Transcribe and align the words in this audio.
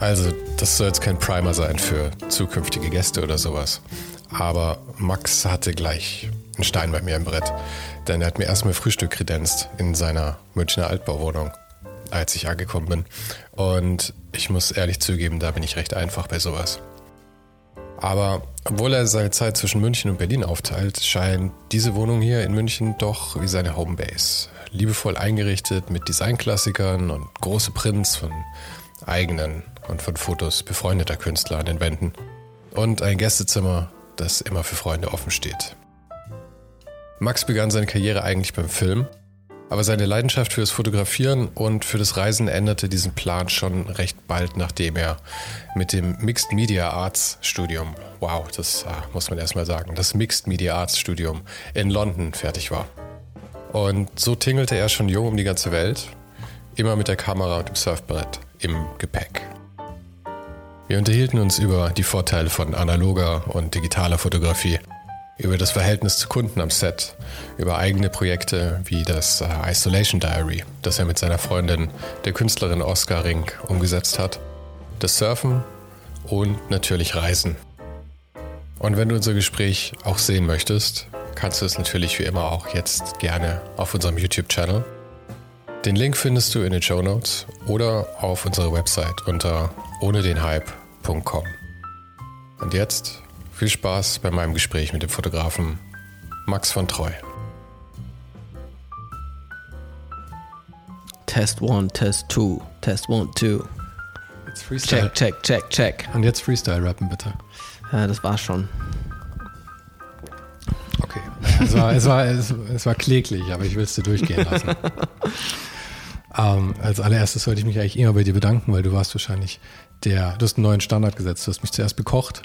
Also, 0.00 0.32
das 0.56 0.76
soll 0.76 0.86
jetzt 0.86 1.00
kein 1.00 1.18
Primer 1.18 1.54
sein 1.54 1.78
für 1.78 2.10
zukünftige 2.28 2.88
Gäste 2.88 3.22
oder 3.22 3.36
sowas. 3.36 3.80
Aber 4.30 4.78
Max 4.96 5.44
hatte 5.44 5.72
gleich 5.72 6.28
einen 6.56 6.64
Stein 6.64 6.92
bei 6.92 7.00
mir 7.00 7.16
im 7.16 7.24
Brett. 7.24 7.52
Denn 8.06 8.20
er 8.20 8.28
hat 8.28 8.38
mir 8.38 8.44
erstmal 8.44 8.74
Frühstück 8.74 9.10
kredenzt 9.10 9.68
in 9.78 9.94
seiner 9.94 10.38
Münchner 10.54 10.88
Altbauwohnung, 10.88 11.50
als 12.10 12.34
ich 12.36 12.48
angekommen 12.48 12.86
bin. 12.86 13.04
Und 13.52 14.14
ich 14.32 14.50
muss 14.50 14.70
ehrlich 14.70 15.00
zugeben, 15.00 15.40
da 15.40 15.50
bin 15.50 15.62
ich 15.62 15.76
recht 15.76 15.94
einfach 15.94 16.26
bei 16.26 16.38
sowas. 16.38 16.80
Aber 18.00 18.42
obwohl 18.64 18.94
er 18.94 19.06
seine 19.06 19.30
Zeit 19.30 19.56
zwischen 19.56 19.80
München 19.80 20.10
und 20.10 20.18
Berlin 20.18 20.44
aufteilt, 20.44 21.00
scheint 21.00 21.52
diese 21.72 21.94
Wohnung 21.96 22.20
hier 22.20 22.44
in 22.44 22.54
München 22.54 22.94
doch 22.98 23.40
wie 23.40 23.48
seine 23.48 23.76
Homebase. 23.76 24.48
Liebevoll 24.70 25.16
eingerichtet 25.16 25.90
mit 25.90 26.08
Designklassikern 26.08 27.10
und 27.10 27.26
große 27.40 27.72
Prints 27.72 28.14
von 28.14 28.30
eigenen 29.04 29.64
und 29.88 30.02
von 30.02 30.16
Fotos 30.16 30.62
befreundeter 30.62 31.16
Künstler 31.16 31.58
an 31.58 31.66
den 31.66 31.80
Wänden. 31.80 32.12
Und 32.74 33.02
ein 33.02 33.18
Gästezimmer, 33.18 33.90
das 34.16 34.40
immer 34.40 34.64
für 34.64 34.76
Freunde 34.76 35.12
offen 35.12 35.30
steht. 35.30 35.76
Max 37.20 37.44
begann 37.44 37.70
seine 37.70 37.86
Karriere 37.86 38.22
eigentlich 38.22 38.52
beim 38.52 38.68
Film, 38.68 39.08
aber 39.70 39.84
seine 39.84 40.06
Leidenschaft 40.06 40.52
für 40.52 40.60
das 40.60 40.70
Fotografieren 40.70 41.48
und 41.48 41.84
für 41.84 41.98
das 41.98 42.16
Reisen 42.16 42.48
änderte 42.48 42.88
diesen 42.88 43.14
Plan 43.14 43.48
schon 43.48 43.88
recht 43.88 44.26
bald, 44.26 44.56
nachdem 44.56 44.96
er 44.96 45.18
mit 45.74 45.92
dem 45.92 46.16
Mixed 46.20 46.52
Media 46.52 46.90
Arts 46.90 47.38
Studium, 47.40 47.94
wow, 48.20 48.46
das 48.50 48.86
ah, 48.86 49.02
muss 49.12 49.30
man 49.30 49.38
erstmal 49.38 49.66
sagen, 49.66 49.94
das 49.94 50.14
Mixed 50.14 50.46
Media 50.46 50.76
Arts 50.76 50.98
Studium 50.98 51.42
in 51.74 51.90
London 51.90 52.32
fertig 52.32 52.70
war. 52.70 52.86
Und 53.72 54.18
so 54.18 54.34
tingelte 54.34 54.76
er 54.76 54.88
schon 54.88 55.08
jung 55.08 55.26
um 55.26 55.36
die 55.36 55.44
ganze 55.44 55.72
Welt, 55.72 56.08
immer 56.76 56.96
mit 56.96 57.08
der 57.08 57.16
Kamera 57.16 57.58
und 57.58 57.68
dem 57.68 57.74
Surfbrett 57.74 58.40
im 58.60 58.86
Gepäck. 58.98 59.47
Wir 60.88 60.96
unterhielten 60.96 61.38
uns 61.38 61.58
über 61.58 61.90
die 61.90 62.02
Vorteile 62.02 62.48
von 62.48 62.74
analoger 62.74 63.54
und 63.54 63.74
digitaler 63.74 64.16
Fotografie, 64.16 64.80
über 65.36 65.58
das 65.58 65.70
Verhältnis 65.70 66.16
zu 66.16 66.28
Kunden 66.28 66.62
am 66.62 66.70
Set, 66.70 67.14
über 67.58 67.76
eigene 67.76 68.08
Projekte 68.08 68.80
wie 68.86 69.02
das 69.02 69.42
äh, 69.42 69.70
Isolation 69.70 70.18
Diary, 70.18 70.64
das 70.80 70.98
er 70.98 71.04
mit 71.04 71.18
seiner 71.18 71.36
Freundin, 71.36 71.90
der 72.24 72.32
Künstlerin 72.32 72.80
Oskar 72.80 73.24
Ring, 73.24 73.44
umgesetzt 73.66 74.18
hat, 74.18 74.40
das 74.98 75.18
Surfen 75.18 75.62
und 76.26 76.70
natürlich 76.70 77.14
Reisen. 77.14 77.56
Und 78.78 78.96
wenn 78.96 79.10
du 79.10 79.14
unser 79.14 79.34
Gespräch 79.34 79.92
auch 80.04 80.16
sehen 80.16 80.46
möchtest, 80.46 81.06
kannst 81.34 81.60
du 81.60 81.66
es 81.66 81.76
natürlich 81.76 82.18
wie 82.18 82.24
immer 82.24 82.50
auch 82.50 82.74
jetzt 82.74 83.18
gerne 83.18 83.60
auf 83.76 83.92
unserem 83.92 84.16
YouTube-Channel. 84.16 84.86
Den 85.84 85.96
Link 85.96 86.16
findest 86.16 86.54
du 86.54 86.60
in 86.60 86.72
den 86.72 86.80
Show 86.80 87.02
Notes 87.02 87.46
oder 87.66 88.08
auf 88.20 88.46
unserer 88.46 88.72
Website 88.72 89.26
unter 89.26 89.70
ohne 90.00 90.22
den 90.22 90.42
Hype.com. 91.06 91.44
Und 92.60 92.74
jetzt 92.74 93.22
viel 93.52 93.68
Spaß 93.68 94.20
bei 94.20 94.30
meinem 94.30 94.54
Gespräch 94.54 94.92
mit 94.92 95.02
dem 95.02 95.08
Fotografen 95.08 95.78
Max 96.46 96.70
von 96.72 96.88
Treu. 96.88 97.10
Test 101.26 101.62
1, 101.62 101.92
Test 101.92 102.26
2, 102.30 102.60
Test 102.80 103.08
1, 103.08 103.30
2. 103.36 103.60
Jetzt 104.46 104.62
Freestyle. 104.62 105.12
Check, 105.12 105.42
check, 105.42 105.42
check, 105.42 105.70
check. 105.70 106.08
Und 106.14 106.22
jetzt 106.22 106.42
Freestyle 106.42 106.82
rappen 106.82 107.08
bitte. 107.08 107.34
Ja, 107.92 108.06
das 108.06 108.22
war 108.24 108.38
schon. 108.38 108.68
Okay. 111.00 111.20
Es 111.62 111.74
war, 111.74 111.92
es 111.92 112.06
war, 112.06 112.24
es, 112.24 112.50
es 112.74 112.86
war 112.86 112.94
kläglich, 112.94 113.52
aber 113.52 113.64
ich 113.64 113.76
will 113.76 113.84
es 113.84 113.94
dir 113.94 114.02
durchgehen 114.02 114.44
lassen. 114.50 114.70
ähm, 116.38 116.74
als 116.82 116.98
allererstes 116.98 117.44
sollte 117.44 117.60
ich 117.60 117.66
mich 117.66 117.78
eigentlich 117.78 117.98
immer 117.98 118.14
bei 118.14 118.24
dir 118.24 118.34
bedanken, 118.34 118.72
weil 118.72 118.82
du 118.82 118.92
warst 118.92 119.14
wahrscheinlich 119.14 119.60
der, 120.04 120.36
du 120.36 120.44
hast 120.44 120.56
einen 120.56 120.64
neuen 120.64 120.80
Standard 120.80 121.16
gesetzt. 121.16 121.46
Du 121.46 121.50
hast 121.50 121.62
mich 121.62 121.72
zuerst 121.72 121.96
bekocht 121.96 122.42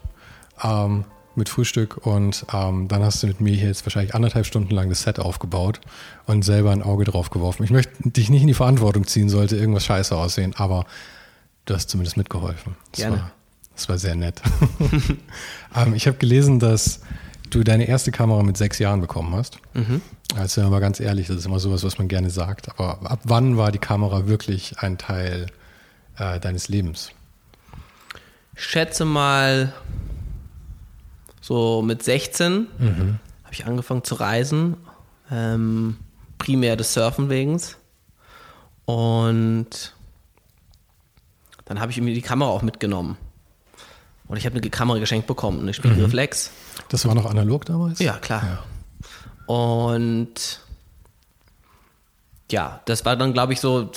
ähm, 0.64 1.06
mit 1.36 1.50
Frühstück 1.50 2.06
und 2.06 2.46
ähm, 2.54 2.88
dann 2.88 3.04
hast 3.04 3.24
du 3.24 3.28
mit 3.28 3.42
mir 3.42 3.56
hier 3.56 3.68
jetzt 3.68 3.86
wahrscheinlich 3.86 4.14
anderthalb 4.14 4.46
Stunden 4.46 4.74
lang 4.74 4.90
das 4.90 5.04
Set 5.04 5.20
aufgebaut 5.20 5.82
und 6.26 6.44
selber 6.44 6.72
ein 6.72 6.84
Auge 6.84 7.06
drauf 7.06 7.30
geworfen. 7.30 7.64
Ich 7.64 7.72
möchte 7.72 7.92
dich 8.10 8.30
nicht 8.30 8.42
in 8.42 8.48
die 8.48 8.54
Verantwortung 8.54 9.08
ziehen, 9.08 9.30
sollte 9.30 9.56
irgendwas 9.56 9.86
scheiße 9.86 10.16
aussehen, 10.16 10.54
aber 10.56 10.86
du 11.66 11.74
hast 11.74 11.90
zumindest 11.90 12.18
mitgeholfen. 12.18 12.76
Das 12.92 13.02
Gerne. 13.02 13.18
War, 13.18 13.32
das 13.76 13.90
war 13.90 13.98
sehr 13.98 14.16
nett. 14.16 14.42
ähm, 15.76 15.96
ich 15.96 16.08
habe 16.08 16.18
gelesen, 16.18 16.60
dass 16.60 17.02
du 17.50 17.64
deine 17.64 17.88
erste 17.88 18.12
Kamera 18.12 18.44
mit 18.44 18.58
sechs 18.58 18.80
Jahren 18.80 19.02
bekommen 19.02 19.36
hast. 19.36 19.58
Mhm. 19.74 20.02
Also 20.36 20.58
wenn 20.58 20.66
man 20.66 20.74
mal 20.74 20.80
ganz 20.80 21.00
ehrlich, 21.00 21.28
das 21.28 21.38
ist 21.38 21.46
immer 21.46 21.60
sowas, 21.60 21.84
was 21.84 21.98
man 21.98 22.08
gerne 22.08 22.30
sagt. 22.30 22.70
Aber 22.70 23.00
ab 23.10 23.20
wann 23.24 23.58
war 23.58 23.72
die 23.72 23.80
Kamera 23.80 24.28
wirklich 24.28 24.80
ein 24.80 24.98
Teil 24.98 25.48
äh, 26.18 26.40
deines 26.40 26.68
Lebens? 26.68 27.12
Ich 28.56 28.64
schätze 28.64 29.06
mal, 29.06 29.74
so 31.42 31.82
mit 31.82 32.04
16 32.04 32.68
Mhm. 32.78 33.20
habe 33.44 33.54
ich 33.54 33.66
angefangen 33.66 34.04
zu 34.04 34.16
reisen. 34.16 34.78
Ähm, 35.32 35.98
primär 36.38 36.76
des 36.76 36.94
Surfen 36.94 37.30
wegen. 37.30 37.60
Und 38.86 39.94
dann 41.66 41.80
habe 41.80 41.92
ich 41.92 42.00
mir 42.02 42.14
die 42.14 42.22
Kamera 42.22 42.50
auch 42.50 42.62
mitgenommen. 42.62 43.18
Und 44.28 44.38
ich 44.38 44.46
habe 44.46 44.58
eine 44.58 44.70
Kamera 44.70 45.00
geschenkt 45.00 45.28
bekommen, 45.28 45.62
eine 45.62 45.74
Spiegelreflex. 45.74 46.52
Das 46.90 47.06
war 47.08 47.16
noch 47.16 47.26
analog 47.26 47.66
damals? 47.66 48.00
Ja, 48.00 48.18
klar. 48.18 48.64
Und 49.46 50.62
ja, 52.52 52.82
das 52.86 53.06
war 53.06 53.16
dann, 53.16 53.34
glaube 53.34 53.54
ich, 53.54 53.60
so, 53.60 53.90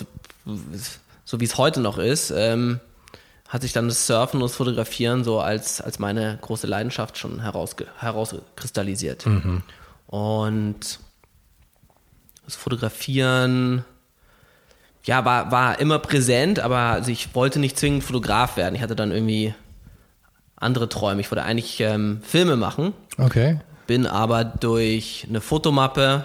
so 1.24 1.40
wie 1.40 1.44
es 1.44 1.58
heute 1.58 1.80
noch 1.80 1.98
ist, 1.98 2.30
ähm, 2.34 2.80
hat 3.48 3.62
sich 3.62 3.72
dann 3.72 3.88
das 3.88 4.06
Surfen 4.06 4.40
und 4.40 4.48
das 4.48 4.56
Fotografieren 4.56 5.22
so 5.24 5.40
als, 5.40 5.80
als 5.80 5.98
meine 5.98 6.38
große 6.40 6.66
Leidenschaft 6.66 7.16
schon 7.18 7.40
herausge 7.40 7.86
herauskristallisiert. 7.98 9.24
Und 10.06 10.98
das 12.44 12.56
Fotografieren, 12.56 13.84
ja, 15.04 15.24
war, 15.24 15.50
war 15.52 15.78
immer 15.78 15.98
präsent, 15.98 16.58
aber 16.60 16.78
also 16.78 17.10
ich 17.10 17.34
wollte 17.34 17.58
nicht 17.60 17.78
zwingend 17.78 18.04
Fotograf 18.04 18.56
werden. 18.56 18.74
Ich 18.74 18.82
hatte 18.82 18.96
dann 18.96 19.12
irgendwie 19.12 19.54
andere 20.56 20.88
Träume. 20.88 21.20
Ich 21.20 21.30
wollte 21.30 21.44
eigentlich 21.44 21.80
ähm, 21.80 22.20
Filme 22.22 22.56
machen 22.56 22.94
Okay. 23.18 23.60
bin 23.86 24.06
aber 24.06 24.44
durch 24.44 25.26
eine 25.28 25.40
Fotomappe 25.40 26.24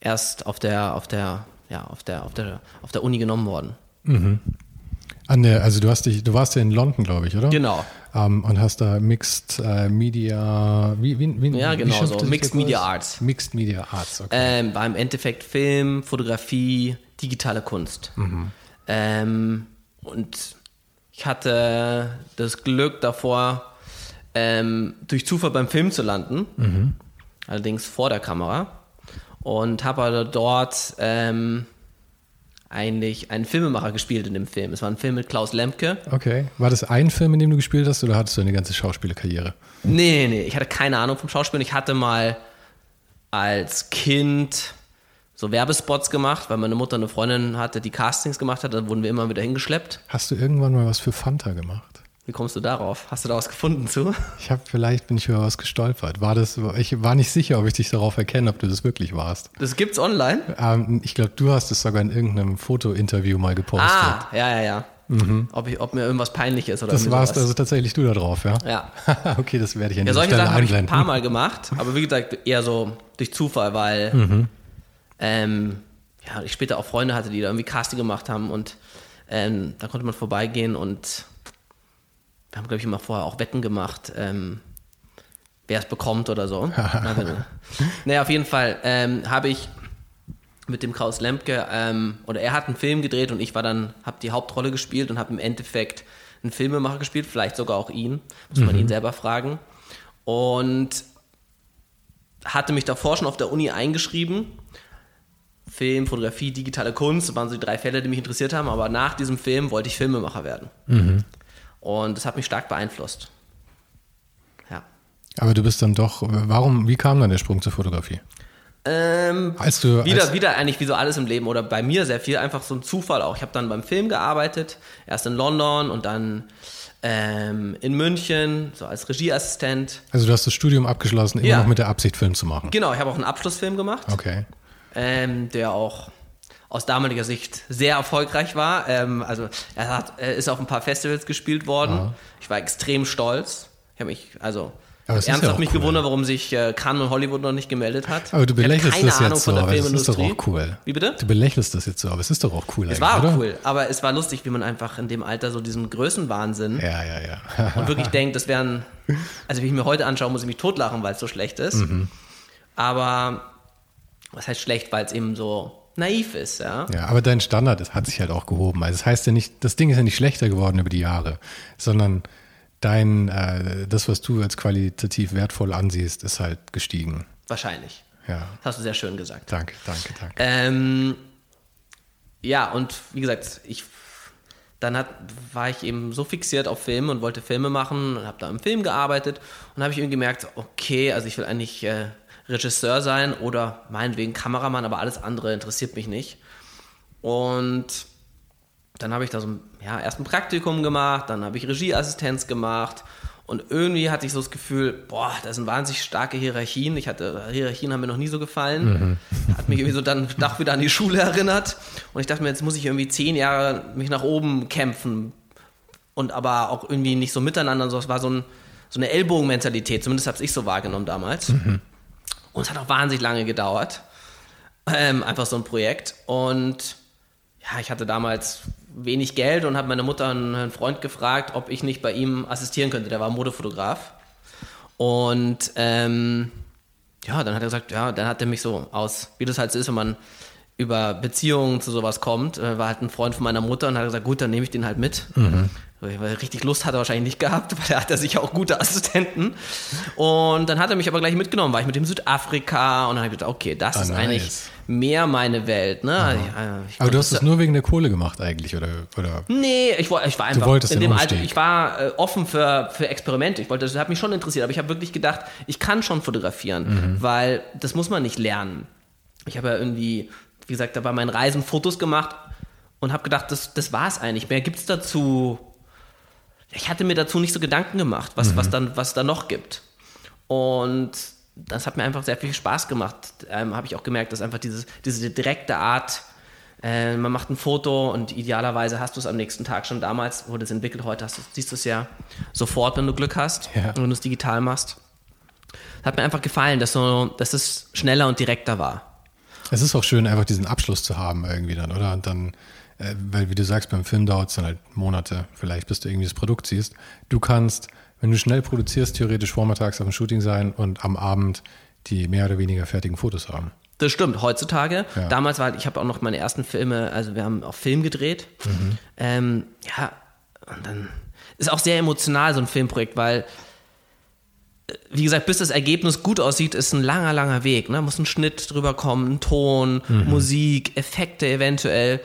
erst 0.00 0.46
auf 0.46 0.58
der, 0.58 0.94
auf 0.94 1.08
der, 1.08 1.46
ja, 1.68 1.84
auf 1.84 2.02
der, 2.02 2.24
auf 2.24 2.34
der, 2.34 2.60
auf 2.82 2.92
der 2.92 3.02
Uni 3.02 3.18
genommen 3.18 3.46
worden. 3.46 3.74
An 5.26 5.42
der, 5.42 5.62
also 5.64 5.80
du 5.80 5.88
hast 5.88 6.04
dich, 6.06 6.22
du 6.22 6.34
warst 6.34 6.54
ja 6.54 6.62
in 6.62 6.70
London, 6.70 7.04
glaube 7.04 7.26
ich, 7.28 7.36
oder? 7.36 7.48
Genau. 7.48 7.84
Ähm, 8.14 8.44
und 8.44 8.60
hast 8.60 8.80
da 8.80 9.00
Mixed 9.00 9.60
äh, 9.64 9.88
Media, 9.88 10.96
wie, 11.00 11.18
wie, 11.18 11.40
wie 11.40 11.58
Ja, 11.58 11.72
wie 11.72 11.78
genau 11.78 11.94
schreibt 11.94 12.20
so. 12.20 12.26
Mixed? 12.26 12.54
Media 12.54 12.80
Arts. 12.80 13.20
Mixed 13.20 13.54
Media 13.54 13.86
Arts, 13.90 14.20
okay. 14.20 14.28
Ähm, 14.60 14.74
war 14.74 14.84
im 14.84 14.94
Endeffekt 14.94 15.42
Film, 15.42 16.02
Fotografie, 16.02 16.96
digitale 17.22 17.62
Kunst. 17.62 18.12
Ähm, 18.86 19.66
und 20.02 20.56
ich 21.12 21.24
hatte 21.26 22.18
das 22.36 22.62
Glück 22.62 23.00
davor, 23.00 23.72
ähm, 24.34 24.94
durch 25.06 25.26
Zufall 25.26 25.50
beim 25.50 25.68
Film 25.68 25.90
zu 25.90 26.02
landen, 26.02 26.96
allerdings 27.46 27.86
vor 27.86 28.10
der 28.10 28.20
Kamera. 28.20 28.80
Und 29.40 29.84
habe 29.84 30.02
also 30.02 30.24
dort 30.24 30.94
ähm, 30.98 31.66
eigentlich 32.74 33.30
einen 33.30 33.44
Filmemacher 33.44 33.92
gespielt 33.92 34.26
in 34.26 34.34
dem 34.34 34.46
Film. 34.46 34.72
Es 34.72 34.82
war 34.82 34.90
ein 34.90 34.96
Film 34.96 35.14
mit 35.14 35.28
Klaus 35.28 35.52
Lemke. 35.52 35.98
Okay. 36.10 36.46
War 36.58 36.70
das 36.70 36.84
ein 36.84 37.10
Film, 37.10 37.34
in 37.34 37.40
dem 37.40 37.50
du 37.50 37.56
gespielt 37.56 37.86
hast, 37.86 38.04
oder 38.04 38.16
hattest 38.16 38.36
du 38.36 38.40
eine 38.40 38.52
ganze 38.52 38.74
Schauspielerkarriere? 38.74 39.54
Nee, 39.82 40.26
nee, 40.26 40.28
nee. 40.28 40.42
Ich 40.42 40.56
hatte 40.56 40.66
keine 40.66 40.98
Ahnung 40.98 41.16
vom 41.16 41.28
Schauspielen. 41.28 41.62
Ich 41.62 41.72
hatte 41.72 41.94
mal 41.94 42.36
als 43.30 43.90
Kind 43.90 44.74
so 45.34 45.50
Werbespots 45.50 46.10
gemacht, 46.10 46.50
weil 46.50 46.56
meine 46.56 46.74
Mutter 46.74 46.96
eine 46.96 47.08
Freundin 47.08 47.56
hatte, 47.56 47.80
die 47.80 47.90
Castings 47.90 48.38
gemacht 48.38 48.64
hat. 48.64 48.74
Dann 48.74 48.88
wurden 48.88 49.02
wir 49.02 49.10
immer 49.10 49.28
wieder 49.28 49.42
hingeschleppt. 49.42 50.00
Hast 50.08 50.30
du 50.30 50.34
irgendwann 50.34 50.72
mal 50.72 50.86
was 50.86 51.00
für 51.00 51.12
Fanta 51.12 51.52
gemacht? 51.52 52.03
Wie 52.26 52.32
kommst 52.32 52.56
du 52.56 52.60
darauf? 52.60 53.06
Hast 53.10 53.24
du 53.24 53.28
da 53.28 53.36
was 53.36 53.48
gefunden 53.48 53.86
zu? 53.86 54.14
Ich 54.38 54.50
habe 54.50 54.62
vielleicht 54.64 55.06
bin 55.08 55.18
ich 55.18 55.28
über 55.28 55.40
was 55.42 55.58
gestolpert. 55.58 56.22
War 56.22 56.34
das? 56.34 56.58
Ich 56.78 57.02
war 57.02 57.14
nicht 57.14 57.30
sicher, 57.30 57.58
ob 57.58 57.66
ich 57.66 57.74
dich 57.74 57.90
darauf 57.90 58.16
erkenne, 58.16 58.48
ob 58.48 58.58
du 58.58 58.66
das 58.66 58.82
wirklich 58.82 59.14
warst. 59.14 59.50
Das 59.58 59.76
gibt's 59.76 59.98
online? 59.98 60.40
Ähm, 60.58 61.02
ich 61.04 61.14
glaube, 61.14 61.32
du 61.36 61.50
hast 61.50 61.70
es 61.70 61.82
sogar 61.82 62.00
in 62.00 62.10
irgendeinem 62.10 62.56
Fotointerview 62.56 63.36
mal 63.36 63.54
gepostet. 63.54 63.90
Ah, 63.90 64.28
ja, 64.32 64.48
ja, 64.56 64.62
ja. 64.62 64.84
Ob, 65.52 65.68
ich, 65.68 65.78
ob 65.80 65.92
mir 65.92 66.00
irgendwas 66.00 66.32
peinlich 66.32 66.70
ist 66.70 66.82
oder 66.82 66.92
das 66.92 67.10
warst 67.10 67.36
also 67.36 67.52
tatsächlich 67.52 67.92
du 67.92 68.04
da 68.06 68.14
drauf, 68.14 68.44
ja? 68.46 68.56
Ja. 68.66 68.90
okay, 69.38 69.58
das 69.58 69.78
werde 69.78 69.92
ich 69.92 69.98
Ja, 69.98 70.04
dieser 70.04 70.14
solche 70.14 70.28
Stelle 70.30 70.44
Sachen 70.44 70.54
habe 70.54 70.64
ich 70.64 70.74
ein 70.74 70.86
paar 70.86 71.04
Mal 71.04 71.20
gemacht, 71.20 71.72
aber 71.76 71.94
wie 71.94 72.00
gesagt, 72.00 72.38
eher 72.46 72.62
so 72.62 72.96
durch 73.18 73.34
Zufall, 73.34 73.74
weil 73.74 74.14
Mhm. 74.14 74.48
ähm, 75.18 75.76
ja, 76.26 76.42
ich 76.42 76.52
später 76.52 76.78
auch 76.78 76.86
Freunde 76.86 77.14
hatte, 77.14 77.28
die 77.28 77.42
da 77.42 77.48
irgendwie 77.48 77.64
Casting 77.64 77.98
gemacht 77.98 78.30
haben 78.30 78.50
und 78.50 78.76
ähm, 79.28 79.74
da 79.78 79.88
konnte 79.88 80.06
man 80.06 80.14
vorbeigehen 80.14 80.74
und 80.74 81.26
wir 82.54 82.58
haben, 82.58 82.68
glaube 82.68 82.78
ich, 82.78 82.84
immer 82.84 83.00
vorher 83.00 83.24
auch 83.26 83.40
Wetten 83.40 83.62
gemacht, 83.62 84.12
ähm, 84.16 84.60
wer 85.66 85.80
es 85.80 85.86
bekommt 85.86 86.28
oder 86.28 86.46
so. 86.46 86.70
Wenn- 87.16 87.44
naja, 88.04 88.22
auf 88.22 88.30
jeden 88.30 88.44
Fall 88.44 88.78
ähm, 88.84 89.28
habe 89.28 89.48
ich 89.48 89.68
mit 90.68 90.84
dem 90.84 90.92
Kraus 90.92 91.20
Lemke, 91.20 91.66
ähm, 91.70 92.18
oder 92.26 92.40
er 92.40 92.52
hat 92.52 92.68
einen 92.68 92.76
Film 92.76 93.02
gedreht 93.02 93.32
und 93.32 93.40
ich 93.40 93.54
war 93.56 93.62
dann, 93.64 93.92
habe 94.04 94.18
die 94.22 94.30
Hauptrolle 94.30 94.70
gespielt 94.70 95.10
und 95.10 95.18
habe 95.18 95.32
im 95.32 95.38
Endeffekt 95.40 96.04
einen 96.44 96.52
Filmemacher 96.52 96.98
gespielt, 96.98 97.26
vielleicht 97.26 97.56
sogar 97.56 97.76
auch 97.76 97.90
ihn, 97.90 98.20
muss 98.50 98.60
man 98.60 98.78
ihn 98.78 98.86
selber 98.88 99.12
fragen. 99.12 99.58
Und 100.24 101.04
hatte 102.44 102.72
mich 102.72 102.84
davor 102.84 103.16
schon 103.16 103.26
auf 103.26 103.36
der 103.36 103.50
Uni 103.52 103.70
eingeschrieben. 103.70 104.46
Film, 105.68 106.06
Fotografie, 106.06 106.52
digitale 106.52 106.92
Kunst, 106.92 107.28
das 107.30 107.34
waren 107.36 107.48
so 107.48 107.56
die 107.56 107.60
drei 107.60 107.78
Fälle, 107.78 108.00
die 108.00 108.08
mich 108.08 108.18
interessiert 108.18 108.52
haben, 108.52 108.68
aber 108.68 108.88
nach 108.88 109.14
diesem 109.14 109.38
Film 109.38 109.70
wollte 109.70 109.88
ich 109.88 109.96
Filmemacher 109.96 110.44
werden. 110.44 110.70
Und 111.84 112.16
das 112.16 112.24
hat 112.26 112.34
mich 112.36 112.46
stark 112.46 112.68
beeinflusst. 112.68 113.28
Ja. 114.70 114.82
Aber 115.38 115.54
du 115.54 115.62
bist 115.62 115.80
dann 115.82 115.94
doch, 115.94 116.22
warum, 116.26 116.88
wie 116.88 116.96
kam 116.96 117.20
dann 117.20 117.30
der 117.30 117.38
Sprung 117.38 117.60
zur 117.62 117.72
Fotografie? 117.72 118.20
Ähm, 118.86 119.54
Als 119.58 119.80
du, 119.80 120.04
Wieder, 120.04 120.22
als, 120.22 120.32
wieder 120.34 120.56
eigentlich 120.56 120.78
wie 120.80 120.84
so 120.84 120.94
alles 120.94 121.16
im 121.16 121.26
Leben 121.26 121.46
oder 121.46 121.62
bei 121.62 121.82
mir 121.82 122.04
sehr 122.04 122.20
viel, 122.20 122.36
einfach 122.36 122.62
so 122.62 122.74
ein 122.74 122.82
Zufall 122.82 123.22
auch. 123.22 123.34
Ich 123.36 123.42
habe 123.42 123.52
dann 123.52 123.68
beim 123.68 123.82
Film 123.82 124.08
gearbeitet, 124.10 124.76
erst 125.06 125.24
in 125.26 125.34
London 125.34 125.90
und 125.90 126.04
dann 126.04 126.44
ähm, 127.02 127.76
in 127.80 127.94
München, 127.94 128.72
so 128.74 128.84
als 128.86 129.08
Regieassistent. 129.08 130.00
also 130.10 130.26
du 130.26 130.32
hast 130.32 130.46
das 130.46 130.52
Studium 130.54 130.86
abgeschlossen, 130.86 131.38
immer 131.38 131.48
Ja. 131.48 131.58
noch 131.58 131.66
mit 131.66 131.78
der 131.78 131.88
Absicht, 131.88 132.16
Film 132.16 132.34
zu 132.34 132.44
machen. 132.46 132.70
Genau, 132.72 132.92
ich 132.92 132.98
habe 132.98 133.08
auch 133.10 133.14
einen 133.14 133.24
Abschlussfilm 133.24 133.76
gemacht, 133.78 134.06
Okay. 134.12 134.44
ähm, 134.94 135.48
der 135.50 135.72
auch 135.72 136.10
aus 136.74 136.86
damaliger 136.86 137.22
Sicht 137.22 137.62
sehr 137.68 137.94
erfolgreich 137.94 138.56
war. 138.56 138.88
Ähm, 138.88 139.22
also 139.22 139.48
er, 139.76 139.96
hat, 139.96 140.14
er 140.16 140.34
ist 140.34 140.48
auf 140.48 140.58
ein 140.58 140.66
paar 140.66 140.82
Festivals 140.82 141.24
gespielt 141.24 141.68
worden. 141.68 142.14
Ich 142.40 142.50
war 142.50 142.58
extrem 142.58 143.04
stolz. 143.06 143.68
Ich 143.94 144.00
habe 144.00 144.10
mich, 144.10 144.30
also 144.40 144.72
es 145.06 145.26
ja 145.26 145.34
ernsthaft 145.34 145.54
auch 145.54 145.58
mich 145.58 145.68
cool. 145.68 145.80
gewundert, 145.80 146.02
warum 146.02 146.24
sich 146.24 146.52
äh, 146.52 146.72
Cannes 146.72 147.02
und 147.02 147.10
Hollywood 147.10 147.42
noch 147.42 147.52
nicht 147.52 147.68
gemeldet 147.68 148.08
hat. 148.08 148.34
Aber 148.34 148.44
du 148.44 148.54
belächelst 148.54 148.90
keine 148.90 149.06
das 149.06 149.18
Ahnung 149.18 149.30
jetzt 149.30 149.44
so, 149.44 149.52
von 149.52 149.54
der 149.54 149.62
aber 149.62 149.76
das 149.76 149.92
ist 149.92 150.08
doch 150.08 150.18
auch 150.18 150.46
cool. 150.48 150.76
Wie 150.84 150.92
bitte? 150.92 151.14
Du 151.16 151.26
belächelst 151.26 151.76
das 151.76 151.86
jetzt 151.86 152.00
so, 152.00 152.08
aber 152.08 152.22
es 152.22 152.30
ist 152.32 152.42
doch 152.42 152.52
auch 152.52 152.64
cool 152.76 152.90
Es 152.90 153.00
war 153.00 153.18
auch 153.18 153.22
oder? 153.22 153.36
cool, 153.36 153.58
aber 153.62 153.88
es 153.88 154.02
war 154.02 154.10
lustig, 154.10 154.40
wie 154.44 154.50
man 154.50 154.64
einfach 154.64 154.98
in 154.98 155.06
dem 155.06 155.22
Alter 155.22 155.52
so 155.52 155.60
diesen 155.60 155.90
Größenwahnsinn 155.90 156.80
Ja, 156.80 157.04
ja, 157.04 157.20
ja. 157.20 157.72
und 157.76 157.86
wirklich 157.86 158.08
denkt, 158.08 158.34
das 158.34 158.48
wären, 158.48 158.84
also 159.46 159.62
wie 159.62 159.66
ich 159.66 159.72
mir 159.72 159.84
heute 159.84 160.06
anschaue, 160.06 160.28
muss 160.32 160.40
ich 160.40 160.48
mich 160.48 160.56
totlachen, 160.56 161.04
weil 161.04 161.12
es 161.12 161.20
so 161.20 161.28
schlecht 161.28 161.60
ist. 161.60 161.74
Mhm. 161.74 162.08
Aber 162.74 163.42
was 164.32 164.48
heißt 164.48 164.60
schlecht, 164.60 164.90
weil 164.90 165.04
es 165.04 165.12
eben 165.12 165.36
so 165.36 165.83
naiv 165.96 166.34
ist, 166.34 166.60
ja. 166.60 166.86
Ja, 166.92 167.06
aber 167.06 167.22
dein 167.22 167.40
Standard 167.40 167.80
ist, 167.80 167.94
hat 167.94 168.06
sich 168.06 168.20
halt 168.20 168.30
auch 168.30 168.46
gehoben. 168.46 168.82
Also 168.82 168.98
das 168.98 169.06
heißt 169.06 169.26
ja 169.26 169.32
nicht, 169.32 169.64
das 169.64 169.76
Ding 169.76 169.90
ist 169.90 169.96
ja 169.96 170.02
nicht 170.02 170.16
schlechter 170.16 170.48
geworden 170.48 170.78
über 170.78 170.90
die 170.90 171.00
Jahre, 171.00 171.38
sondern 171.78 172.22
dein, 172.80 173.28
äh, 173.28 173.86
das, 173.88 174.08
was 174.08 174.20
du 174.20 174.42
als 174.42 174.56
qualitativ 174.56 175.32
wertvoll 175.32 175.72
ansiehst, 175.72 176.22
ist 176.24 176.40
halt 176.40 176.72
gestiegen. 176.72 177.26
Wahrscheinlich. 177.48 178.04
Ja, 178.26 178.48
Das 178.58 178.66
hast 178.66 178.78
du 178.78 178.82
sehr 178.82 178.94
schön 178.94 179.16
gesagt. 179.16 179.52
danke, 179.52 179.74
danke, 179.84 180.14
danke. 180.18 180.34
Ähm, 180.38 181.14
ja, 182.42 182.70
und 182.72 182.94
wie 183.12 183.20
gesagt, 183.20 183.60
ich 183.64 183.84
dann 184.80 184.96
hat, 184.98 185.06
war 185.54 185.70
ich 185.70 185.82
eben 185.82 186.12
so 186.12 186.24
fixiert 186.24 186.68
auf 186.68 186.82
Filme 186.82 187.10
und 187.10 187.22
wollte 187.22 187.40
Filme 187.40 187.70
machen 187.70 188.18
und 188.18 188.26
habe 188.26 188.36
da 188.38 188.50
im 188.50 188.58
Film 188.58 188.82
gearbeitet 188.82 189.40
und 189.74 189.82
habe 189.82 189.92
ich 189.92 189.98
irgendwie 189.98 190.10
gemerkt, 190.10 190.46
okay, 190.56 191.12
also 191.12 191.26
ich 191.26 191.38
will 191.38 191.46
eigentlich 191.46 191.84
äh, 191.84 192.08
Regisseur 192.48 193.00
sein 193.00 193.34
oder 193.34 193.82
meinetwegen 193.90 194.32
Kameramann, 194.32 194.84
aber 194.84 194.98
alles 194.98 195.22
andere 195.22 195.52
interessiert 195.52 195.96
mich 195.96 196.08
nicht. 196.08 196.38
Und 197.22 198.06
dann 198.98 199.12
habe 199.12 199.24
ich 199.24 199.30
da 199.30 199.40
so 199.40 199.48
ein, 199.48 199.60
ja, 199.84 199.98
erst 199.98 200.20
ein 200.20 200.24
Praktikum 200.24 200.82
gemacht, 200.82 201.30
dann 201.30 201.44
habe 201.44 201.56
ich 201.56 201.66
Regieassistenz 201.66 202.46
gemacht 202.46 203.04
und 203.46 203.64
irgendwie 203.68 204.10
hatte 204.10 204.24
ich 204.24 204.32
so 204.32 204.40
das 204.40 204.50
Gefühl, 204.50 204.92
boah, 204.92 205.32
das 205.42 205.56
sind 205.56 205.66
wahnsinnig 205.66 206.02
starke 206.02 206.38
Hierarchien. 206.38 206.96
Ich 206.96 207.08
hatte, 207.08 207.48
Hierarchien 207.50 207.92
haben 207.92 208.00
mir 208.00 208.06
noch 208.06 208.16
nie 208.16 208.26
so 208.26 208.38
gefallen. 208.38 209.18
Hat 209.58 209.68
mich 209.68 209.78
irgendwie 209.78 209.94
so 209.94 210.00
dann 210.00 210.28
doch 210.38 210.58
wieder 210.58 210.72
an 210.72 210.80
die 210.80 210.88
Schule 210.88 211.18
erinnert. 211.18 211.76
Und 212.14 212.22
ich 212.22 212.26
dachte 212.26 212.42
mir, 212.42 212.48
jetzt 212.48 212.62
muss 212.62 212.74
ich 212.74 212.86
irgendwie 212.86 213.06
zehn 213.06 213.36
Jahre 213.36 213.84
mich 213.94 214.08
nach 214.08 214.22
oben 214.22 214.70
kämpfen. 214.70 215.32
Und 216.14 216.32
aber 216.32 216.70
auch 216.70 216.88
irgendwie 216.88 217.16
nicht 217.16 217.32
so 217.32 217.42
miteinander. 217.42 217.90
So, 217.90 217.98
es 217.98 218.08
war 218.08 218.18
so, 218.18 218.30
ein, 218.30 218.44
so 218.88 218.98
eine 218.98 219.10
Ellbogenmentalität, 219.10 220.02
zumindest 220.02 220.26
habe 220.26 220.42
ich 220.42 220.52
so 220.52 220.64
wahrgenommen 220.64 221.04
damals. 221.04 221.52
Und 222.54 222.62
es 222.62 222.70
hat 222.70 222.78
auch 222.78 222.88
wahnsinnig 222.88 223.20
lange 223.20 223.44
gedauert. 223.44 224.00
Ähm, 224.86 225.22
einfach 225.22 225.44
so 225.44 225.56
ein 225.56 225.64
Projekt. 225.64 226.14
Und 226.24 226.96
ja, 227.60 227.80
ich 227.80 227.90
hatte 227.90 228.06
damals 228.06 228.62
wenig 228.94 229.34
Geld 229.34 229.64
und 229.64 229.76
habe 229.76 229.88
meine 229.88 230.02
Mutter 230.02 230.28
einen, 230.28 230.54
einen 230.54 230.70
Freund 230.70 231.02
gefragt, 231.02 231.54
ob 231.54 231.68
ich 231.68 231.82
nicht 231.82 232.00
bei 232.00 232.12
ihm 232.12 232.46
assistieren 232.46 232.90
könnte. 232.90 233.10
Der 233.10 233.20
war 233.20 233.28
Modefotograf. 233.28 234.12
Und 234.96 235.72
ähm, 235.74 236.52
ja, 237.26 237.42
dann 237.42 237.54
hat 237.54 237.62
er 237.62 237.66
gesagt, 237.66 237.90
ja, 237.90 238.12
dann 238.12 238.26
hat 238.26 238.40
er 238.40 238.46
mich 238.46 238.62
so 238.62 238.86
aus, 238.92 239.32
wie 239.38 239.44
das 239.44 239.58
halt 239.58 239.72
so 239.72 239.78
ist, 239.78 239.88
wenn 239.88 239.94
man 239.94 240.16
über 240.76 241.14
Beziehungen 241.14 241.80
zu 241.80 241.90
sowas 241.92 242.20
kommt, 242.20 242.58
äh, 242.58 242.78
war 242.78 242.88
halt 242.88 243.00
ein 243.02 243.10
Freund 243.10 243.34
von 243.34 243.44
meiner 243.44 243.60
Mutter 243.60 243.88
und 243.88 243.96
hat 243.96 244.04
gesagt, 244.04 244.24
gut, 244.24 244.40
dann 244.40 244.50
nehme 244.50 244.64
ich 244.64 244.70
den 244.70 244.84
halt 244.84 244.98
mit. 244.98 245.26
Weil 246.00 246.18
er 246.22 246.42
richtig 246.42 246.64
Lust 246.64 246.84
hat 246.84 246.92
er 246.94 246.98
wahrscheinlich 246.98 247.24
nicht 247.24 247.40
gehabt, 247.40 247.72
weil 247.78 247.96
er 247.96 248.00
hat 248.00 248.10
ja 248.10 248.16
sicher 248.16 248.42
auch 248.42 248.52
gute 248.52 248.80
Assistenten. 248.80 249.54
Und 250.16 250.68
dann 250.68 250.78
hat 250.78 250.90
er 250.90 250.96
mich 250.96 251.08
aber 251.08 251.20
gleich 251.20 251.34
mitgenommen, 251.34 251.72
war 251.72 251.80
ich 251.80 251.86
mit 251.86 251.96
dem 251.96 252.04
Südafrika 252.04 253.06
und 253.06 253.16
dann 253.16 253.24
habe 253.24 253.32
ich 253.34 253.38
gedacht, 253.38 253.50
okay, 253.50 253.74
das 253.74 253.96
Ah, 253.96 254.02
ist 254.02 254.08
nice. 254.10 254.18
eigentlich 254.18 254.52
mehr 254.86 255.26
meine 255.26 255.66
Welt. 255.66 256.04
Ne? 256.04 256.12
Ja, 256.56 256.80
ich 256.88 257.00
Aber 257.00 257.10
du 257.10 257.18
hast 257.18 257.32
es 257.32 257.40
nur 257.40 257.58
wegen 257.58 257.72
der 257.72 257.80
Kohle 257.82 258.10
gemacht 258.10 258.40
eigentlich, 258.40 258.76
oder? 258.76 258.88
oder? 259.16 259.44
Nee, 259.48 259.92
ich, 259.92 260.10
ich 260.10 260.10
war 260.10 260.20
einfach 260.20 260.90
in 260.90 261.00
dem 261.00 261.12
Alter, 261.12 261.36
ich 261.36 261.56
war 261.56 262.00
äh, 262.00 262.10
offen 262.18 262.46
für, 262.46 262.90
für 262.92 263.08
Experimente. 263.08 263.62
Ich 263.62 263.70
wollte, 263.70 263.86
das 263.86 263.94
hat 263.96 264.08
mich 264.10 264.18
schon 264.18 264.32
interessiert, 264.32 264.64
aber 264.64 264.72
ich 264.72 264.78
habe 264.78 264.88
wirklich 264.88 265.12
gedacht, 265.12 265.40
ich 265.66 265.78
kann 265.78 266.02
schon 266.02 266.20
fotografieren, 266.20 267.16
weil 267.20 267.62
das 267.80 267.94
muss 267.94 268.10
man 268.10 268.22
nicht 268.24 268.38
lernen. 268.38 268.86
Ich 269.46 269.56
habe 269.58 269.68
ja 269.68 269.76
irgendwie, 269.76 270.30
wie 270.66 270.72
gesagt, 270.72 270.96
da 270.96 271.00
bei 271.00 271.12
meinen 271.12 271.28
Reisen 271.30 271.62
Fotos 271.62 271.98
gemacht 271.98 272.34
und 273.00 273.12
habe 273.12 273.22
gedacht, 273.22 273.50
das, 273.50 273.74
das 273.74 273.92
war 273.92 274.08
es 274.08 274.18
eigentlich. 274.20 274.48
Mehr 274.48 274.60
gibt 274.60 274.76
es 274.78 274.86
dazu. 274.86 275.58
Ich 276.70 276.88
hatte 276.88 277.04
mir 277.04 277.14
dazu 277.14 277.38
nicht 277.38 277.52
so 277.52 277.60
Gedanken 277.60 277.98
gemacht, 277.98 278.32
was, 278.34 278.56
was 278.56 278.70
dann, 278.70 278.96
was 278.96 279.14
da 279.14 279.22
noch 279.22 279.46
gibt. 279.48 279.82
Und 280.48 281.12
das 281.56 281.86
hat 281.86 281.96
mir 281.96 282.02
einfach 282.02 282.24
sehr 282.24 282.36
viel 282.36 282.52
Spaß 282.52 282.88
gemacht. 282.88 283.16
Ähm, 283.48 283.76
habe 283.76 283.86
ich 283.86 283.94
auch 283.94 284.02
gemerkt, 284.02 284.32
dass 284.32 284.42
einfach 284.42 284.58
dieses, 284.58 284.86
diese 285.04 285.30
direkte 285.30 285.76
Art, 285.76 286.22
äh, 286.82 287.16
man 287.16 287.30
macht 287.30 287.48
ein 287.50 287.56
Foto 287.56 288.10
und 288.10 288.32
idealerweise 288.36 288.98
hast 288.98 289.14
du 289.16 289.20
es 289.20 289.26
am 289.26 289.36
nächsten 289.36 289.64
Tag 289.64 289.86
schon 289.86 290.00
damals, 290.00 290.48
wurde 290.48 290.64
es 290.64 290.70
entwickelt, 290.72 291.04
heute 291.04 291.24
hast 291.24 291.38
du, 291.38 291.42
siehst 291.52 291.70
du 291.70 291.76
es 291.76 291.84
ja 291.84 292.08
sofort, 292.52 292.96
wenn 292.96 293.06
du 293.06 293.14
Glück 293.14 293.36
hast, 293.36 293.70
Ja. 293.74 293.94
wenn 293.96 294.04
du 294.06 294.12
es 294.12 294.20
digital 294.20 294.60
machst. 294.60 294.96
Hat 296.04 296.16
mir 296.16 296.24
einfach 296.24 296.42
gefallen, 296.42 296.80
dass, 296.80 296.92
so, 296.92 297.26
dass 297.38 297.52
es 297.54 297.88
schneller 297.94 298.26
und 298.26 298.38
direkter 298.40 298.78
war. 298.78 299.13
Es 299.70 299.82
ist 299.82 299.94
auch 299.94 300.04
schön, 300.04 300.26
einfach 300.26 300.44
diesen 300.44 300.66
Abschluss 300.66 301.02
zu 301.02 301.16
haben 301.16 301.44
irgendwie 301.44 301.74
dann, 301.74 301.92
oder? 301.92 302.12
Und 302.12 302.26
dann, 302.26 302.48
äh, 302.98 303.14
weil 303.30 303.50
wie 303.50 303.54
du 303.54 303.64
sagst, 303.64 303.90
beim 303.90 304.04
Film 304.04 304.26
dauert 304.26 304.50
es 304.50 304.56
dann 304.56 304.64
halt 304.64 304.78
Monate, 304.96 305.46
vielleicht 305.54 305.88
bis 305.88 306.00
du 306.00 306.08
irgendwie 306.08 306.26
das 306.26 306.34
Produkt 306.34 306.66
siehst. 306.66 306.94
Du 307.28 307.40
kannst, 307.40 307.88
wenn 308.20 308.30
du 308.30 308.38
schnell 308.38 308.62
produzierst, 308.62 309.16
theoretisch 309.16 309.52
vormittags 309.52 310.00
auf 310.00 310.06
dem 310.06 310.12
Shooting 310.12 310.40
sein 310.40 310.72
und 310.72 311.04
am 311.04 311.16
Abend 311.16 311.62
die 312.06 312.28
mehr 312.28 312.44
oder 312.46 312.58
weniger 312.58 312.86
fertigen 312.86 313.16
Fotos 313.16 313.48
haben. 313.48 313.70
Das 313.98 314.12
stimmt, 314.12 314.42
heutzutage. 314.42 315.06
Ja. 315.14 315.28
Damals 315.28 315.58
war, 315.58 315.74
ich 315.76 315.86
habe 315.86 316.00
auch 316.00 316.04
noch 316.04 316.20
meine 316.20 316.36
ersten 316.36 316.64
Filme, 316.64 317.12
also 317.12 317.34
wir 317.34 317.44
haben 317.44 317.62
auch 317.62 317.74
Film 317.74 318.02
gedreht. 318.02 318.48
Mhm. 318.64 318.98
Ähm, 319.16 319.64
ja, 319.96 320.12
und 320.66 320.84
dann 320.84 321.08
ist 321.58 321.70
auch 321.70 321.78
sehr 321.78 321.98
emotional 321.98 322.54
so 322.54 322.60
ein 322.60 322.66
Filmprojekt, 322.66 323.16
weil, 323.16 323.44
wie 325.10 325.24
gesagt, 325.24 325.46
bis 325.46 325.58
das 325.58 325.70
Ergebnis 325.70 326.22
gut 326.22 326.40
aussieht, 326.40 326.74
ist 326.74 326.92
ein 326.92 327.02
langer, 327.02 327.32
langer 327.32 327.64
Weg. 327.64 327.88
Ne? 327.88 328.00
Muss 328.02 328.18
ein 328.18 328.26
Schnitt 328.26 328.70
drüber 328.70 328.94
kommen, 328.94 329.32
ein 329.34 329.40
Ton, 329.40 330.02
Mhm. 330.08 330.24
Musik, 330.28 330.92
Effekte 330.96 331.46
eventuell. 331.46 332.20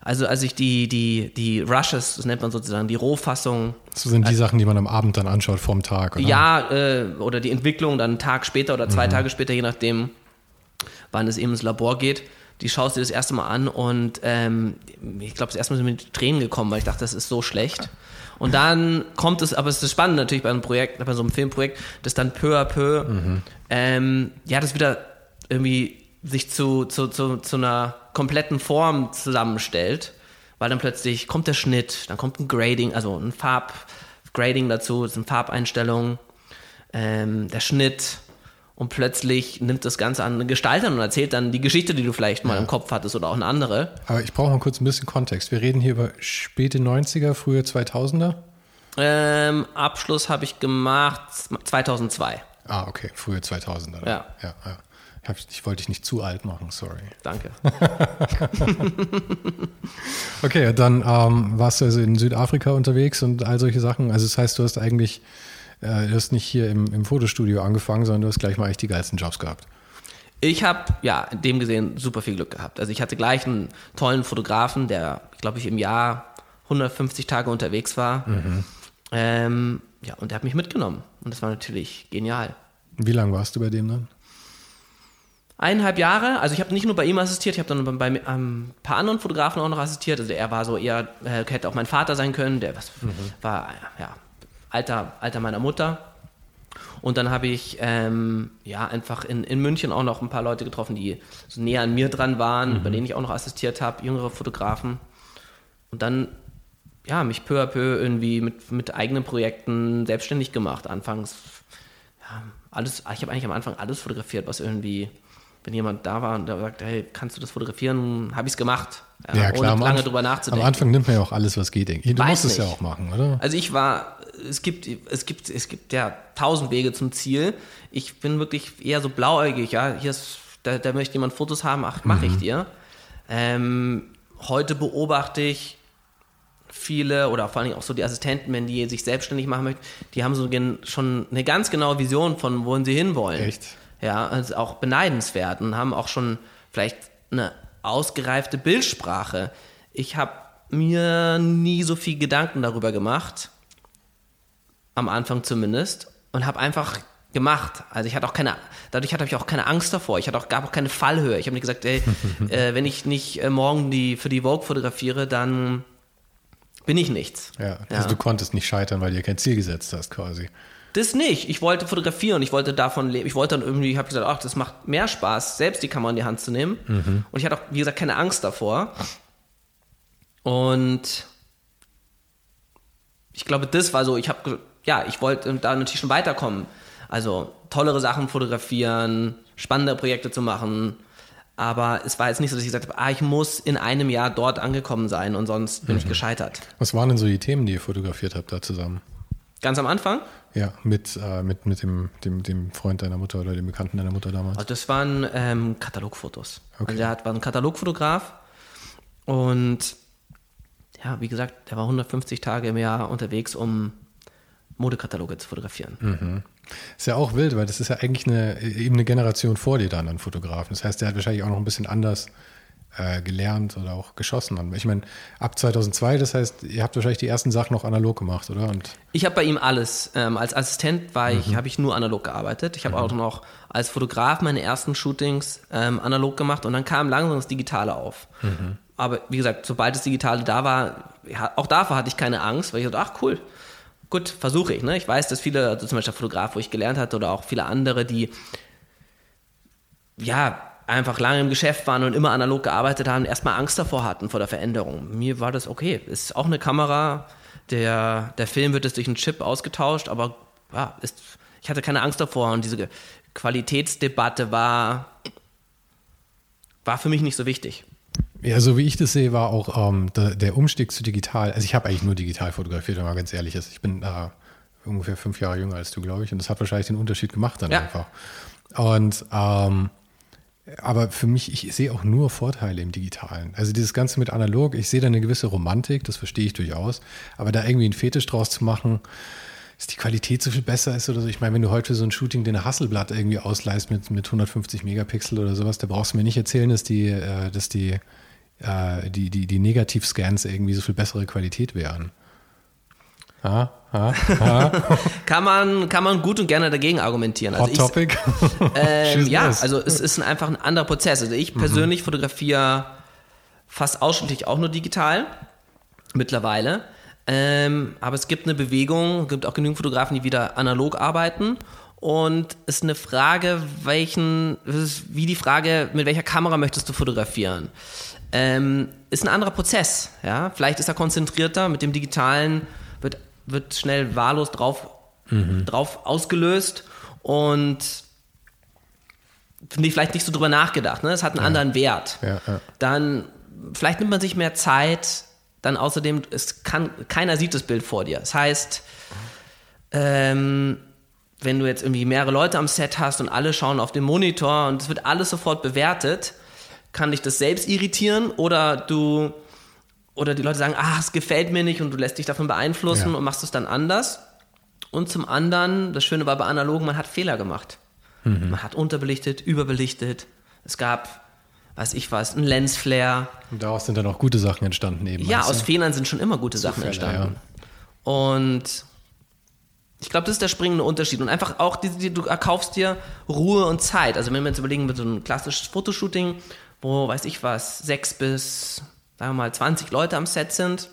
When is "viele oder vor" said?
136.70-137.62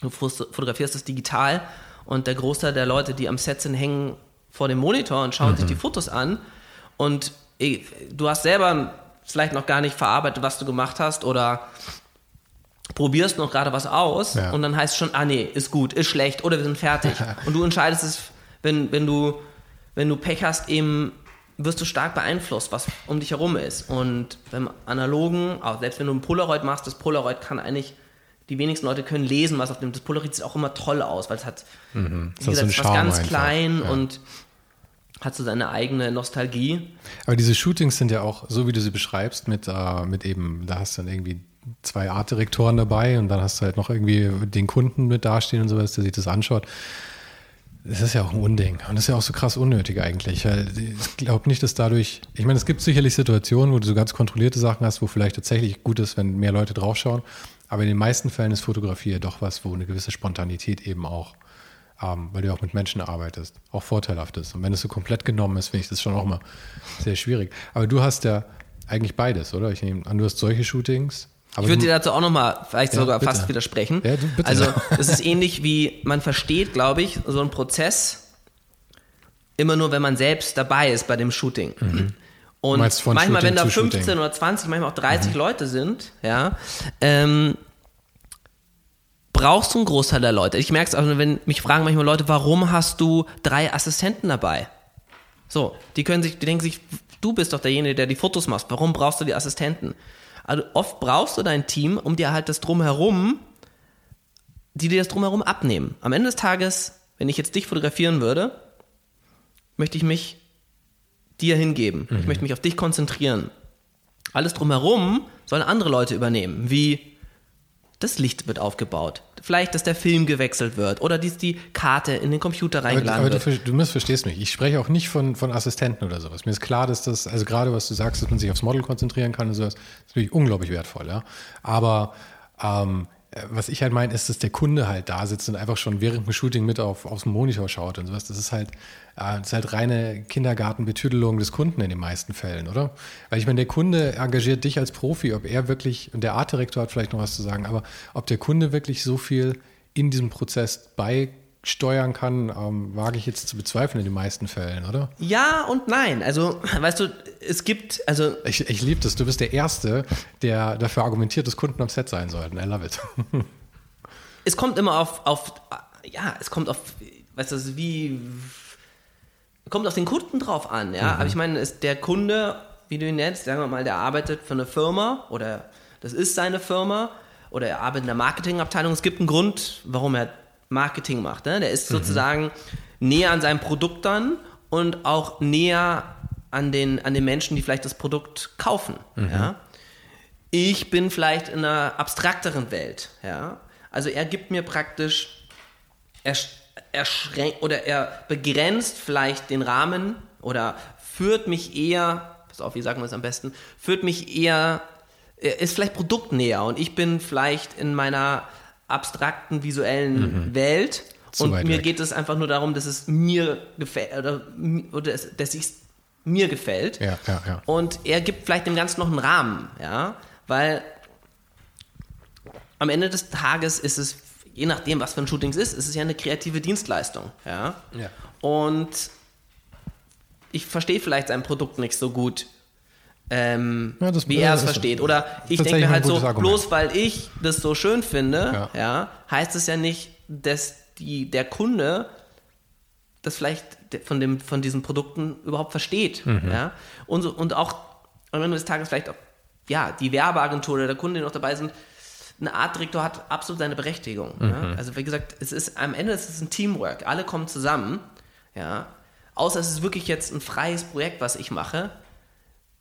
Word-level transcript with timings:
du 0.00 0.08
fotografierst 0.08 0.94
das 0.94 1.04
digital 1.04 1.60
und 2.06 2.26
der 2.26 2.36
Großteil 2.36 2.72
der 2.72 2.86
Leute, 2.86 3.12
die 3.12 3.28
am 3.28 3.36
Set 3.36 3.60
sind, 3.60 3.74
hängen 3.74 4.16
vor 4.50 4.68
dem 4.68 4.78
Monitor 4.78 5.24
und 5.24 5.34
schauen 5.34 5.52
mhm. 5.52 5.56
sich 5.58 5.66
die 5.66 5.74
Fotos 5.74 6.08
an. 6.08 6.38
Und 6.96 7.32
du 7.58 8.30
hast 8.30 8.44
selber 8.44 8.94
vielleicht 9.26 9.52
noch 9.52 9.66
gar 9.66 9.80
nicht 9.80 9.96
verarbeitet, 9.96 10.42
was 10.42 10.58
du 10.58 10.64
gemacht 10.64 11.00
hast 11.00 11.24
oder 11.24 11.68
probierst 12.94 13.36
noch 13.36 13.50
gerade 13.50 13.72
was 13.72 13.86
aus 13.86 14.34
ja. 14.34 14.50
und 14.52 14.62
dann 14.62 14.76
heißt 14.76 14.94
es 14.94 14.98
schon, 14.98 15.14
ah 15.14 15.24
nee, 15.24 15.42
ist 15.42 15.70
gut, 15.70 15.92
ist 15.92 16.06
schlecht 16.06 16.44
oder 16.44 16.56
wir 16.56 16.64
sind 16.64 16.78
fertig. 16.78 17.12
und 17.46 17.52
du 17.52 17.64
entscheidest 17.64 18.04
es, 18.04 18.20
wenn, 18.62 18.90
wenn, 18.92 19.06
du, 19.06 19.34
wenn 19.94 20.08
du 20.08 20.16
Pech 20.16 20.44
hast, 20.44 20.68
eben 20.68 21.12
wirst 21.58 21.80
du 21.80 21.84
stark 21.84 22.14
beeinflusst, 22.14 22.70
was 22.72 22.86
um 23.06 23.20
dich 23.20 23.30
herum 23.30 23.56
ist. 23.56 23.88
Und 23.88 24.38
beim 24.50 24.70
Analogen, 24.84 25.62
auch 25.62 25.80
selbst 25.80 25.98
wenn 25.98 26.06
du 26.06 26.14
ein 26.14 26.20
Polaroid 26.20 26.64
machst, 26.64 26.86
das 26.86 26.96
Polaroid 26.96 27.40
kann 27.40 27.58
eigentlich, 27.58 27.94
die 28.48 28.58
wenigsten 28.58 28.86
Leute 28.86 29.02
können 29.02 29.24
lesen, 29.24 29.58
was 29.58 29.70
auf 29.70 29.80
dem, 29.80 29.92
das 29.92 30.02
Polaroid 30.02 30.34
sieht 30.34 30.44
auch 30.44 30.54
immer 30.54 30.74
toll 30.74 31.02
aus, 31.02 31.30
weil 31.30 31.36
es 31.36 31.44
hat, 31.44 31.64
mhm. 31.94 32.32
wie 32.38 32.50
gesagt, 32.50 32.70
so 32.70 32.84
was 32.84 32.92
ganz 32.92 33.16
einfach. 33.16 33.28
klein 33.28 33.82
ja. 33.82 33.90
und 33.90 34.20
hat 35.20 35.34
so 35.34 35.44
seine 35.44 35.70
eigene 35.70 36.10
Nostalgie. 36.12 36.88
Aber 37.26 37.36
diese 37.36 37.54
Shootings 37.54 37.96
sind 37.96 38.10
ja 38.10 38.20
auch, 38.20 38.48
so 38.48 38.66
wie 38.66 38.72
du 38.72 38.80
sie 38.80 38.90
beschreibst, 38.90 39.48
mit, 39.48 39.68
äh, 39.68 40.04
mit 40.06 40.24
eben, 40.24 40.64
da 40.66 40.80
hast 40.80 40.98
du 40.98 41.02
dann 41.02 41.12
irgendwie 41.12 41.40
zwei 41.82 42.10
Artdirektoren 42.10 42.76
dabei 42.76 43.18
und 43.18 43.28
dann 43.28 43.40
hast 43.40 43.60
du 43.60 43.64
halt 43.64 43.76
noch 43.76 43.90
irgendwie 43.90 44.30
den 44.46 44.66
Kunden 44.66 45.06
mit 45.06 45.24
dastehen 45.24 45.62
und 45.62 45.68
sowas, 45.68 45.92
der 45.92 46.04
sich 46.04 46.12
das 46.12 46.28
anschaut. 46.28 46.66
Das 47.82 48.00
ist 48.00 48.14
ja 48.14 48.22
auch 48.22 48.32
ein 48.32 48.40
Unding. 48.40 48.78
Und 48.88 48.96
das 48.96 49.04
ist 49.04 49.08
ja 49.08 49.14
auch 49.14 49.22
so 49.22 49.32
krass 49.32 49.56
unnötig 49.56 50.00
eigentlich. 50.00 50.44
Ich 50.44 51.16
glaube 51.16 51.48
nicht, 51.48 51.62
dass 51.62 51.74
dadurch, 51.74 52.20
ich 52.34 52.44
meine, 52.44 52.56
es 52.56 52.66
gibt 52.66 52.80
sicherlich 52.80 53.14
Situationen, 53.14 53.72
wo 53.72 53.78
du 53.78 53.86
so 53.86 53.94
ganz 53.94 54.12
kontrollierte 54.12 54.58
Sachen 54.58 54.84
hast, 54.84 55.02
wo 55.02 55.06
vielleicht 55.06 55.36
tatsächlich 55.36 55.84
gut 55.84 56.00
ist, 56.00 56.16
wenn 56.16 56.36
mehr 56.36 56.50
Leute 56.50 56.74
draufschauen. 56.74 57.22
Aber 57.68 57.82
in 57.82 57.88
den 57.88 57.96
meisten 57.96 58.28
Fällen 58.28 58.50
ist 58.50 58.60
Fotografie 58.60 59.12
ja 59.12 59.18
doch 59.20 59.40
was, 59.40 59.64
wo 59.64 59.72
eine 59.72 59.86
gewisse 59.86 60.10
Spontanität 60.10 60.86
eben 60.86 61.06
auch 61.06 61.36
ähm, 62.02 62.30
weil 62.32 62.42
du 62.42 62.52
auch 62.52 62.60
mit 62.60 62.74
Menschen 62.74 63.00
arbeitest, 63.00 63.56
auch 63.72 63.82
vorteilhaft 63.82 64.36
ist. 64.36 64.54
Und 64.54 64.62
wenn 64.62 64.72
es 64.72 64.80
so 64.80 64.88
komplett 64.88 65.24
genommen 65.24 65.56
ist, 65.56 65.68
finde 65.68 65.82
ich 65.82 65.88
das 65.88 66.00
schon 66.00 66.14
auch 66.14 66.24
immer 66.24 66.40
sehr 67.00 67.16
schwierig. 67.16 67.52
Aber 67.74 67.86
du 67.86 68.02
hast 68.02 68.24
ja 68.24 68.44
eigentlich 68.86 69.16
beides, 69.16 69.54
oder? 69.54 69.70
Ich 69.70 69.82
nehme 69.82 70.06
an, 70.06 70.18
du 70.18 70.24
hast 70.24 70.38
solche 70.38 70.64
Shootings. 70.64 71.28
ich 71.52 71.68
würde 71.68 71.78
dir 71.78 71.88
dazu 71.88 72.12
auch 72.12 72.20
nochmal 72.20 72.66
vielleicht 72.68 72.94
ja, 72.94 73.00
sogar 73.00 73.18
bitte. 73.18 73.32
fast 73.32 73.48
widersprechen. 73.48 74.02
Ja, 74.04 74.16
du, 74.16 74.26
bitte. 74.28 74.48
Also 74.48 74.66
es 74.98 75.08
ist 75.08 75.24
ähnlich 75.24 75.62
wie, 75.62 76.00
man 76.04 76.20
versteht, 76.20 76.72
glaube 76.72 77.02
ich, 77.02 77.18
so 77.26 77.40
einen 77.40 77.50
Prozess 77.50 78.24
immer 79.56 79.76
nur, 79.76 79.90
wenn 79.90 80.02
man 80.02 80.16
selbst 80.16 80.56
dabei 80.58 80.90
ist 80.92 81.06
bei 81.06 81.16
dem 81.16 81.30
Shooting. 81.30 81.74
Mhm. 81.80 82.12
Und 82.60 82.80
manchmal, 82.80 83.16
Shooting 83.16 83.42
wenn 83.42 83.56
da 83.56 83.66
15 83.66 84.02
Shooting. 84.02 84.18
oder 84.18 84.32
20, 84.32 84.68
manchmal 84.68 84.90
auch 84.90 84.94
30 84.94 85.32
mhm. 85.32 85.38
Leute 85.38 85.66
sind, 85.66 86.12
ja, 86.22 86.56
ähm, 87.00 87.56
brauchst 89.36 89.74
du 89.74 89.78
einen 89.78 89.86
Großteil 89.86 90.20
der 90.20 90.32
Leute. 90.32 90.58
Ich 90.58 90.72
merke 90.72 90.88
es 90.88 90.94
auch, 90.94 91.04
wenn 91.04 91.40
mich 91.46 91.60
fragen 91.60 91.84
manchmal 91.84 92.04
Leute, 92.04 92.28
warum 92.28 92.70
hast 92.70 93.00
du 93.00 93.26
drei 93.42 93.72
Assistenten 93.72 94.28
dabei? 94.28 94.68
So, 95.48 95.76
die 95.96 96.04
können 96.04 96.22
sich, 96.22 96.38
die 96.38 96.46
denken 96.46 96.62
sich, 96.62 96.80
du 97.20 97.32
bist 97.32 97.52
doch 97.52 97.60
derjenige, 97.60 97.94
der 97.94 98.06
die 98.06 98.16
Fotos 98.16 98.46
macht. 98.48 98.66
Warum 98.68 98.92
brauchst 98.92 99.20
du 99.20 99.24
die 99.24 99.34
Assistenten? 99.34 99.94
Also 100.44 100.64
oft 100.74 101.00
brauchst 101.00 101.38
du 101.38 101.42
dein 101.42 101.66
Team, 101.66 101.98
um 101.98 102.16
dir 102.16 102.32
halt 102.32 102.48
das 102.48 102.60
drumherum, 102.60 103.40
die 104.74 104.88
dir 104.88 104.98
das 104.98 105.08
drumherum 105.08 105.42
abnehmen. 105.42 105.94
Am 106.00 106.12
Ende 106.12 106.28
des 106.28 106.36
Tages, 106.36 107.00
wenn 107.18 107.28
ich 107.28 107.36
jetzt 107.36 107.54
dich 107.54 107.66
fotografieren 107.66 108.20
würde, 108.20 108.60
möchte 109.76 109.96
ich 109.96 110.02
mich 110.02 110.38
dir 111.40 111.56
hingeben. 111.56 112.08
Mhm. 112.10 112.18
Ich 112.20 112.26
möchte 112.26 112.42
mich 112.42 112.52
auf 112.52 112.60
dich 112.60 112.76
konzentrieren. 112.76 113.50
Alles 114.32 114.54
drumherum 114.54 115.26
sollen 115.44 115.62
andere 115.62 115.90
Leute 115.90 116.14
übernehmen, 116.14 116.70
wie 116.70 117.15
das 117.98 118.18
Licht 118.18 118.46
wird 118.46 118.58
aufgebaut. 118.58 119.22
Vielleicht, 119.42 119.74
dass 119.74 119.82
der 119.82 119.94
Film 119.94 120.26
gewechselt 120.26 120.76
wird 120.76 121.00
oder 121.00 121.18
dass 121.18 121.38
die 121.38 121.54
Karte 121.72 122.12
in 122.12 122.30
den 122.30 122.40
Computer 122.40 122.84
reingeladen 122.84 123.24
aber, 123.24 123.34
aber 123.34 123.46
wird. 123.46 123.60
Du, 123.60 123.70
du 123.70 123.74
missverstehst 123.74 124.26
mich. 124.26 124.40
Ich 124.40 124.50
spreche 124.50 124.80
auch 124.80 124.88
nicht 124.88 125.08
von, 125.08 125.34
von 125.34 125.52
Assistenten 125.52 126.04
oder 126.04 126.20
sowas. 126.20 126.44
Mir 126.44 126.52
ist 126.52 126.60
klar, 126.60 126.86
dass 126.86 127.02
das, 127.02 127.26
also 127.26 127.44
gerade 127.44 127.72
was 127.72 127.88
du 127.88 127.94
sagst, 127.94 128.22
dass 128.22 128.30
man 128.30 128.38
sich 128.38 128.50
aufs 128.50 128.62
Model 128.62 128.82
konzentrieren 128.82 129.32
kann 129.32 129.48
und 129.48 129.54
sowas, 129.54 129.74
ist 129.74 130.08
natürlich 130.08 130.32
unglaublich 130.32 130.70
wertvoll. 130.70 131.06
Ja? 131.06 131.22
Aber 131.62 132.14
ähm, 132.62 133.08
was 133.50 133.68
ich 133.68 133.82
halt 133.82 133.92
meine, 133.92 134.14
ist, 134.14 134.28
dass 134.28 134.38
der 134.38 134.50
Kunde 134.50 134.88
halt 134.88 135.08
da 135.08 135.26
sitzt 135.26 135.48
und 135.48 135.56
einfach 135.56 135.76
schon 135.76 136.00
während 136.00 136.26
dem 136.26 136.32
Shooting 136.32 136.64
mit 136.64 136.80
auf, 136.80 137.06
aufs 137.06 137.26
Monitor 137.26 137.68
schaut 137.68 137.98
und 137.98 138.06
sowas. 138.06 138.24
Das 138.24 138.38
ist 138.38 138.52
halt, 138.52 138.70
äh, 139.16 139.38
das 139.38 139.48
ist 139.48 139.52
halt 139.52 139.72
reine 139.72 140.22
Kindergartenbetüdelung 140.28 141.38
des 141.38 141.52
Kunden 141.52 141.80
in 141.80 141.90
den 141.90 141.98
meisten 141.98 142.32
Fällen, 142.34 142.68
oder? 142.68 142.94
Weil 143.30 143.38
ich 143.38 143.46
meine, 143.46 143.56
der 143.56 143.66
Kunde 143.66 144.16
engagiert 144.16 144.64
dich 144.64 144.78
als 144.78 144.92
Profi, 144.92 145.34
ob 145.34 145.44
er 145.44 145.68
wirklich, 145.68 146.12
und 146.14 146.22
der 146.22 146.34
Artdirektor 146.34 146.82
hat 146.82 146.92
vielleicht 146.92 147.12
noch 147.12 147.20
was 147.20 147.36
zu 147.36 147.42
sagen, 147.42 147.66
aber 147.66 147.82
ob 148.14 148.26
der 148.26 148.38
Kunde 148.38 148.72
wirklich 148.72 149.02
so 149.02 149.16
viel 149.16 149.58
in 149.94 150.10
diesem 150.10 150.30
Prozess 150.30 150.90
bei 150.96 151.30
steuern 151.66 152.12
kann, 152.12 152.48
ähm, 152.48 152.94
wage 152.94 153.18
ich 153.18 153.26
jetzt 153.26 153.48
zu 153.48 153.56
bezweifeln 153.56 154.00
in 154.00 154.04
den 154.04 154.14
meisten 154.14 154.46
Fällen, 154.46 154.84
oder? 154.84 155.10
Ja 155.18 155.64
und 155.64 155.88
nein. 155.88 156.22
Also, 156.22 156.60
weißt 156.80 157.00
du, 157.00 157.12
es 157.40 157.64
gibt, 157.64 158.00
also. 158.06 158.36
Ich, 158.44 158.68
ich 158.70 158.82
liebe 158.82 159.00
das. 159.00 159.16
Du 159.16 159.24
bist 159.24 159.40
der 159.40 159.52
Erste, 159.52 160.04
der 160.42 160.78
dafür 160.78 161.02
argumentiert, 161.02 161.46
dass 161.46 161.56
Kunden 161.56 161.82
am 161.82 161.88
Set 161.88 162.08
sein 162.08 162.28
sollten. 162.28 162.56
I 162.56 162.62
love 162.62 162.86
it. 162.86 163.00
es 164.44 164.56
kommt 164.56 164.78
immer 164.78 165.00
auf, 165.00 165.26
auf, 165.26 165.54
ja, 166.04 166.36
es 166.40 166.50
kommt 166.50 166.68
auf, 166.68 166.78
weißt 167.34 167.50
du, 167.50 167.76
wie, 167.76 168.20
kommt 169.68 169.88
auf 169.88 169.94
den 169.94 170.04
Kunden 170.04 170.38
drauf 170.38 170.70
an, 170.70 170.94
ja. 170.94 171.02
Mhm. 171.02 171.20
Aber 171.20 171.26
ich 171.26 171.34
meine, 171.34 171.58
ist 171.58 171.82
der 171.82 171.96
Kunde, 171.96 172.60
wie 172.88 172.98
du 172.98 173.08
ihn 173.08 173.16
nennst, 173.16 173.44
sagen 173.44 173.58
wir 173.58 173.66
mal, 173.66 173.82
der 173.82 173.96
arbeitet 173.96 174.40
für 174.44 174.54
eine 174.54 174.66
Firma 174.66 175.24
oder 175.30 175.64
das 176.00 176.12
ist 176.12 176.36
seine 176.36 176.60
Firma 176.60 177.10
oder 177.50 177.66
er 177.66 177.80
arbeitet 177.80 178.02
in 178.02 178.06
der 178.06 178.14
Marketingabteilung. 178.14 178.92
Es 178.92 179.02
gibt 179.02 179.18
einen 179.18 179.26
Grund, 179.26 179.80
warum 179.84 180.14
er 180.14 180.28
Marketing 180.68 181.22
macht. 181.22 181.46
Ne? 181.46 181.60
Der 181.60 181.70
ist 181.70 181.90
mhm. 181.90 181.96
sozusagen 181.96 182.50
näher 183.00 183.30
an 183.30 183.40
seinem 183.40 183.60
Produkt 183.60 184.04
dann 184.04 184.38
und 184.70 185.04
auch 185.04 185.40
näher 185.40 186.16
an 186.50 186.72
den, 186.72 187.04
an 187.04 187.14
den 187.14 187.24
Menschen, 187.24 187.56
die 187.56 187.62
vielleicht 187.62 187.84
das 187.84 187.94
Produkt 187.94 188.50
kaufen. 188.58 188.96
Ja? 189.16 189.56
Ich 190.50 190.90
bin 190.90 191.10
vielleicht 191.10 191.48
in 191.48 191.58
einer 191.58 191.94
abstrakteren 191.98 192.70
Welt. 192.70 193.10
Ja? 193.22 193.60
Also 193.90 194.08
er 194.08 194.24
gibt 194.24 194.50
mir 194.50 194.62
praktisch, 194.62 195.46
er, 196.24 196.36
er 196.92 197.04
schränkt 197.04 197.62
oder 197.62 197.84
er 197.84 198.24
begrenzt 198.28 198.96
vielleicht 198.96 199.50
den 199.50 199.62
Rahmen 199.62 200.16
oder 200.40 200.76
führt 200.98 201.46
mich 201.46 201.76
eher, 201.76 202.36
pass 202.48 202.60
auf, 202.60 202.74
wie 202.74 202.82
sagen 202.82 203.00
wir 203.00 203.06
es 203.06 203.12
am 203.12 203.22
besten, 203.22 203.52
führt 203.78 204.02
mich 204.02 204.36
eher, 204.36 204.82
er 205.36 205.60
ist 205.60 205.74
vielleicht 205.74 205.94
produktnäher 205.94 206.62
und 206.64 206.78
ich 206.78 206.94
bin 206.94 207.20
vielleicht 207.20 207.78
in 207.78 207.94
meiner 207.94 208.46
abstrakten 208.88 209.62
visuellen 209.62 210.54
Welt 210.54 211.02
Zu 211.32 211.44
und 211.44 211.50
mir 211.64 211.68
weg. 211.78 211.82
geht 211.82 212.00
es 212.00 212.12
einfach 212.12 212.36
nur 212.38 212.46
darum, 212.46 212.72
dass 212.74 212.86
es 212.86 213.06
mir 213.08 213.58
gefällt 213.78 214.12
oder, 214.16 214.42
oder 214.92 215.12
es- 215.14 215.36
dass 215.36 215.54
es 215.54 215.74
mir 216.24 216.48
gefällt. 216.48 217.00
Ja, 217.00 217.18
ja, 217.26 217.42
ja. 217.46 217.62
Und 217.66 218.00
er 218.04 218.20
gibt 218.20 218.46
vielleicht 218.46 218.66
dem 218.66 218.74
Ganzen 218.76 219.00
noch 219.00 219.06
einen 219.08 219.18
Rahmen, 219.18 219.68
ja, 219.80 220.16
weil 220.46 220.82
am 222.78 222.88
Ende 222.88 223.08
des 223.10 223.30
Tages 223.30 223.78
ist 223.78 223.98
es, 223.98 224.16
je 224.54 224.66
nachdem, 224.66 225.00
was 225.00 225.14
für 225.14 225.20
ein 225.22 225.26
Shooting 225.26 225.50
es 225.50 225.56
ist, 225.56 225.72
ist 225.72 225.88
es 225.88 225.94
ja 225.94 226.02
eine 226.02 226.14
kreative 226.14 226.60
Dienstleistung, 226.60 227.30
ja. 227.44 227.80
Ja. 227.92 228.10
Und 228.40 228.88
ich 230.52 230.66
verstehe 230.66 231.00
vielleicht 231.00 231.28
sein 231.28 231.42
Produkt 231.42 231.78
nicht 231.78 231.96
so 231.96 232.10
gut, 232.10 232.46
ähm, 233.30 233.96
Ja, 234.00 234.10
das- 234.12 234.28
wie 234.28 234.36
er 234.38 234.54
es 234.54 234.62
versteht. 234.62 235.00
Oder 235.00 235.42
ich 235.48 235.60
denke 235.62 235.80
mir 235.80 235.90
halt 235.90 236.04
so, 236.04 236.16
Argument. 236.16 236.38
bloß 236.38 236.70
weil 236.70 236.96
ich 236.96 237.30
das 237.42 237.56
so 237.56 237.74
schön 237.74 238.02
finde, 238.02 238.68
Ja. 238.74 238.80
ja. 238.80 239.08
heißt 239.30 239.56
es 239.56 239.66
ja 239.66 239.76
nicht, 239.76 240.10
dass 240.28 240.74
die, 240.98 241.30
der 241.30 241.44
Kunde 241.44 242.08
das 243.22 243.36
vielleicht 243.36 243.64
von, 244.04 244.20
dem, 244.20 244.38
von 244.40 244.62
diesen 244.62 244.82
Produkten 244.82 245.36
überhaupt 245.44 245.72
versteht. 245.72 246.24
Mhm. 246.24 246.48
Ja? 246.50 246.70
Und, 247.06 247.22
so, 247.22 247.30
und 247.32 247.54
auch 247.54 247.74
am 248.30 248.42
Ende 248.42 248.56
des 248.56 248.64
Tages 248.64 248.88
vielleicht 248.88 249.08
auch 249.08 249.14
ja, 249.68 249.90
die 249.98 250.12
Werbeagentur 250.12 250.76
oder 250.76 250.86
der 250.86 250.94
Kunde, 250.96 251.18
die 251.18 251.24
noch 251.24 251.32
dabei 251.32 251.56
sind, 251.56 251.72
eine 252.40 252.54
Artdirektor 252.54 253.02
hat 253.02 253.24
absolut 253.30 253.58
seine 253.58 253.74
Berechtigung. 253.74 254.34
Mhm. 254.38 254.48
Ja? 254.50 254.74
Also 254.76 254.94
wie 254.94 255.02
gesagt, 255.02 255.34
es 255.40 255.50
ist 255.50 255.76
am 255.76 255.92
Ende 255.94 256.12
ist 256.12 256.28
es 256.28 256.40
ein 256.40 256.50
Teamwork. 256.50 257.04
Alle 257.06 257.24
kommen 257.24 257.48
zusammen. 257.48 257.98
Ja? 258.54 258.86
Außer 259.34 259.58
es 259.58 259.68
ist 259.70 259.82
wirklich 259.82 260.06
jetzt 260.06 260.32
ein 260.32 260.40
freies 260.40 260.84
Projekt, 260.84 261.20
was 261.20 261.34
ich 261.34 261.50
mache, 261.50 261.90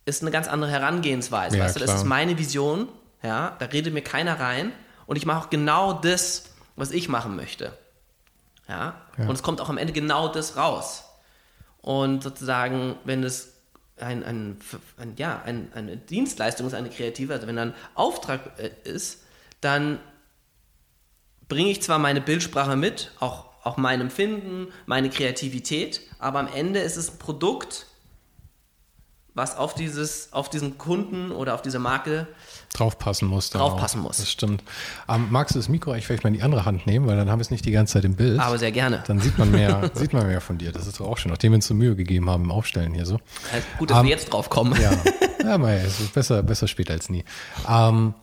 ist 0.05 0.21
eine 0.21 0.31
ganz 0.31 0.47
andere 0.47 0.71
Herangehensweise. 0.71 1.57
Ja, 1.57 1.65
weißt 1.65 1.75
du, 1.75 1.79
das 1.79 1.89
klar. 1.89 1.97
ist 1.97 2.05
meine 2.05 2.37
Vision. 2.37 2.87
Ja? 3.23 3.55
Da 3.59 3.65
redet 3.65 3.93
mir 3.93 4.01
keiner 4.01 4.39
rein. 4.39 4.71
Und 5.07 5.17
ich 5.17 5.25
mache 5.25 5.45
auch 5.45 5.49
genau 5.49 5.93
das, 5.93 6.45
was 6.75 6.91
ich 6.91 7.09
machen 7.09 7.35
möchte. 7.35 7.77
Ja? 8.69 9.01
Ja. 9.17 9.27
Und 9.27 9.35
es 9.35 9.43
kommt 9.43 9.61
auch 9.61 9.69
am 9.69 9.77
Ende 9.77 9.93
genau 9.93 10.27
das 10.27 10.57
raus. 10.57 11.03
Und 11.81 12.23
sozusagen, 12.23 12.95
wenn 13.03 13.23
es 13.23 13.53
ein, 13.97 14.23
ein, 14.23 14.57
ein, 14.97 15.13
ja, 15.17 15.41
ein, 15.45 15.71
eine 15.73 15.97
Dienstleistung 15.97 16.67
ist, 16.67 16.73
eine 16.73 16.89
kreative, 16.89 17.33
also 17.33 17.47
wenn 17.47 17.57
ein 17.57 17.73
Auftrag 17.93 18.59
äh, 18.59 18.71
ist, 18.83 19.23
dann 19.61 19.99
bringe 21.47 21.69
ich 21.69 21.81
zwar 21.81 21.99
meine 21.99 22.21
Bildsprache 22.21 22.75
mit, 22.75 23.11
auch, 23.19 23.45
auch 23.63 23.77
mein 23.77 24.01
Empfinden, 24.01 24.67
meine 24.85 25.09
Kreativität, 25.09 26.01
aber 26.19 26.39
am 26.39 26.47
Ende 26.47 26.79
ist 26.79 26.97
es 26.97 27.11
ein 27.11 27.19
Produkt, 27.19 27.87
was 29.35 29.57
auf, 29.57 29.75
dieses, 29.75 30.29
auf 30.31 30.49
diesen 30.49 30.77
Kunden 30.77 31.31
oder 31.31 31.53
auf 31.53 31.61
diese 31.61 31.77
Marke 31.77 32.27
Draufpassen 32.73 33.27
muss. 33.27 33.49
Draufpassen 33.51 34.01
muss. 34.01 34.17
Das 34.17 34.29
stimmt. 34.31 34.63
Ähm, 35.07 35.27
magst 35.29 35.55
du 35.55 35.59
das 35.59 35.69
Mikro 35.69 35.91
eigentlich 35.91 36.07
vielleicht 36.07 36.23
mal 36.23 36.29
in 36.29 36.33
die 36.35 36.41
andere 36.41 36.65
Hand 36.65 36.87
nehmen, 36.87 37.05
weil 37.07 37.15
dann 37.15 37.29
haben 37.29 37.39
wir 37.39 37.43
es 37.43 37.51
nicht 37.51 37.65
die 37.65 37.71
ganze 37.71 37.93
Zeit 37.93 38.05
im 38.05 38.15
Bild. 38.15 38.39
Aber 38.39 38.57
sehr 38.57 38.71
gerne. 38.71 39.03
Dann 39.07 39.19
sieht 39.19 39.37
man 39.37 39.51
mehr, 39.51 39.91
sieht 39.93 40.13
man 40.13 40.27
mehr 40.27 40.41
von 40.41 40.57
dir. 40.57 40.71
Das 40.71 40.87
ist 40.87 40.99
doch 40.99 41.07
auch 41.07 41.17
schön, 41.17 41.31
nachdem 41.31 41.51
wir 41.51 41.55
uns 41.57 41.67
so 41.67 41.73
Mühe 41.73 41.95
gegeben 41.95 42.29
haben 42.29 42.45
im 42.45 42.51
Aufstellen 42.51 42.93
hier 42.93 43.05
so. 43.05 43.19
Halt 43.51 43.63
gut, 43.77 43.91
dass 43.91 43.99
Ähm, 43.99 44.05
wir 44.05 44.11
jetzt 44.11 44.31
drauf 44.31 44.49
kommen. 44.49 44.73
Ja, 44.81 44.91
ja 45.43 45.57
Meier, 45.57 45.85
es 45.85 45.99
ist 45.99 46.13
besser, 46.13 46.41
besser 46.43 46.67
spät 46.67 46.89
als 46.89 47.09
nie. 47.09 47.23
Ähm, 47.69 48.13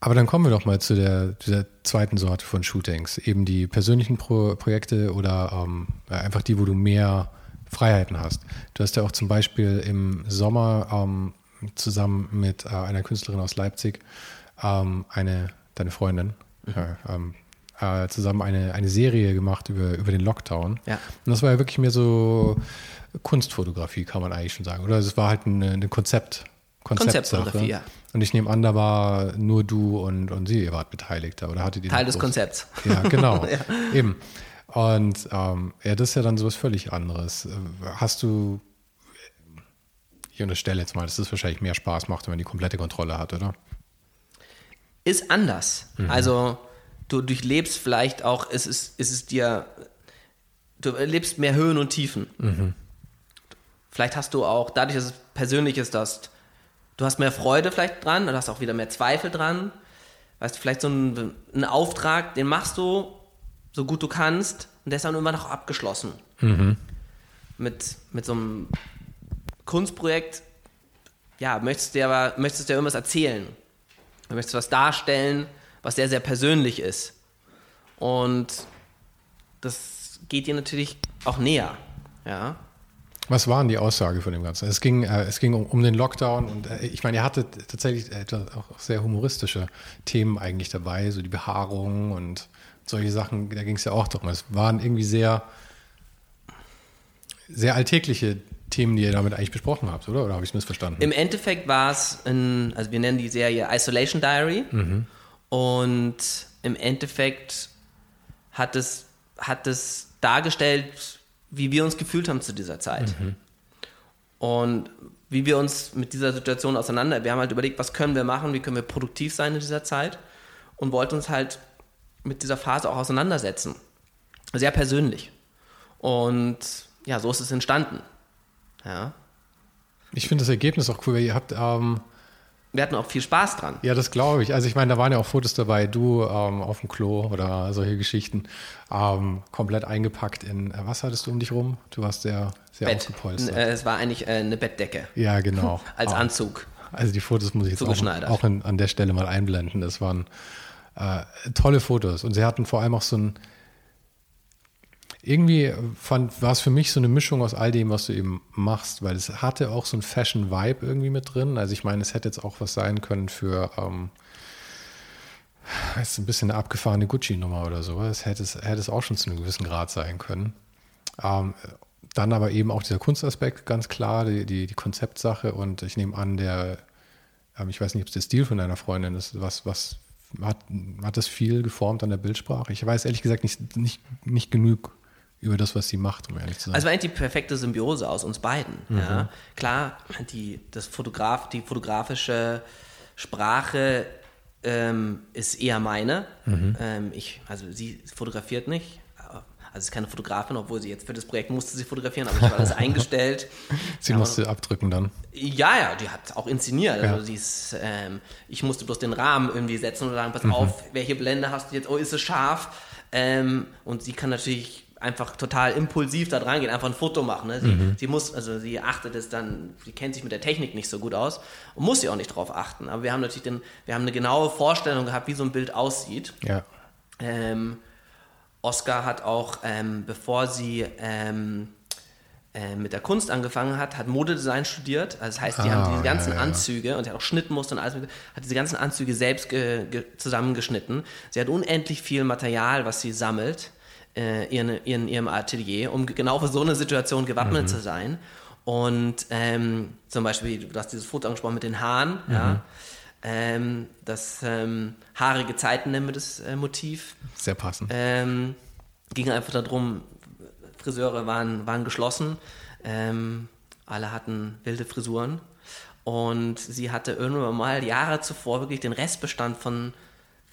aber 0.00 0.14
dann 0.14 0.26
kommen 0.26 0.44
wir 0.44 0.50
doch 0.50 0.64
mal 0.64 0.80
zu 0.80 0.94
der, 0.94 1.32
dieser 1.44 1.66
zweiten 1.82 2.16
Sorte 2.16 2.44
von 2.44 2.62
Shootings. 2.62 3.18
Eben 3.18 3.44
die 3.44 3.66
persönlichen 3.66 4.16
Pro 4.16 4.54
Projekte 4.56 5.12
oder 5.12 5.50
ähm, 5.64 5.88
einfach 6.08 6.42
die, 6.42 6.58
wo 6.58 6.64
du 6.64 6.74
mehr 6.74 7.30
Freiheiten 7.70 8.20
hast. 8.20 8.42
Du 8.74 8.82
hast 8.82 8.96
ja 8.96 9.02
auch 9.02 9.12
zum 9.12 9.28
Beispiel 9.28 9.78
im 9.86 10.24
Sommer 10.28 10.88
ähm, 10.92 11.34
zusammen 11.74 12.28
mit 12.32 12.64
äh, 12.64 12.68
einer 12.68 13.02
Künstlerin 13.02 13.40
aus 13.40 13.56
Leipzig 13.56 14.00
ähm, 14.62 15.04
eine, 15.08 15.48
deine 15.74 15.90
Freundin, 15.90 16.34
ja, 16.74 16.96
ähm, 17.08 17.34
äh, 17.80 18.08
zusammen 18.08 18.42
eine, 18.42 18.74
eine 18.74 18.88
Serie 18.88 19.34
gemacht 19.34 19.68
über, 19.68 19.96
über 19.96 20.10
den 20.10 20.20
Lockdown. 20.20 20.80
Ja. 20.86 20.98
Und 21.24 21.30
das 21.30 21.42
war 21.42 21.52
ja 21.52 21.58
wirklich 21.58 21.78
mehr 21.78 21.90
so 21.90 22.56
Kunstfotografie, 23.22 24.04
kann 24.04 24.20
man 24.20 24.32
eigentlich 24.32 24.54
schon 24.54 24.64
sagen. 24.64 24.84
Oder 24.84 24.98
es 24.98 25.16
war 25.16 25.28
halt 25.28 25.46
eine, 25.46 25.72
eine 25.72 25.88
Konzept. 25.88 26.44
Konzeptfotografie, 26.84 27.68
ja. 27.68 27.82
Und 28.14 28.22
ich 28.22 28.32
nehme 28.32 28.48
an, 28.48 28.62
da 28.62 28.74
war 28.74 29.36
nur 29.36 29.62
du 29.62 29.98
und, 29.98 30.30
und 30.30 30.46
sie, 30.46 30.64
ihr 30.64 30.72
wart 30.72 30.90
Beteiligter. 30.90 31.50
Oder 31.50 31.62
hattet 31.62 31.84
ihr 31.84 31.90
Teil 31.90 32.06
des 32.06 32.18
Konzepts. 32.18 32.66
Ja, 32.84 33.02
genau. 33.02 33.46
Eben. 33.94 34.16
Und 34.68 35.28
ähm, 35.32 35.74
ja, 35.82 35.94
das 35.94 36.10
ist 36.10 36.14
ja 36.14 36.22
dann 36.22 36.36
sowas 36.36 36.54
völlig 36.54 36.92
anderes. 36.92 37.48
Hast 37.96 38.22
du, 38.22 38.60
ich 40.30 40.42
unterstelle 40.42 40.80
jetzt 40.80 40.94
mal, 40.94 41.02
dass 41.02 41.16
das 41.16 41.32
wahrscheinlich 41.32 41.60
mehr 41.60 41.74
Spaß 41.74 42.08
macht, 42.08 42.26
wenn 42.26 42.32
man 42.32 42.38
die 42.38 42.44
komplette 42.44 42.76
Kontrolle 42.76 43.18
hat, 43.18 43.32
oder? 43.32 43.54
ist 45.08 45.30
anders. 45.30 45.86
Mhm. 45.96 46.10
Also 46.10 46.58
du 47.08 47.22
durchlebst 47.22 47.78
vielleicht 47.78 48.22
auch, 48.24 48.48
es 48.50 48.66
ist, 48.66 48.94
es 48.98 49.10
ist 49.10 49.30
dir, 49.30 49.66
du 50.80 50.90
erlebst 50.90 51.38
mehr 51.38 51.54
Höhen 51.54 51.78
und 51.78 51.90
Tiefen. 51.90 52.28
Mhm. 52.38 52.74
Vielleicht 53.90 54.16
hast 54.16 54.34
du 54.34 54.44
auch, 54.44 54.70
dadurch, 54.70 54.96
dass 54.96 55.06
es 55.06 55.14
persönlich 55.34 55.78
ist, 55.78 55.94
dass 55.94 56.30
du 56.96 57.04
hast 57.04 57.18
mehr 57.18 57.32
Freude 57.32 57.72
vielleicht 57.72 58.04
dran, 58.04 58.26
du 58.26 58.34
hast 58.34 58.48
auch 58.48 58.60
wieder 58.60 58.74
mehr 58.74 58.90
Zweifel 58.90 59.30
dran. 59.30 59.72
Weißt 60.40 60.56
du, 60.56 60.60
vielleicht 60.60 60.82
so 60.82 60.88
ein, 60.88 61.34
ein 61.54 61.64
Auftrag, 61.64 62.34
den 62.34 62.46
machst 62.46 62.78
du 62.78 63.12
so 63.78 63.84
gut 63.84 64.02
du 64.02 64.08
kannst 64.08 64.66
und 64.84 64.90
der 64.90 64.96
ist 64.96 65.04
dann 65.04 65.14
immer 65.14 65.30
noch 65.30 65.48
abgeschlossen. 65.48 66.12
Mhm. 66.40 66.76
Mit, 67.58 67.94
mit 68.10 68.24
so 68.24 68.32
einem 68.32 68.66
Kunstprojekt, 69.66 70.42
ja, 71.38 71.60
möchtest 71.60 71.94
du 71.94 72.00
dir 72.00 72.08
aber, 72.08 72.34
möchtest 72.40 72.64
du 72.64 72.72
dir 72.72 72.74
irgendwas 72.74 72.96
erzählen. 72.96 73.46
Du 74.28 74.34
möchtest 74.34 74.56
was 74.56 74.68
darstellen, 74.68 75.46
was 75.82 75.94
sehr, 75.94 76.08
sehr 76.08 76.18
persönlich 76.18 76.80
ist. 76.80 77.14
Und 78.00 78.66
das 79.60 80.18
geht 80.28 80.48
dir 80.48 80.56
natürlich 80.56 80.98
auch 81.24 81.38
näher. 81.38 81.76
Ja. 82.24 82.56
Was 83.28 83.46
war 83.46 83.60
denn 83.60 83.68
die 83.68 83.78
Aussage 83.78 84.22
von 84.22 84.32
dem 84.32 84.42
Ganzen? 84.42 84.68
Es 84.68 84.80
ging, 84.80 85.04
äh, 85.04 85.22
es 85.22 85.38
ging 85.38 85.54
um, 85.54 85.66
um 85.66 85.84
den 85.84 85.94
Lockdown 85.94 86.46
und 86.46 86.66
äh, 86.66 86.84
ich 86.84 87.04
meine, 87.04 87.18
ihr 87.18 87.22
hattet 87.22 87.68
tatsächlich 87.68 88.10
auch, 88.34 88.72
auch 88.72 88.78
sehr 88.80 89.04
humoristische 89.04 89.68
Themen 90.04 90.36
eigentlich 90.36 90.68
dabei, 90.68 91.12
so 91.12 91.22
die 91.22 91.28
Behaarung 91.28 92.10
und 92.10 92.48
solche 92.90 93.10
Sachen, 93.10 93.50
da 93.50 93.62
ging 93.62 93.76
es 93.76 93.84
ja 93.84 93.92
auch 93.92 94.08
darum. 94.08 94.28
Es 94.28 94.44
waren 94.48 94.80
irgendwie 94.80 95.04
sehr, 95.04 95.42
sehr 97.48 97.74
alltägliche 97.74 98.38
Themen, 98.70 98.96
die 98.96 99.02
ihr 99.02 99.12
damit 99.12 99.32
eigentlich 99.34 99.50
besprochen 99.50 99.90
habt, 99.90 100.08
oder? 100.08 100.24
Oder 100.24 100.34
habe 100.34 100.44
ich 100.44 100.50
es 100.50 100.54
missverstanden? 100.54 101.00
Im 101.02 101.12
Endeffekt 101.12 101.66
war 101.68 101.90
es, 101.90 102.18
ein, 102.26 102.74
also 102.76 102.90
wir 102.90 103.00
nennen 103.00 103.18
die 103.18 103.28
Serie 103.28 103.68
Isolation 103.70 104.20
Diary. 104.20 104.64
Und 105.48 106.16
im 106.62 106.76
Endeffekt 106.76 107.70
hat 108.52 108.76
es, 108.76 109.06
hat 109.38 109.66
es 109.66 110.08
dargestellt, 110.20 111.18
wie 111.50 111.72
wir 111.72 111.84
uns 111.84 111.96
gefühlt 111.96 112.28
haben 112.28 112.40
zu 112.40 112.52
dieser 112.52 112.80
Zeit. 112.80 113.14
Und 114.38 114.90
wie 115.30 115.46
wir 115.46 115.58
uns 115.58 115.94
mit 115.94 116.12
dieser 116.12 116.32
Situation 116.32 116.76
auseinander, 116.76 117.24
wir 117.24 117.32
haben 117.32 117.38
halt 117.38 117.52
überlegt, 117.52 117.78
was 117.78 117.92
können 117.92 118.14
wir 118.14 118.24
machen, 118.24 118.52
wie 118.52 118.60
können 118.60 118.76
wir 118.76 118.82
produktiv 118.82 119.34
sein 119.34 119.54
in 119.54 119.60
dieser 119.60 119.84
Zeit 119.84 120.18
und 120.76 120.92
wollten 120.92 121.16
uns 121.16 121.28
halt 121.28 121.58
mit 122.28 122.42
dieser 122.42 122.56
Phase 122.56 122.88
auch 122.90 122.96
auseinandersetzen. 122.96 123.74
Sehr 124.54 124.70
persönlich. 124.70 125.32
Und 125.98 126.58
ja, 127.06 127.18
so 127.20 127.30
ist 127.30 127.40
es 127.40 127.50
entstanden. 127.50 128.00
Ja. 128.84 129.12
Ich 130.12 130.28
finde 130.28 130.42
das 130.42 130.48
Ergebnis 130.48 130.88
auch 130.90 131.06
cool, 131.06 131.14
weil 131.14 131.22
ihr 131.22 131.34
habt, 131.34 131.52
ähm, 131.52 132.00
Wir 132.72 132.82
hatten 132.82 132.94
auch 132.94 133.06
viel 133.06 133.20
Spaß 133.22 133.56
dran. 133.56 133.78
ja, 133.82 133.94
das 133.94 134.10
glaube 134.10 134.42
ich. 134.42 134.54
Also 134.54 134.68
ich 134.68 134.74
meine, 134.74 134.94
da 134.94 134.98
waren 134.98 135.12
ja 135.12 135.18
auch 135.18 135.26
Fotos 135.26 135.54
dabei, 135.54 135.86
du 135.86 136.22
ähm, 136.22 136.62
auf 136.62 136.80
dem 136.80 136.88
Klo 136.88 137.26
oder 137.26 137.72
solche 137.74 137.96
Geschichten, 137.98 138.44
ähm, 138.90 139.42
komplett 139.52 139.84
eingepackt 139.84 140.44
in, 140.44 140.70
äh, 140.70 140.78
was 140.84 141.02
hattest 141.02 141.26
du 141.26 141.30
um 141.30 141.40
dich 141.40 141.50
rum? 141.52 141.76
Du 141.90 142.02
warst 142.02 142.22
sehr, 142.22 142.52
sehr 142.72 142.86
Bett. 142.88 142.98
ausgepolstert. 142.98 143.56
Äh, 143.56 143.70
Es 143.70 143.84
war 143.84 143.96
eigentlich 143.96 144.26
äh, 144.28 144.32
eine 144.32 144.56
Bettdecke 144.56 145.08
ja, 145.14 145.40
genau. 145.40 145.80
als 145.96 146.12
Ah. 146.12 146.18
Anzug. 146.18 146.66
Also 146.92 147.12
die 147.12 147.20
Fotos 147.20 147.52
muss 147.52 147.66
ich 147.66 147.72
jetzt 147.78 147.82
auch, 147.82 148.28
auch 148.30 148.44
in, 148.44 148.62
an 148.62 148.78
der 148.78 148.88
Stelle 148.88 149.12
mal 149.12 149.26
einblenden. 149.26 149.82
Das 149.82 150.00
waren 150.00 150.26
äh, 150.98 151.24
tolle 151.54 151.80
Fotos. 151.80 152.24
Und 152.24 152.34
sie 152.34 152.44
hatten 152.44 152.66
vor 152.66 152.82
allem 152.82 152.94
auch 152.94 153.02
so 153.02 153.16
ein, 153.16 153.38
irgendwie 155.22 155.72
war 156.08 156.52
es 156.52 156.60
für 156.60 156.70
mich 156.70 156.90
so 156.92 157.00
eine 157.00 157.08
Mischung 157.08 157.42
aus 157.42 157.54
all 157.54 157.70
dem, 157.70 157.90
was 157.90 158.06
du 158.06 158.12
eben 158.12 158.40
machst, 158.52 159.02
weil 159.02 159.16
es 159.16 159.42
hatte 159.42 159.70
auch 159.70 159.86
so 159.86 159.96
ein 159.96 160.02
Fashion-Vibe 160.02 160.86
irgendwie 160.86 161.10
mit 161.10 161.34
drin. 161.34 161.58
Also 161.58 161.72
ich 161.72 161.84
meine, 161.84 162.02
es 162.02 162.14
hätte 162.14 162.28
jetzt 162.28 162.44
auch 162.44 162.60
was 162.60 162.74
sein 162.74 163.00
können 163.00 163.28
für, 163.28 163.70
ähm, 163.76 164.10
ist 166.00 166.18
ein 166.18 166.26
bisschen 166.26 166.50
eine 166.50 166.58
abgefahrene 166.58 167.06
Gucci-Nummer 167.06 167.66
oder 167.66 167.82
so. 167.82 168.02
Es 168.02 168.24
hätte 168.24 168.42
es, 168.42 168.56
hätte 168.56 168.80
es 168.80 168.88
auch 168.88 169.02
schon 169.02 169.16
zu 169.16 169.30
einem 169.30 169.38
gewissen 169.38 169.64
Grad 169.64 169.90
sein 169.90 170.18
können. 170.18 170.54
Ähm, 171.22 171.54
dann 172.14 172.32
aber 172.32 172.50
eben 172.50 172.70
auch 172.70 172.82
dieser 172.82 172.98
Kunstaspekt, 172.98 173.66
ganz 173.66 173.88
klar, 173.88 174.24
die, 174.24 174.46
die, 174.46 174.66
die 174.66 174.74
Konzeptsache 174.74 175.52
und 175.52 175.82
ich 175.82 175.96
nehme 175.96 176.16
an, 176.16 176.36
der, 176.36 176.78
ähm, 177.56 177.68
ich 177.68 177.80
weiß 177.80 177.94
nicht, 177.94 178.02
ob 178.02 178.08
es 178.08 178.14
der 178.14 178.22
Stil 178.22 178.44
von 178.44 178.58
deiner 178.58 178.76
Freundin 178.76 179.14
ist, 179.14 179.40
was, 179.40 179.66
was 179.66 179.98
hat, 180.42 180.58
hat 181.02 181.16
das 181.16 181.26
viel 181.26 181.62
geformt 181.62 182.02
an 182.02 182.10
der 182.10 182.16
Bildsprache? 182.16 182.72
Ich 182.72 182.84
weiß 182.84 183.04
ehrlich 183.04 183.22
gesagt 183.22 183.42
nicht, 183.42 183.76
nicht, 183.76 184.00
nicht 184.24 184.50
genug 184.50 184.96
über 185.40 185.56
das, 185.56 185.74
was 185.74 185.88
sie 185.88 185.96
macht, 185.96 186.30
um 186.30 186.38
ehrlich 186.38 186.58
zu 186.58 186.66
sein. 186.66 186.74
Also 186.74 186.86
war 186.86 186.92
eigentlich 186.92 187.12
die 187.12 187.16
perfekte 187.16 187.56
Symbiose 187.56 188.08
aus 188.08 188.24
uns 188.24 188.38
beiden. 188.38 188.74
Mhm. 188.88 188.98
Ja. 188.98 189.28
Klar, 189.56 189.98
die, 190.32 190.60
das 190.70 190.86
Fotograf, 190.86 191.48
die 191.48 191.60
fotografische 191.60 192.62
Sprache 193.14 194.06
ähm, 194.62 195.20
ist 195.32 195.60
eher 195.60 195.78
meine. 195.78 196.26
Mhm. 196.44 196.76
Ähm, 196.80 197.12
ich, 197.14 197.40
also 197.46 197.70
sie 197.70 198.00
fotografiert 198.12 198.68
nicht. 198.68 199.00
Also 199.78 199.86
ist 199.86 199.92
keine 199.92 200.08
Fotografin, 200.08 200.56
obwohl 200.56 200.82
sie 200.82 200.88
jetzt 200.88 201.06
für 201.06 201.12
das 201.12 201.24
Projekt 201.24 201.50
musste 201.50 201.76
sie 201.76 201.84
fotografieren, 201.84 202.26
aber 202.26 202.36
ich 202.38 202.42
war 202.42 202.58
alles 202.58 202.72
eingestellt. 202.76 203.46
sie 204.00 204.12
Aber- 204.12 204.20
musste 204.20 204.48
abdrücken 204.48 204.90
dann. 204.90 205.12
Ja, 205.32 205.78
ja, 205.78 205.94
die 205.94 206.08
hat 206.08 206.36
auch 206.36 206.48
inszeniert. 206.48 207.00
Ja. 207.02 207.12
Also 207.12 207.24
sie 207.26 207.34
ist, 207.34 207.76
ähm, 207.80 208.20
ich 208.48 208.64
musste 208.64 208.84
bloß 208.84 208.98
den 208.98 209.12
Rahmen 209.12 209.50
irgendwie 209.54 209.76
setzen 209.76 210.08
und 210.08 210.14
sagen, 210.14 210.30
Mhm. 210.30 210.32
pass 210.32 210.44
auf, 210.52 210.82
welche 210.92 211.14
Blende 211.14 211.50
hast 211.50 211.70
du 211.70 211.76
jetzt? 211.76 211.88
Oh, 211.88 211.96
ist 211.96 212.12
es 212.12 212.20
scharf? 212.20 212.70
Ähm, 213.12 213.66
und 213.84 214.02
sie 214.02 214.12
kann 214.14 214.30
natürlich 214.30 214.84
einfach 215.00 215.36
total 215.36 215.74
impulsiv 215.74 216.28
da 216.28 216.40
dran 216.40 216.60
gehen, 216.60 216.70
einfach 216.70 216.88
ein 216.88 216.94
Foto 216.94 217.22
machen. 217.22 217.46
Ne? 217.46 217.60
Sie, 217.60 217.68
Mhm. 217.68 217.94
sie 217.96 218.08
muss, 218.08 218.34
also 218.34 218.58
sie 218.58 218.80
achtet 218.80 219.14
es 219.14 219.28
dann, 219.28 219.74
sie 219.84 219.92
kennt 219.92 220.14
sich 220.14 220.24
mit 220.24 220.32
der 220.32 220.40
Technik 220.40 220.74
nicht 220.74 220.88
so 220.88 220.98
gut 220.98 221.14
aus 221.14 221.38
und 221.76 221.84
muss 221.84 222.00
sie 222.00 222.08
auch 222.08 222.16
nicht 222.16 222.34
drauf 222.34 222.52
achten. 222.52 222.88
Aber 222.88 223.04
wir 223.04 223.12
haben 223.12 223.20
natürlich 223.20 223.44
den, 223.44 223.62
wir 223.86 223.94
haben 223.94 224.02
eine 224.02 224.10
genaue 224.10 224.50
Vorstellung 224.50 225.06
gehabt, 225.06 225.28
wie 225.28 225.34
so 225.34 225.44
ein 225.44 225.52
Bild 225.52 225.72
aussieht. 225.72 226.32
Ja. 226.42 226.64
Ähm, 227.20 227.78
Oscar 228.62 229.04
hat 229.04 229.22
auch, 229.22 229.58
ähm, 229.62 230.04
bevor 230.06 230.46
sie 230.46 230.84
ähm, 230.98 231.68
äh, 232.54 232.74
mit 232.74 232.92
der 232.92 233.00
Kunst 233.00 233.30
angefangen 233.30 233.78
hat, 233.78 233.96
hat 233.96 234.08
Modedesign 234.08 234.64
studiert. 234.64 235.18
Also 235.20 235.36
das 235.36 235.40
heißt, 235.40 235.58
die 235.58 235.68
Ah, 235.70 235.74
haben 235.74 235.92
diese 235.92 236.02
ganzen 236.02 236.30
ja, 236.30 236.36
ja. 236.36 236.42
Anzüge 236.42 236.96
und 236.96 237.04
sie 237.04 237.10
hat 237.10 237.16
auch 237.16 237.20
Schnittmuster 237.20 237.74
und 237.76 237.78
alles, 237.78 237.94
mögliche, 237.94 238.14
hat 238.34 238.44
diese 238.44 238.54
ganzen 238.54 238.76
Anzüge 238.76 239.14
selbst 239.14 239.48
ge 239.48 239.84
ge 239.90 240.04
zusammengeschnitten. 240.16 241.04
Sie 241.30 241.40
hat 241.40 241.48
unendlich 241.48 242.02
viel 242.02 242.24
Material, 242.24 242.84
was 242.84 243.00
sie 243.00 243.12
sammelt 243.12 243.70
äh, 244.16 244.46
in, 244.46 244.68
in 244.70 245.06
ihrem 245.08 245.28
Atelier, 245.28 245.92
um 245.92 246.06
genau 246.06 246.38
für 246.40 246.48
so 246.48 246.60
eine 246.62 246.74
Situation 246.74 247.26
gewappnet 247.26 247.64
Mhm. 247.64 247.68
zu 247.68 247.80
sein. 247.80 248.18
Und 248.64 249.26
ähm, 249.30 249.94
zum 250.08 250.24
Beispiel, 250.24 250.64
du 250.64 250.78
hast 250.78 250.88
dieses 250.92 251.06
Foto 251.06 251.28
angesprochen 251.28 251.54
mit 251.54 251.62
den 251.62 251.80
Haaren, 251.80 252.18
ja. 252.30 252.62
Ähm, 253.22 253.88
das 254.04 254.40
ähm, 254.42 254.94
haarige 255.14 255.56
Zeiten 255.56 255.90
nennen 255.90 256.06
wir 256.06 256.12
das 256.12 256.40
äh, 256.40 256.56
Motiv. 256.56 257.16
Sehr 257.34 257.54
passend. 257.54 257.90
Ähm, 257.92 258.54
ging 259.14 259.30
einfach 259.30 259.52
darum, 259.52 260.02
Friseure 260.76 261.26
waren, 261.26 261.66
waren 261.66 261.84
geschlossen, 261.84 262.38
ähm, 262.84 263.48
alle 263.86 264.12
hatten 264.12 264.58
wilde 264.64 264.84
Frisuren 264.84 265.40
und 266.04 266.58
sie 266.58 266.90
hatte 266.90 267.12
irgendwann 267.12 267.56
mal 267.56 267.84
Jahre 267.84 268.20
zuvor 268.20 268.60
wirklich 268.60 268.80
den 268.80 268.92
Restbestand 268.92 269.56
von, 269.56 269.92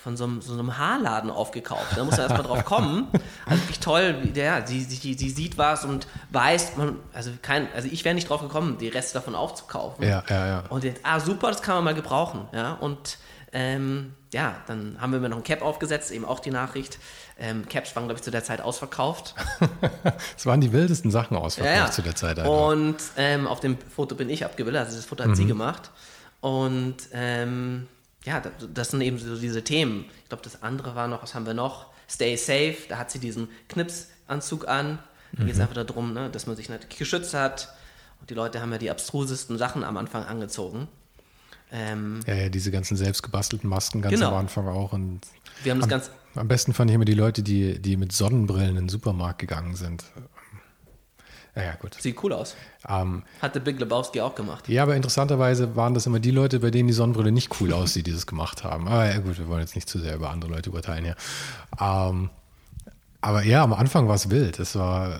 von 0.05 0.15
so 0.17 0.23
einem, 0.25 0.39
so 0.41 0.53
einem 0.53 0.77
Haarladen 0.77 1.31
aufgekauft. 1.31 1.97
Da 1.97 2.03
muss 2.03 2.11
man 2.17 2.29
erstmal 2.29 2.43
drauf 2.43 2.63
kommen. 2.63 3.07
Also 3.47 3.61
wirklich 3.63 3.79
toll, 3.79 4.19
wie 4.21 4.29
der, 4.29 4.65
sie, 4.67 4.81
sie, 4.83 5.15
sie 5.15 5.29
sieht 5.31 5.57
was 5.57 5.83
und 5.83 6.05
weiß, 6.31 6.77
man, 6.77 6.97
also, 7.11 7.31
kein, 7.41 7.67
also 7.73 7.89
ich 7.91 8.05
wäre 8.05 8.13
nicht 8.13 8.29
drauf 8.29 8.41
gekommen, 8.41 8.77
die 8.77 8.87
Reste 8.87 9.15
davon 9.15 9.33
aufzukaufen. 9.33 10.03
Ja, 10.07 10.23
ja, 10.29 10.47
ja. 10.47 10.63
Und 10.69 10.83
jetzt, 10.83 11.01
ah, 11.03 11.19
super, 11.19 11.47
das 11.47 11.63
kann 11.63 11.73
man 11.75 11.83
mal 11.85 11.95
gebrauchen. 11.95 12.47
Ja, 12.53 12.73
und 12.73 13.17
ähm, 13.51 14.13
ja, 14.31 14.55
dann 14.67 14.97
haben 15.01 15.11
wir 15.11 15.19
mir 15.19 15.29
noch 15.29 15.37
ein 15.37 15.43
Cap 15.43 15.63
aufgesetzt, 15.63 16.11
eben 16.11 16.23
auch 16.25 16.39
die 16.39 16.51
Nachricht. 16.51 16.99
Ähm, 17.39 17.67
Caps 17.67 17.95
waren, 17.95 18.03
glaube 18.05 18.19
ich, 18.19 18.23
zu 18.23 18.29
der 18.29 18.43
Zeit 18.43 18.61
ausverkauft. 18.61 19.33
Es 20.37 20.45
waren 20.45 20.61
die 20.61 20.71
wildesten 20.71 21.09
Sachen 21.09 21.35
ausverkauft 21.35 21.75
Ja, 21.77 21.85
ja. 21.85 21.91
zu 21.91 22.03
der 22.03 22.15
Zeit. 22.15 22.37
einfach. 22.37 22.51
Und 22.69 22.97
ähm, 23.17 23.47
auf 23.47 23.59
dem 23.59 23.77
Foto 23.95 24.13
bin 24.13 24.29
ich 24.29 24.45
abgebildet, 24.45 24.81
also 24.85 24.95
das 24.97 25.05
Foto 25.05 25.23
hat 25.23 25.31
Mhm. 25.31 25.35
sie 25.35 25.45
gemacht. 25.47 25.89
Und 26.41 26.97
ähm, 27.11 27.87
ja, 28.25 28.41
das, 28.73 28.91
sind 28.91 29.01
eben 29.01 29.17
so 29.17 29.37
diese 29.37 29.63
Themen. 29.63 30.05
Ich 30.23 30.29
glaube, 30.29 30.43
das 30.43 30.63
andere 30.63 30.95
war 30.95 31.07
noch, 31.07 31.21
was 31.23 31.35
haben 31.35 31.45
wir 31.45 31.53
noch? 31.53 31.87
Stay 32.09 32.35
safe, 32.35 32.77
da 32.89 32.97
hat 32.97 33.11
sie 33.11 33.19
diesen 33.19 33.47
Knipsanzug 33.69 34.67
an. 34.67 34.99
Da 35.31 35.43
Mhm. 35.43 35.47
geht 35.47 35.55
es 35.55 35.61
einfach 35.61 35.75
darum, 35.85 36.13
ne, 36.13 36.29
dass 36.29 36.47
man 36.47 36.55
sich 36.55 36.69
natürlich 36.69 36.97
geschützt 36.97 37.33
hat. 37.33 37.73
Und 38.21 38.29
die 38.29 38.33
Leute 38.33 38.61
haben 38.61 38.71
ja 38.71 38.77
die 38.77 38.89
abstrusesten 38.91 39.57
Sachen 39.57 39.83
am 39.83 39.97
Anfang 39.97 40.23
angezogen. 40.23 40.87
Ähm, 41.71 42.19
ja, 42.27 42.35
ja, 42.35 42.49
diese 42.49 42.71
ganzen 42.71 42.95
selbst 42.95 43.23
gebastelten 43.23 43.69
Masken 43.69 44.01
ganz 44.01 44.13
Genau. 44.15 44.29
am 44.29 44.35
Anfang 44.35 44.67
auch. 44.67 44.93
Und 44.93 45.21
wir 45.63 45.71
haben 45.71 45.79
das 45.79 45.85
am, 45.85 45.89
ganz 45.89 46.11
am 46.35 46.47
besten 46.47 46.73
fand 46.73 46.89
ich 46.91 46.95
immer 46.95 47.05
die 47.05 47.13
Leute, 47.15 47.43
die, 47.43 47.79
die 47.81 47.97
mit 47.97 48.11
Sonnenbrillen 48.11 48.69
in 48.71 48.75
den 48.75 48.89
Supermarkt 48.89 49.39
gegangen 49.39 49.75
sind. 49.75 50.03
Ja, 51.55 51.63
ja, 51.63 51.75
gut. 51.75 51.95
Sieht 51.99 52.21
cool 52.23 52.33
aus. 52.33 52.55
Ähm, 52.87 53.23
Hatte 53.41 53.61
Big 53.61 53.79
Lebowski 53.79 54.19
auch 54.21 54.35
gemacht. 54.35 54.67
ja, 54.67 54.83
aber 54.83 54.95
interessanterweise 54.95 55.75
waren 55.75 55.93
das 55.93 56.05
immer 56.05 56.19
die 56.19 56.31
Leute, 56.31 56.59
bei 56.59 56.69
denen 56.69 56.87
die 56.87 56.93
Sonnenbrille 56.93 57.31
nicht 57.31 57.59
cool 57.61 57.71
aussieht, 57.71 58.07
die 58.07 58.11
das 58.13 58.27
gemacht 58.27 58.63
haben. 58.63 58.87
Aber 58.87 59.05
ja, 59.05 59.19
gut, 59.19 59.37
wir 59.37 59.47
wollen 59.47 59.61
jetzt 59.61 59.75
nicht 59.75 59.87
zu 59.87 59.99
sehr 59.99 60.15
über 60.15 60.31
andere 60.31 60.51
Leute 60.51 60.69
urteilen 60.71 61.05
hier. 61.05 61.15
Ähm, 61.79 62.29
aber 63.25 63.43
ja, 63.43 63.63
am 63.63 63.73
Anfang 63.73 64.07
war 64.07 64.15
es 64.15 64.29
wild. 64.29 64.59
Es 64.59 64.75
war, 64.75 65.15
äh, 65.15 65.19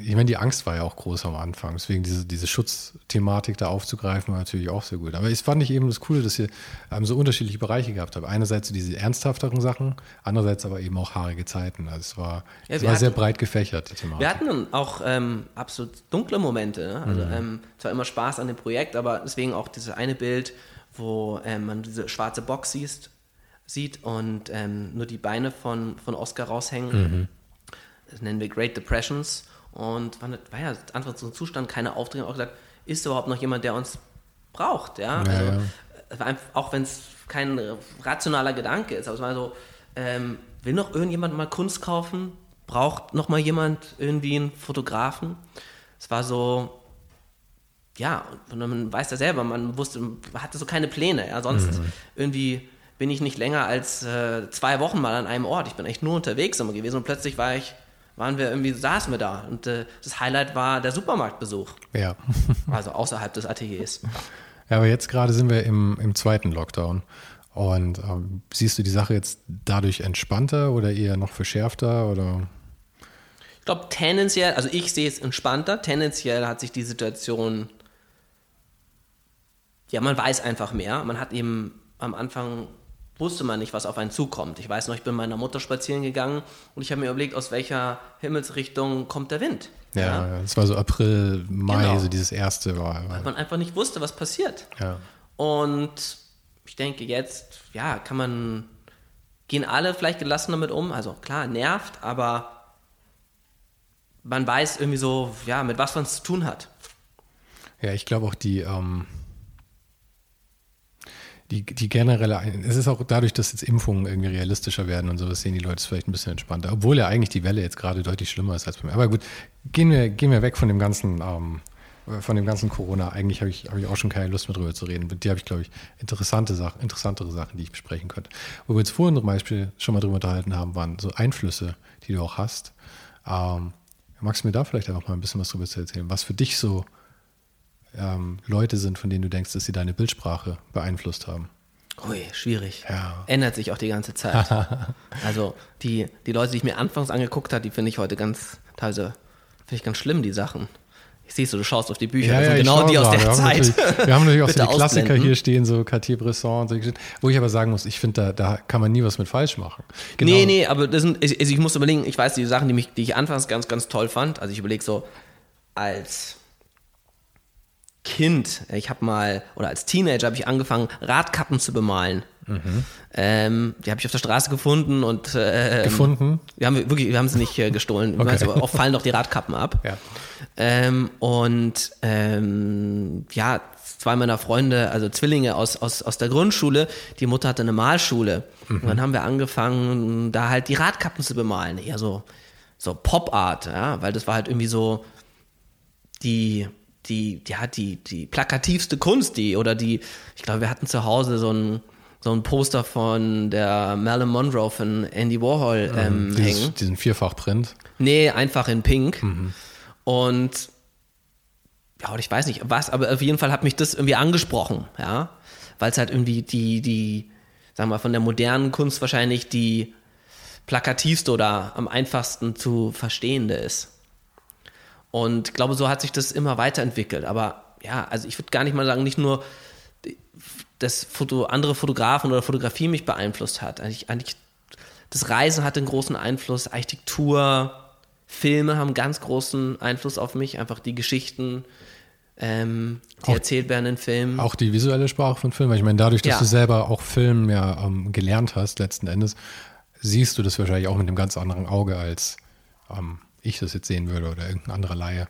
ich 0.00 0.10
meine, 0.14 0.26
die 0.26 0.36
Angst 0.36 0.66
war 0.66 0.76
ja 0.76 0.82
auch 0.82 0.96
groß 0.96 1.24
am 1.24 1.36
Anfang. 1.36 1.72
Deswegen 1.72 2.02
diese, 2.02 2.26
diese 2.26 2.46
Schutzthematik 2.46 3.56
da 3.56 3.68
aufzugreifen 3.68 4.32
war 4.32 4.38
natürlich 4.38 4.68
auch 4.68 4.82
sehr 4.82 4.98
gut. 4.98 5.14
Aber 5.14 5.30
es 5.30 5.40
fand 5.40 5.62
ich 5.62 5.70
eben 5.70 5.86
das 5.86 6.00
Coole, 6.00 6.22
dass 6.22 6.38
ihr 6.38 6.48
ähm, 6.90 7.06
so 7.06 7.16
unterschiedliche 7.16 7.58
Bereiche 7.58 7.92
gehabt 7.94 8.16
habt. 8.16 8.26
Einerseits 8.26 8.68
so 8.68 8.74
diese 8.74 8.96
ernsthafteren 8.96 9.60
Sachen, 9.60 9.94
andererseits 10.22 10.66
aber 10.66 10.80
eben 10.80 10.98
auch 10.98 11.14
haarige 11.14 11.44
Zeiten. 11.44 11.88
Also 11.88 12.00
es 12.00 12.16
war, 12.18 12.44
Ja, 12.68 12.76
es 12.76 12.84
war 12.84 12.96
sehr 12.96 13.08
hatten- 13.08 13.18
breit 13.18 13.38
gefächert, 13.38 13.90
die 13.90 13.94
Thematik. 13.94 14.20
Wir 14.20 14.28
hatten 14.28 14.66
auch 14.72 15.00
ähm, 15.04 15.44
absolut 15.54 15.92
dunkle 16.10 16.38
Momente. 16.38 16.86
Ne? 16.86 17.02
Also 17.06 17.24
Mhm. 17.24 17.32
ähm, 17.32 17.60
zwar 17.78 17.90
immer 17.92 18.04
Spaß 18.04 18.38
an 18.40 18.48
dem 18.48 18.56
Projekt, 18.56 18.96
aber 18.96 19.20
deswegen 19.24 19.54
auch 19.54 19.68
dieses 19.68 19.94
eine 19.94 20.14
Bild, 20.14 20.52
wo 20.94 21.40
ähm, 21.44 21.66
man 21.66 21.82
diese 21.82 22.08
schwarze 22.08 22.42
Box 22.42 22.72
siehst, 22.72 23.10
sieht 23.66 24.04
und 24.04 24.44
ähm, 24.50 24.94
nur 24.96 25.06
die 25.06 25.18
Beine 25.18 25.50
von, 25.50 25.96
von 26.04 26.14
Oscar 26.14 26.44
raushängen. 26.44 27.20
Mhm. 27.20 27.28
Das 28.10 28.22
nennen 28.22 28.38
wir 28.40 28.48
Great 28.48 28.76
Depressions. 28.76 29.44
Und 29.72 30.22
war, 30.22 30.30
war 30.30 30.58
ja 30.60 30.72
einfach 30.92 31.16
so 31.16 31.26
ein 31.26 31.32
Zustand, 31.32 31.68
keine 31.68 31.96
Aufträge. 31.96 32.24
Auch 32.26 32.32
gesagt, 32.32 32.52
ist 32.86 33.04
überhaupt 33.04 33.28
noch 33.28 33.40
jemand, 33.40 33.64
der 33.64 33.74
uns 33.74 33.98
braucht? 34.52 34.98
Ja, 34.98 35.22
Ja, 35.24 35.30
also, 35.30 35.44
ja. 35.44 36.24
einfach, 36.26 36.44
auch 36.54 36.72
wenn 36.72 36.82
es 36.82 37.02
kein 37.28 37.58
äh, 37.58 37.74
rationaler 38.02 38.52
Gedanke 38.52 38.94
ist, 38.94 39.08
aber 39.08 39.16
es 39.16 39.20
war 39.20 39.34
so, 39.34 39.52
ähm, 39.96 40.38
will 40.62 40.72
noch 40.72 40.94
irgendjemand 40.94 41.34
mal 41.36 41.46
Kunst 41.46 41.82
kaufen? 41.82 42.32
Braucht 42.68 43.14
noch 43.14 43.28
mal 43.28 43.38
jemand 43.38 43.94
irgendwie 43.98 44.36
einen 44.36 44.52
Fotografen? 44.52 45.36
Es 45.98 46.10
war 46.10 46.22
so, 46.24 46.80
ja, 47.98 48.24
und 48.50 48.58
man 48.58 48.92
weiß 48.92 49.10
ja 49.10 49.16
selber, 49.16 49.42
man 49.44 49.76
wusste, 49.76 49.98
man 50.00 50.18
hatte 50.34 50.58
so 50.58 50.66
keine 50.66 50.88
Pläne. 50.88 51.28
Ja, 51.28 51.42
sonst 51.42 51.78
Mhm. 51.78 51.92
irgendwie 52.14 52.68
bin 52.98 53.10
ich 53.10 53.20
nicht 53.20 53.38
länger 53.38 53.66
als 53.66 54.02
äh, 54.02 54.50
zwei 54.50 54.80
Wochen 54.80 55.00
mal 55.00 55.14
an 55.14 55.26
einem 55.26 55.44
Ort. 55.44 55.68
Ich 55.68 55.74
bin 55.74 55.86
echt 55.86 56.02
nur 56.02 56.14
unterwegs 56.14 56.60
immer 56.60 56.72
gewesen 56.72 56.96
und 56.96 57.04
plötzlich 57.04 57.36
war 57.36 57.54
ich, 57.54 57.74
waren 58.16 58.38
wir 58.38 58.48
irgendwie, 58.50 58.72
saßen 58.72 59.12
wir 59.12 59.18
da 59.18 59.40
und 59.48 59.66
äh, 59.66 59.84
das 60.02 60.20
Highlight 60.20 60.54
war 60.54 60.80
der 60.80 60.92
Supermarktbesuch, 60.92 61.70
Ja. 61.92 62.16
also 62.70 62.92
außerhalb 62.92 63.32
des 63.32 63.46
Ateliers. 63.46 64.00
Ja, 64.70 64.78
aber 64.78 64.86
jetzt 64.86 65.08
gerade 65.08 65.32
sind 65.32 65.50
wir 65.50 65.64
im, 65.64 65.98
im 66.00 66.14
zweiten 66.14 66.52
Lockdown. 66.52 67.02
Und 67.54 67.98
ähm, 68.00 68.42
siehst 68.52 68.78
du 68.78 68.82
die 68.82 68.90
Sache 68.90 69.14
jetzt 69.14 69.40
dadurch 69.46 70.00
entspannter 70.00 70.72
oder 70.72 70.92
eher 70.92 71.16
noch 71.16 71.30
verschärfter? 71.30 72.10
Oder? 72.10 72.48
Ich 73.58 73.64
glaube, 73.64 73.86
tendenziell, 73.88 74.52
also 74.54 74.68
ich 74.70 74.92
sehe 74.92 75.08
es 75.08 75.18
entspannter. 75.18 75.80
Tendenziell 75.80 76.46
hat 76.46 76.60
sich 76.60 76.70
die 76.70 76.82
Situation, 76.82 77.70
ja, 79.90 80.02
man 80.02 80.18
weiß 80.18 80.42
einfach 80.42 80.74
mehr. 80.74 81.02
Man 81.04 81.18
hat 81.18 81.32
eben 81.32 81.80
am 81.98 82.14
Anfang 82.14 82.68
wusste 83.18 83.44
man 83.44 83.58
nicht, 83.58 83.72
was 83.72 83.86
auf 83.86 83.96
einen 83.98 84.10
zukommt. 84.10 84.58
Ich 84.58 84.68
weiß 84.68 84.88
noch, 84.88 84.94
ich 84.94 85.02
bin 85.02 85.14
mit 85.14 85.18
meiner 85.18 85.36
Mutter 85.36 85.58
spazieren 85.60 86.02
gegangen 86.02 86.42
und 86.74 86.82
ich 86.82 86.90
habe 86.92 87.00
mir 87.00 87.10
überlegt, 87.10 87.34
aus 87.34 87.50
welcher 87.50 87.98
Himmelsrichtung 88.20 89.08
kommt 89.08 89.30
der 89.30 89.40
Wind. 89.40 89.70
Ja, 89.94 90.40
es 90.40 90.56
war 90.56 90.66
so 90.66 90.76
April, 90.76 91.46
Mai, 91.48 91.82
Genau. 91.82 91.98
so 91.98 92.08
dieses 92.08 92.30
erste 92.30 92.76
war. 92.78 93.08
Weil 93.08 93.22
man 93.22 93.34
einfach 93.34 93.56
nicht 93.56 93.74
wusste, 93.74 94.00
was 94.02 94.14
passiert. 94.14 94.66
Ja. 94.78 94.98
Und 95.36 96.18
ich 96.66 96.76
denke, 96.76 97.04
jetzt, 97.04 97.60
ja, 97.72 97.98
kann 97.98 98.18
man, 98.18 98.64
gehen 99.48 99.64
alle 99.64 99.94
vielleicht 99.94 100.18
gelassen 100.18 100.52
damit 100.52 100.70
um. 100.70 100.92
Also 100.92 101.14
klar, 101.14 101.46
nervt, 101.46 102.02
aber 102.02 102.50
man 104.22 104.46
weiß 104.46 104.78
irgendwie 104.78 104.98
so, 104.98 105.34
ja, 105.46 105.62
mit 105.64 105.78
was 105.78 105.94
man 105.94 106.04
es 106.04 106.16
zu 106.16 106.22
tun 106.22 106.44
hat. 106.44 106.68
Ja, 107.80 107.92
ich 107.92 108.04
glaube 108.04 108.26
auch 108.26 108.34
die, 108.34 108.60
ähm, 108.60 109.06
die, 111.50 111.62
die 111.64 111.88
generelle, 111.88 112.40
es 112.66 112.76
ist 112.76 112.88
auch 112.88 113.02
dadurch, 113.04 113.32
dass 113.32 113.52
jetzt 113.52 113.62
Impfungen 113.62 114.06
irgendwie 114.06 114.28
realistischer 114.28 114.86
werden 114.86 115.10
und 115.10 115.18
sowas, 115.18 115.42
sehen 115.42 115.54
die 115.54 115.60
Leute 115.60 115.76
es 115.76 115.86
vielleicht 115.86 116.08
ein 116.08 116.12
bisschen 116.12 116.32
entspannter. 116.32 116.72
Obwohl 116.72 116.98
ja 116.98 117.06
eigentlich 117.06 117.28
die 117.28 117.44
Welle 117.44 117.62
jetzt 117.62 117.76
gerade 117.76 118.02
deutlich 118.02 118.30
schlimmer 118.30 118.56
ist 118.56 118.66
als 118.66 118.78
bei 118.78 118.88
mir. 118.88 118.94
Aber 118.94 119.08
gut, 119.08 119.20
gehen 119.72 119.90
wir, 119.90 120.08
gehen 120.08 120.30
wir 120.30 120.42
weg 120.42 120.56
von 120.56 120.68
dem 120.68 120.78
ganzen, 120.78 121.20
ähm, 121.20 121.60
von 122.20 122.36
dem 122.36 122.46
ganzen 122.46 122.68
Corona. 122.68 123.10
Eigentlich 123.10 123.40
habe 123.40 123.50
ich, 123.50 123.68
habe 123.68 123.80
ich 123.80 123.86
auch 123.86 123.96
schon 123.96 124.10
keine 124.10 124.28
Lust 124.28 124.48
mehr 124.48 124.54
drüber 124.54 124.74
zu 124.74 124.86
reden. 124.86 125.06
Mit 125.06 125.24
dir 125.24 125.30
habe 125.30 125.38
ich, 125.38 125.44
glaube 125.44 125.62
ich, 125.62 125.70
interessante 125.98 126.54
Sachen, 126.54 126.80
interessantere 126.80 127.30
Sachen, 127.30 127.58
die 127.58 127.64
ich 127.64 127.70
besprechen 127.70 128.08
könnte. 128.08 128.30
Wo 128.66 128.74
wir 128.74 128.80
uns 128.80 128.90
vorhin 128.90 129.16
zum 129.16 129.26
Beispiel 129.26 129.72
schon 129.78 129.94
mal 129.94 130.00
drüber 130.00 130.14
unterhalten 130.14 130.56
haben, 130.56 130.74
waren 130.74 130.98
so 130.98 131.10
Einflüsse, 131.10 131.76
die 132.06 132.12
du 132.12 132.22
auch 132.22 132.38
hast. 132.38 132.72
Ähm, 133.26 133.72
Magst 134.20 134.44
du 134.44 134.48
mir 134.48 134.52
da 134.52 134.64
vielleicht 134.64 134.90
auch 134.90 135.06
mal 135.06 135.14
ein 135.14 135.20
bisschen 135.20 135.40
was 135.40 135.50
drüber 135.50 135.64
erzählen? 135.64 136.08
Was 136.08 136.22
für 136.22 136.34
dich 136.34 136.56
so 136.56 136.84
ähm, 137.98 138.38
Leute 138.46 138.76
sind, 138.76 138.98
von 138.98 139.10
denen 139.10 139.22
du 139.22 139.28
denkst, 139.28 139.52
dass 139.52 139.64
sie 139.64 139.72
deine 139.72 139.92
Bildsprache 139.94 140.58
beeinflusst 140.72 141.26
haben? 141.26 141.50
Ui, 142.08 142.22
schwierig. 142.32 142.84
Ja. 142.88 143.24
Ändert 143.26 143.54
sich 143.54 143.72
auch 143.72 143.78
die 143.78 143.88
ganze 143.88 144.14
Zeit. 144.14 144.46
also 145.24 145.54
die, 145.82 146.06
die 146.26 146.32
Leute, 146.32 146.52
die 146.52 146.58
ich 146.58 146.64
mir 146.64 146.76
anfangs 146.76 147.10
angeguckt 147.10 147.52
habe, 147.52 147.62
die 147.62 147.70
finde 147.70 147.88
ich 147.88 147.98
heute 147.98 148.16
ganz, 148.16 148.58
teilweise 148.76 149.14
finde 149.66 149.76
ich 149.76 149.82
ganz 149.82 149.96
schlimm, 149.98 150.22
die 150.22 150.32
Sachen. 150.32 150.68
Ich 151.28 151.34
sehe 151.34 151.46
so, 151.46 151.56
du 151.56 151.64
schaust 151.64 151.90
auf 151.90 151.98
die 151.98 152.06
Bücher, 152.06 152.34
Ja, 152.34 152.40
das 152.40 152.48
sind 152.48 152.56
genau 152.58 152.86
die 152.86 152.98
aus 152.98 153.10
der 153.10 153.20
wir 153.20 153.28
haben 153.28 153.36
Zeit. 153.36 153.58
Natürlich, 153.58 154.06
wir 154.06 154.14
haben 154.14 154.24
natürlich 154.26 154.42
auch 154.44 154.48
so 154.48 154.60
die 154.60 154.76
Klassiker 154.76 155.02
ausblenden. 155.02 155.22
hier 155.24 155.34
stehen, 155.34 155.64
so 155.64 155.82
Cartier-Bresson 155.82 156.60
und 156.62 156.68
so 156.68 156.76
Geschichten, 156.76 157.00
wo 157.20 157.28
ich 157.30 157.36
aber 157.36 157.48
sagen 157.48 157.72
muss, 157.72 157.84
ich 157.84 157.98
finde, 157.98 158.20
da, 158.20 158.32
da 158.32 158.58
kann 158.68 158.80
man 158.80 158.92
nie 158.92 159.02
was 159.02 159.18
mit 159.18 159.26
falsch 159.26 159.58
machen. 159.58 159.82
Genau. 160.18 160.30
Nee, 160.30 160.46
nee, 160.46 160.66
aber 160.66 160.86
das 160.86 161.02
sind, 161.02 161.24
ich, 161.24 161.40
also 161.40 161.52
ich 161.52 161.58
muss 161.58 161.74
überlegen, 161.74 162.06
ich 162.06 162.16
weiß, 162.16 162.34
die 162.34 162.44
Sachen, 162.46 162.68
die, 162.68 162.74
mich, 162.74 162.92
die 162.94 163.02
ich 163.02 163.16
anfangs 163.16 163.48
ganz, 163.48 163.66
ganz 163.66 163.88
toll 163.88 164.08
fand, 164.08 164.40
also 164.40 164.52
ich 164.52 164.58
überlege 164.60 164.84
so, 164.84 165.04
als 165.74 166.36
Kind, 168.06 168.62
ich 168.72 168.88
habe 168.88 169.04
mal, 169.04 169.42
oder 169.56 169.68
als 169.68 169.84
Teenager 169.84 170.26
habe 170.26 170.36
ich 170.36 170.46
angefangen, 170.46 170.88
Radkappen 171.00 171.58
zu 171.58 171.72
bemalen. 171.72 172.22
Ähm, 173.12 173.74
die 173.84 173.90
habe 173.90 173.98
ich 173.98 174.06
auf 174.06 174.12
der 174.12 174.18
Straße 174.18 174.48
gefunden 174.50 175.02
und 175.02 175.34
äh, 175.34 175.82
Gefunden? 175.82 176.38
Wir 176.56 176.68
haben 176.68 176.76
wirklich, 176.88 177.08
wir 177.08 177.18
haben 177.18 177.28
sie 177.28 177.38
nicht 177.38 177.58
äh, 177.58 177.72
gestohlen. 177.72 178.20
Okay. 178.20 178.38
Aber 178.44 178.62
oft 178.62 178.76
fallen 178.76 178.92
doch 178.92 179.02
die 179.02 179.10
Radkappen 179.10 179.56
ab. 179.56 179.80
Ja. 179.82 179.96
Ähm, 180.56 181.10
und 181.18 181.90
ähm, 182.02 183.26
ja, 183.32 183.60
zwei 183.98 184.14
meiner 184.14 184.38
Freunde, 184.38 184.92
also 184.92 185.08
Zwillinge 185.08 185.56
aus, 185.56 185.76
aus, 185.76 186.02
aus 186.02 186.18
der 186.18 186.28
Grundschule, 186.28 186.86
die 187.18 187.26
Mutter 187.26 187.48
hatte 187.48 187.62
eine 187.62 187.72
Malschule. 187.72 188.44
Und 188.68 188.86
dann 188.86 189.00
haben 189.00 189.12
wir 189.12 189.24
angefangen, 189.24 190.30
da 190.30 190.48
halt 190.48 190.68
die 190.68 190.74
Radkappen 190.74 191.24
zu 191.24 191.34
bemalen. 191.34 191.78
Eher 191.78 191.98
so, 191.98 192.22
so 192.78 192.94
Pop-Art, 192.94 193.66
ja, 193.66 194.00
weil 194.02 194.12
das 194.12 194.28
war 194.28 194.34
halt 194.34 194.46
irgendwie 194.46 194.68
so 194.68 195.04
die, 196.22 196.68
die, 197.08 197.40
ja, 197.46 197.66
die, 197.66 197.96
die 197.96 198.26
plakativste 198.26 198.96
Kunst, 198.96 199.36
die, 199.36 199.56
oder 199.56 199.74
die, 199.74 200.00
ich 200.36 200.42
glaube, 200.42 200.60
wir 200.60 200.70
hatten 200.70 200.86
zu 200.86 201.04
Hause 201.04 201.38
so 201.38 201.52
ein, 201.52 201.80
so 202.20 202.32
ein 202.32 202.42
Poster 202.42 202.84
von 202.84 203.50
der 203.50 203.96
Marilyn 203.96 204.28
Monroe 204.28 204.70
von 204.70 205.04
Andy 205.04 205.40
Warhol 205.40 205.92
ähm, 205.96 205.96
hängen. 205.96 206.36
Dieses, 206.36 206.74
diesen 206.74 206.96
Vierfachprint. 206.96 207.74
Nee, 207.98 208.30
einfach 208.30 208.68
in 208.68 208.82
Pink. 208.82 209.22
Und 210.04 210.70
ja, 212.02 212.10
oder 212.10 212.18
ich 212.18 212.30
weiß 212.30 212.46
nicht 212.46 212.62
was, 212.64 212.90
aber 212.90 213.12
auf 213.12 213.22
jeden 213.22 213.38
Fall 213.38 213.52
hat 213.52 213.64
mich 213.64 213.74
das 213.74 213.94
irgendwie 213.94 214.14
angesprochen, 214.14 214.86
ja. 214.98 215.30
Weil 215.78 215.90
es 215.90 215.98
halt 215.98 216.10
irgendwie 216.10 216.42
die, 216.42 216.80
die, 216.80 217.30
sagen 217.74 217.88
wir 217.88 217.96
mal, 217.96 217.98
von 217.98 218.12
der 218.12 218.20
modernen 218.20 218.72
Kunst 218.72 219.00
wahrscheinlich 219.00 219.48
die 219.48 219.94
plakativste 220.66 221.30
oder 221.30 221.72
am 221.76 221.88
einfachsten 221.88 222.56
zu 222.56 222.92
verstehende 222.92 223.54
ist. 223.54 223.92
Und 225.24 225.48
ich 225.48 225.54
glaube, 225.54 225.72
so 225.74 225.88
hat 225.88 226.02
sich 226.02 226.12
das 226.12 226.30
immer 226.30 226.58
weiterentwickelt. 226.58 227.24
Aber 227.24 227.62
ja, 227.82 228.06
also 228.10 228.28
ich 228.28 228.38
würde 228.38 228.50
gar 228.50 228.64
nicht 228.64 228.74
mal 228.74 228.84
sagen, 228.84 229.02
nicht 229.02 229.16
nur 229.16 229.42
dass 230.78 231.04
Foto, 231.04 231.44
andere 231.46 231.74
Fotografen 231.74 232.30
oder 232.30 232.42
Fotografie 232.42 232.86
mich 232.86 233.06
beeinflusst 233.06 233.62
hat. 233.62 233.80
Eigentlich, 233.80 234.10
eigentlich 234.10 234.36
das 235.08 235.30
Reisen 235.30 235.64
hatte 235.64 235.80
einen 235.80 235.86
großen 235.88 236.16
Einfluss, 236.16 236.68
Architektur, 236.68 237.72
Filme 238.26 238.76
haben 238.76 238.92
ganz 238.92 239.22
großen 239.22 239.80
Einfluss 239.80 240.18
auf 240.18 240.34
mich, 240.34 240.58
einfach 240.58 240.78
die 240.80 240.94
Geschichten, 240.94 241.64
ähm, 242.36 243.00
die 243.24 243.30
Auch- 243.30 243.34
erzählt 243.36 243.70
werden 243.70 243.86
in 243.86 243.96
Filmen. 243.96 244.38
Auch 244.38 244.54
die 244.54 244.74
visuelle 244.74 245.08
Sprache 245.08 245.40
von 245.40 245.52
Filmen. 245.52 245.72
Ich 245.78 245.82
meine, 245.82 245.96
dadurch, 245.96 246.20
dass 246.20 246.32
Ja. 246.34 246.38
du 246.40 246.44
selber 246.44 246.90
auch 246.90 247.00
Film 247.00 247.48
ja 247.48 247.82
ähm, 247.86 248.12
gelernt 248.12 248.54
hast, 248.54 248.78
letzten 248.78 249.06
Endes, 249.06 249.34
siehst 250.02 250.36
du 250.36 250.42
das 250.42 250.58
wahrscheinlich 250.58 250.88
auch 250.88 250.96
mit 250.98 251.06
einem 251.08 251.16
ganz 251.16 251.38
anderen 251.38 251.64
Auge, 251.66 251.96
als 251.96 252.36
ähm, 252.94 253.20
ich 253.46 253.58
das 253.58 253.72
jetzt 253.74 253.86
sehen 253.88 254.08
würde 254.10 254.28
oder 254.30 254.46
irgendein 254.46 254.74
anderer 254.74 254.94
Laie. 254.94 255.28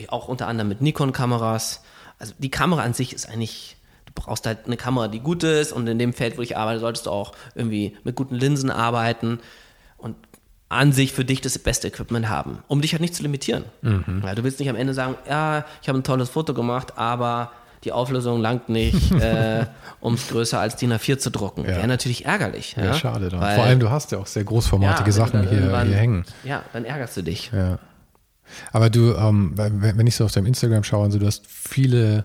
auch 0.08 0.28
unter 0.28 0.48
anderem 0.48 0.70
mit 0.70 0.82
Nikon-Kameras. 0.82 1.82
Also 2.20 2.34
die 2.38 2.50
Kamera 2.52 2.84
an 2.84 2.94
sich 2.94 3.14
ist 3.14 3.28
eigentlich, 3.28 3.76
du 4.06 4.14
brauchst 4.16 4.46
halt 4.46 4.66
eine 4.66 4.78
Kamera, 4.78 5.08
die 5.10 5.20
gut 5.20 5.44
ist. 5.44 5.74
Und 5.74 5.88
in 5.88 6.00
dem 6.00 6.14
Feld, 6.14 6.38
wo 6.38 6.42
ich 6.42 6.56
arbeite, 6.56 6.80
solltest 6.80 7.06
du 7.06 7.10
auch 7.12 7.34
irgendwie 7.56 7.98
mit 8.04 8.16
guten 8.16 8.36
Linsen 8.36 8.72
arbeiten. 8.72 9.40
Und 9.98 10.16
an 10.72 10.94
sich 10.94 11.12
für 11.12 11.26
dich 11.26 11.42
das 11.42 11.60
beste 11.60 11.88
Equipment 11.90 12.30
haben, 12.30 12.60
um 12.68 12.82
dich 12.82 12.94
halt 12.94 13.02
nicht 13.02 13.14
zu 13.14 13.24
limitieren. 13.24 13.66
Weil 13.82 14.36
du 14.36 14.44
willst 14.44 14.60
nicht 14.60 14.70
am 14.70 14.76
Ende 14.76 14.94
sagen, 14.94 15.16
ja, 15.28 15.66
ich 15.82 15.90
habe 15.90 16.00
ein 16.00 16.04
tolles 16.04 16.30
Foto 16.30 16.54
gemacht, 16.54 16.98
aber 16.98 17.52
die 17.84 17.92
Auflösung 17.92 18.40
langt 18.40 18.70
nicht, 18.70 19.12
äh, 19.22 19.66
um 20.00 20.14
es 20.14 20.30
größer 20.30 20.60
als 20.60 20.76
DIN 20.78 20.94
A4 20.94 21.18
zu 21.18 21.30
drucken. 21.32 21.64
Ja. 21.64 21.70
Wäre 21.78 21.88
natürlich 21.88 22.26
ärgerlich. 22.26 22.76
Ja, 22.78 22.86
Ja, 22.86 22.94
schade 22.94 23.30
dann. 23.30 23.42
Weil- 23.42 23.56
Vor 23.56 23.66
allem, 23.66 23.80
du 23.80 23.90
hast 23.90 24.12
ja 24.12 24.20
auch 24.20 24.28
sehr 24.28 24.44
großformatige 24.44 25.10
ja, 25.10 25.16
Sachen 25.16 25.50
hier, 25.50 25.84
hier 25.84 25.96
hängen. 25.96 26.26
Ja, 26.44 26.64
dann 26.74 26.86
ärgerst 26.86 27.18
du 27.18 27.22
dich. 27.24 27.52
Ja. 27.54 27.80
Aber 28.72 28.90
du, 28.90 29.14
ähm, 29.16 29.52
wenn 29.56 29.98
wenn 29.98 30.08
ich 30.08 30.16
so 30.16 30.26
auf 30.26 30.32
deinem 30.32 30.46
Instagram 30.46 30.84
schaue, 30.84 31.06
also 31.06 31.20
du 31.20 31.26
hast 31.26 31.46
viele, 31.48 32.24